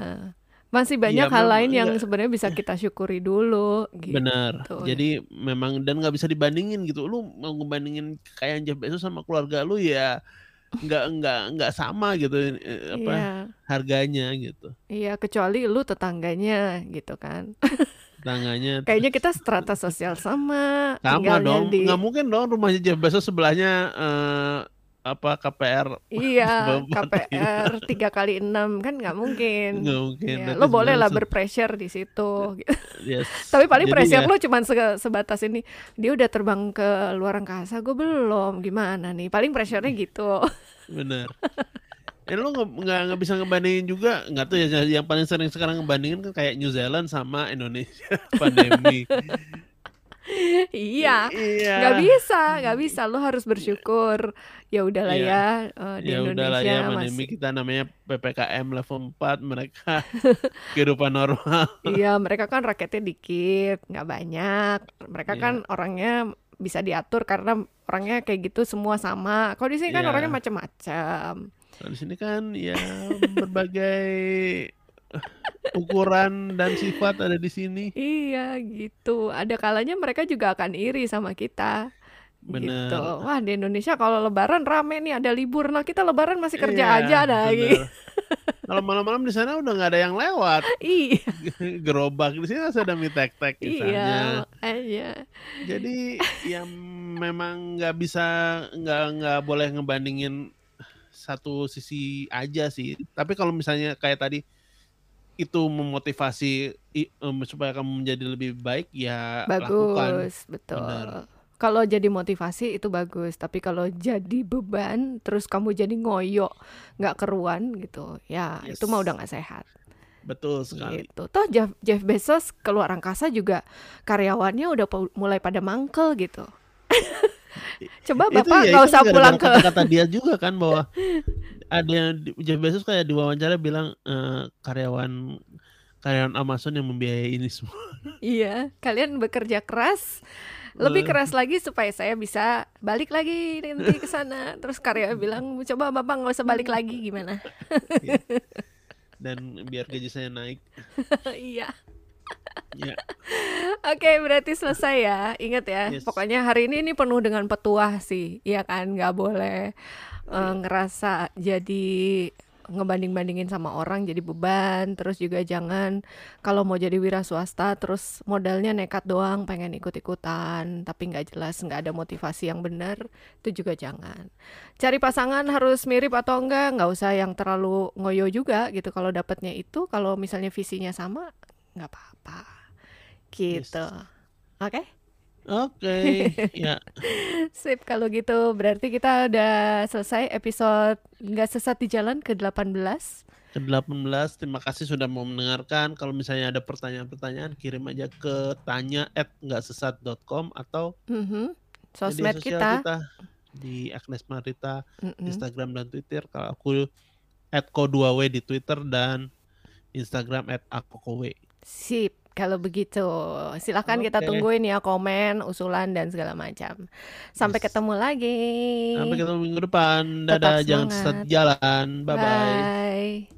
Masih 0.73 0.97
banyak 0.97 1.29
Iya, 1.29 1.35
hal 1.37 1.47
lain 1.47 1.71
yang 1.71 1.89
nggak- 1.91 2.01
sebenarnya 2.01 2.31
bisa 2.33 2.49
kita 2.55 2.75
syukuri 2.75 3.21
dulu 3.21 3.87
gitu. 3.95 4.17
benar 4.17 4.65
jadi 4.83 5.21
memang 5.29 5.85
dan 5.85 6.01
nggak 6.01 6.13
bisa 6.13 6.25
dibandingin 6.25 6.83
gitu 6.83 7.05
lu 7.05 7.23
mau 7.29 7.53
ngebandingin 7.53 8.17
kayak 8.35 8.65
Jeff 8.65 8.81
Bezos 8.81 8.99
sama 8.99 9.21
keluarga 9.21 9.63
lu 9.63 9.77
ya 9.77 10.25
nggak 10.73 11.05
nggak 11.21 11.41
nggak 11.55 11.73
sama 11.73 12.17
gitu 12.17 12.33
eh, 12.57 12.97
apa 12.97 13.13
Iya. 13.13 13.33
harganya 13.69 14.27
gitu 14.33 14.69
Iya, 14.89 15.13
kecuali 15.21 15.69
lu 15.69 15.85
tetangganya 15.85 16.81
gitu 16.89 17.21
kan. 17.21 17.53
tangannya 18.23 18.87
Kayaknya 18.87 19.11
kita 19.11 19.31
strata 19.35 19.75
sosial 19.75 20.15
sama, 20.15 20.95
sama 21.03 21.43
dong 21.43 21.75
di 21.75 21.83
nggak 21.83 21.99
mungkin 21.99 22.31
dong 22.31 22.55
rumahnya 22.55 22.79
Jeff 22.79 22.95
Bezos 22.97 23.27
sebelahnya 23.27 23.71
eh, 23.93 24.59
apa 25.03 25.35
KPR 25.35 25.99
Iya, 26.09 26.79
KPR 26.95 27.83
tiga 27.85 28.09
kali 28.09 28.39
enam 28.39 28.79
kan 28.79 28.95
nggak 28.95 29.13
mungkin. 29.13 29.83
nggak 29.83 29.99
mungkin 30.01 30.37
Ya, 30.39 30.55
lo 30.55 30.67
boleh 30.67 30.95
lah 30.95 31.11
berpressure 31.11 31.75
di 31.75 31.87
situ. 31.87 32.55
gitu. 32.55 32.71
se- 32.71 33.03
yes. 33.05 33.27
Tapi 33.53 33.67
paling 33.67 33.87
Jadi 33.87 33.95
pressure 33.95 34.23
ya, 34.23 34.31
lo 34.31 34.39
cuman 34.39 34.63
se- 34.63 34.99
sebatas 34.99 35.43
ini. 35.43 35.67
Dia 35.95 36.15
udah 36.15 36.27
terbang 36.27 36.71
ke 36.71 36.89
luar 37.15 37.35
angkasa, 37.37 37.83
gue 37.83 37.93
belum. 37.93 38.63
Gimana 38.63 39.11
nih? 39.11 39.27
Paling 39.27 39.51
pressure-nya 39.51 39.91
gitu. 39.91 40.39
bener 40.87 41.27
Eh 42.23 42.39
nggak 42.39 42.69
nggak 42.79 43.01
nggak 43.11 43.21
bisa 43.21 43.35
ngebandingin 43.35 43.85
juga 43.85 44.23
nggak 44.31 44.47
tuh 44.47 44.55
ya 44.57 44.67
yang 44.87 45.03
paling 45.03 45.27
sering 45.27 45.51
sekarang 45.51 45.83
ngebandingin 45.83 46.23
kan 46.23 46.33
kayak 46.33 46.55
New 46.55 46.71
Zealand 46.71 47.11
sama 47.11 47.51
Indonesia 47.51 48.15
pandemi 48.39 49.03
iya. 50.73 51.29
iya 51.31 51.75
nggak 51.79 51.97
bisa, 51.99 52.43
nggak 52.61 52.79
bisa. 52.79 53.01
Lo 53.07 53.19
harus 53.19 53.43
bersyukur. 53.43 54.33
Ya 54.69 54.83
udahlah 54.83 55.13
Iya. 55.13 55.29
ya 55.29 55.45
eh, 55.71 55.97
di 56.01 56.09
ya 56.09 56.19
udahlah 56.23 56.61
Indonesia 56.61 56.73
ya 56.73 56.89
pandemi 56.89 57.13
masih. 57.15 57.27
kita 57.29 57.49
namanya 57.51 57.85
ppkm 58.03 58.67
level 58.73 58.99
4 59.13 59.39
mereka 59.43 59.93
kehidupan 60.73 61.13
normal 61.13 61.69
Iya, 61.85 62.17
mereka 62.17 62.47
kan 62.47 62.65
rakyatnya 62.65 63.03
dikit, 63.05 63.85
nggak 63.87 64.07
banyak. 64.07 64.79
Mereka 65.05 65.33
Iya. 65.35 65.41
kan 65.41 65.55
orangnya 65.67 66.13
bisa 66.57 66.79
diatur 66.79 67.23
karena 67.23 67.59
orangnya 67.85 68.23
kayak 68.23 68.49
gitu 68.49 68.63
semua 68.63 68.97
sama. 68.97 69.53
Kalau 69.55 69.69
di 69.69 69.77
sini 69.77 69.91
kan 69.91 70.03
Iya. 70.03 70.11
orangnya 70.11 70.33
macam-macam. 70.33 71.33
Kalau 71.73 71.91
di 71.91 71.99
sini 71.99 72.15
kan 72.15 72.55
ya 72.55 72.79
berbagai 73.35 74.71
ukuran 75.73 76.59
dan 76.59 76.75
sifat 76.75 77.23
ada 77.23 77.39
di 77.39 77.47
sini 77.47 77.85
Iya, 77.95 78.59
gitu. 78.59 79.31
Ada 79.31 79.55
kalanya 79.57 79.95
mereka 79.95 80.27
juga 80.27 80.53
akan 80.59 80.75
iri 80.75 81.07
sama 81.07 81.33
kita. 81.39 81.95
Bener. 82.43 82.91
Gitu. 82.91 82.99
Wah, 83.23 83.39
di 83.39 83.55
Indonesia 83.55 83.95
kalau 83.95 84.27
lebaran 84.27 84.67
rame 84.67 84.99
nih, 84.99 85.23
ada 85.23 85.31
libur. 85.31 85.71
Nah, 85.71 85.87
kita 85.87 86.03
lebaran 86.03 86.43
masih 86.43 86.59
kerja 86.59 86.85
Iya, 86.85 86.99
aja 87.07 87.17
ada 87.25 87.37
lagi. 87.47 87.79
bener. 87.79 87.87
kalau 88.69 88.83
malam-malam 88.89 89.23
di 89.27 89.33
sana 89.35 89.59
udah 89.61 89.73
nggak 89.75 89.91
ada 89.93 90.01
yang 90.01 90.15
lewat 90.17 90.63
Iya, 90.81 91.29
gerobak 91.87 92.33
di 92.33 92.47
sini 92.49 92.61
masih 92.65 92.83
ada 92.87 92.95
mie 92.97 93.13
tek-tek 93.13 93.61
iya, 93.61 93.69
misalnya 93.69 94.17
makanya. 94.47 95.09
Jadi 95.69 95.97
ya 96.47 96.63
memang 97.21 97.77
nggak 97.77 97.95
bisa 98.01 98.25
nggak 98.73 99.03
nggak 99.21 99.39
boleh 99.45 99.69
ngebandingin 99.77 100.35
satu 101.13 101.69
sisi 101.69 102.25
aja 102.33 102.73
sih. 102.73 102.97
Tapi 103.13 103.37
kalau 103.37 103.53
misalnya 103.53 103.93
kayak 103.99 104.19
tadi 104.25 104.39
itu 105.43 105.61
memotivasi 105.67 106.79
em, 106.95 107.37
supaya 107.45 107.75
kamu 107.75 108.05
menjadi 108.05 108.25
lebih 108.25 108.51
baik 108.59 108.89
ya 108.95 109.49
lakukan. 109.51 110.23
Bagus, 110.23 110.47
betul. 110.47 110.79
Benar. 110.81 111.27
Kalau 111.59 111.87
jadi 111.87 112.11
motivasi 112.11 112.75
itu 112.75 112.91
bagus, 112.91 113.39
tapi 113.39 113.63
kalau 113.63 113.87
jadi 113.87 114.43
beban, 114.43 115.23
terus 115.23 115.47
kamu 115.47 115.71
jadi 115.79 115.95
ngoyo, 115.95 116.51
nggak 116.99 117.23
keruan 117.23 117.71
gitu, 117.79 118.19
ya 118.27 118.59
itu 118.67 118.83
mah 118.91 118.99
Yes. 118.99 119.05
udah 119.07 119.13
nggak 119.15 119.31
sehat. 119.31 119.65
Betul 120.27 120.67
sekali. 120.67 121.07
Gitu. 121.07 121.23
Toh 121.31 121.47
Jeff, 121.51 121.71
Jeff 121.83 122.03
Bezos 122.03 122.51
keluar 122.63 122.91
angkasa 122.91 123.31
juga 123.31 123.63
karyawannya 124.07 124.67
udah 124.71 124.87
mulai 125.15 125.39
pada 125.39 125.63
mangkel 125.63 126.19
gitu. 126.19 126.47
Coba 128.11 128.31
bapak 128.31 128.67
ya, 128.67 128.71
nggak 128.75 128.83
itu 128.83 128.91
usah 128.91 129.03
pulang 129.07 129.37
ke 129.39 129.47
kata-kata 129.47 129.83
dia 129.87 130.05
juga 130.07 130.35
kan 130.39 130.55
bahwa 130.57 130.89
ada 131.73 131.89
yang 131.89 132.09
Jeff 132.37 132.61
Bezos 132.61 132.85
kayak 132.85 133.09
di 133.09 133.17
wawancara 133.17 133.57
bilang 133.57 133.97
eh, 134.05 134.43
karyawan 134.61 135.41
karyawan 135.99 136.35
Amazon 136.35 136.77
yang 136.77 136.87
membiayai 136.87 137.33
ini 137.33 137.49
semua. 137.49 137.73
Iya, 138.19 138.71
kalian 138.79 139.19
bekerja 139.19 139.63
keras, 139.63 140.23
lebih 140.75 141.03
Eh. 141.03 141.07
keras 141.07 141.31
lagi 141.31 141.59
supaya 141.59 141.91
saya 141.91 142.15
bisa 142.15 142.67
balik 142.79 143.11
lagi 143.11 143.63
nanti 143.63 143.95
ke 143.97 144.07
sana. 144.07 144.59
Terus 144.59 144.79
karyawan 144.79 145.19
bilang, 145.25 145.45
coba 145.63 145.91
bapak 145.91 146.15
nggak 146.19 146.35
usah 146.35 146.47
balik 146.47 146.67
lagi 146.67 146.99
gimana? 147.01 147.39
Dan 149.23 149.63
biar 149.65 149.87
gaji 149.87 150.11
saya 150.11 150.29
naik. 150.29 150.59
iya. 151.33 151.71
Ya, 152.73 152.97
Oke, 153.85 154.09
berarti 154.19 154.57
selesai 154.57 154.97
ya. 154.99 155.21
Ingat 155.37 155.65
ya, 155.69 155.83
Yes. 155.93 156.03
pokoknya 156.03 156.43
hari 156.43 156.67
ini 156.67 156.81
ini 156.81 156.93
penuh 156.97 157.21
dengan 157.21 157.45
petuah 157.45 158.01
sih, 158.01 158.41
Iya 158.43 158.65
kan? 158.65 158.97
Nggak 158.97 159.13
boleh 159.13 159.77
eh, 160.33 160.55
ngerasa 160.65 161.37
jadi 161.37 161.85
ngebanding-bandingin 162.71 163.51
sama 163.51 163.75
orang 163.75 164.07
jadi 164.07 164.23
beban. 164.23 164.95
Terus 164.95 165.19
juga 165.19 165.43
jangan 165.43 166.01
kalau 166.41 166.63
mau 166.63 166.79
jadi 166.79 166.95
wira 166.97 167.27
swasta, 167.27 167.75
terus 167.77 168.23
modalnya 168.25 168.71
nekat 168.73 169.03
doang, 169.05 169.45
pengen 169.49 169.75
ikut-ikutan, 169.75 170.87
tapi 170.87 171.03
nggak 171.11 171.35
jelas, 171.35 171.59
nggak 171.61 171.89
ada 171.89 171.93
motivasi 171.93 172.49
yang 172.49 172.63
benar, 172.63 172.99
itu 173.43 173.63
juga 173.63 173.75
jangan. 173.75 174.31
Cari 174.79 174.99
pasangan 175.03 175.45
harus 175.51 175.85
mirip 175.85 176.15
atau 176.15 176.39
enggak, 176.39 176.79
nggak 176.79 176.91
usah 176.91 177.13
yang 177.15 177.35
terlalu 177.35 177.91
ngoyo 177.99 178.27
juga 178.31 178.71
gitu. 178.71 178.95
Kalau 178.95 179.11
dapatnya 179.11 179.53
itu, 179.53 179.91
kalau 179.91 180.15
misalnya 180.15 180.49
visinya 180.49 180.91
sama, 180.95 181.31
nggak 181.75 181.91
apa-apa. 181.91 182.41
Yes. 183.33 183.73
Gitu. 183.73 183.87
Oke? 184.63 185.02
Oke, 185.43 186.31
ya. 186.55 186.79
Sip, 187.51 187.83
kalau 187.83 188.07
gitu 188.07 188.55
berarti 188.55 188.89
kita 188.89 189.27
udah 189.27 189.85
selesai 189.87 190.31
episode 190.31 191.03
nggak 191.19 191.51
sesat 191.51 191.77
di 191.83 191.91
jalan 191.91 192.23
ke-18. 192.23 193.27
Ke-18, 193.53 194.41
terima 194.41 194.63
kasih 194.63 194.89
sudah 194.89 195.05
mau 195.05 195.27
mendengarkan. 195.27 195.93
Kalau 195.93 196.15
misalnya 196.15 196.49
ada 196.49 196.63
pertanyaan-pertanyaan, 196.63 197.53
kirim 197.53 197.85
aja 197.85 198.09
ke 198.09 198.57
tanya 198.65 199.11
at 199.13 199.29
nggak 199.43 199.61
atau 200.55 200.97
Mhm. 201.11 201.53
media 201.53 201.93
Sosmed 201.93 202.37
sosial 202.41 202.57
kita. 202.57 202.97
di 203.53 203.93
Agnes 203.93 204.25
Marita, 204.25 204.81
Mm-mm. 205.05 205.29
Instagram 205.29 205.77
dan 205.77 205.85
Twitter. 205.85 206.25
Kalau 206.25 206.49
aku 206.49 206.89
at 207.53 207.69
ko2w 207.69 208.33
di 208.33 208.41
Twitter 208.41 208.81
dan 208.81 209.29
Instagram 209.93 210.49
at 210.49 210.65
akokow. 210.73 211.21
Sip, 211.61 212.17
kalau 212.33 212.57
begitu. 212.57 213.01
Silahkan 213.59 213.99
kita 214.01 214.21
Oke. 214.21 214.27
tungguin 214.27 214.65
ya 214.65 214.81
komen, 214.81 215.45
usulan 215.45 215.93
dan 215.97 216.09
segala 216.13 216.33
macam. 216.35 216.89
Sampai 217.33 217.59
Yes. 217.61 217.69
ketemu 217.69 217.93
lagi. 217.97 218.41
Sampai 218.97 219.17
ketemu 219.21 219.39
minggu 219.41 219.61
depan. 219.67 220.03
Tetap 220.29 220.41
Dadah, 220.41 220.57
jangan 220.65 220.89
semangat. 220.89 220.97
sesat 220.97 221.17
jalan. 221.29 221.87
Bye-bye. 222.05 222.73
Bye. 222.87 223.29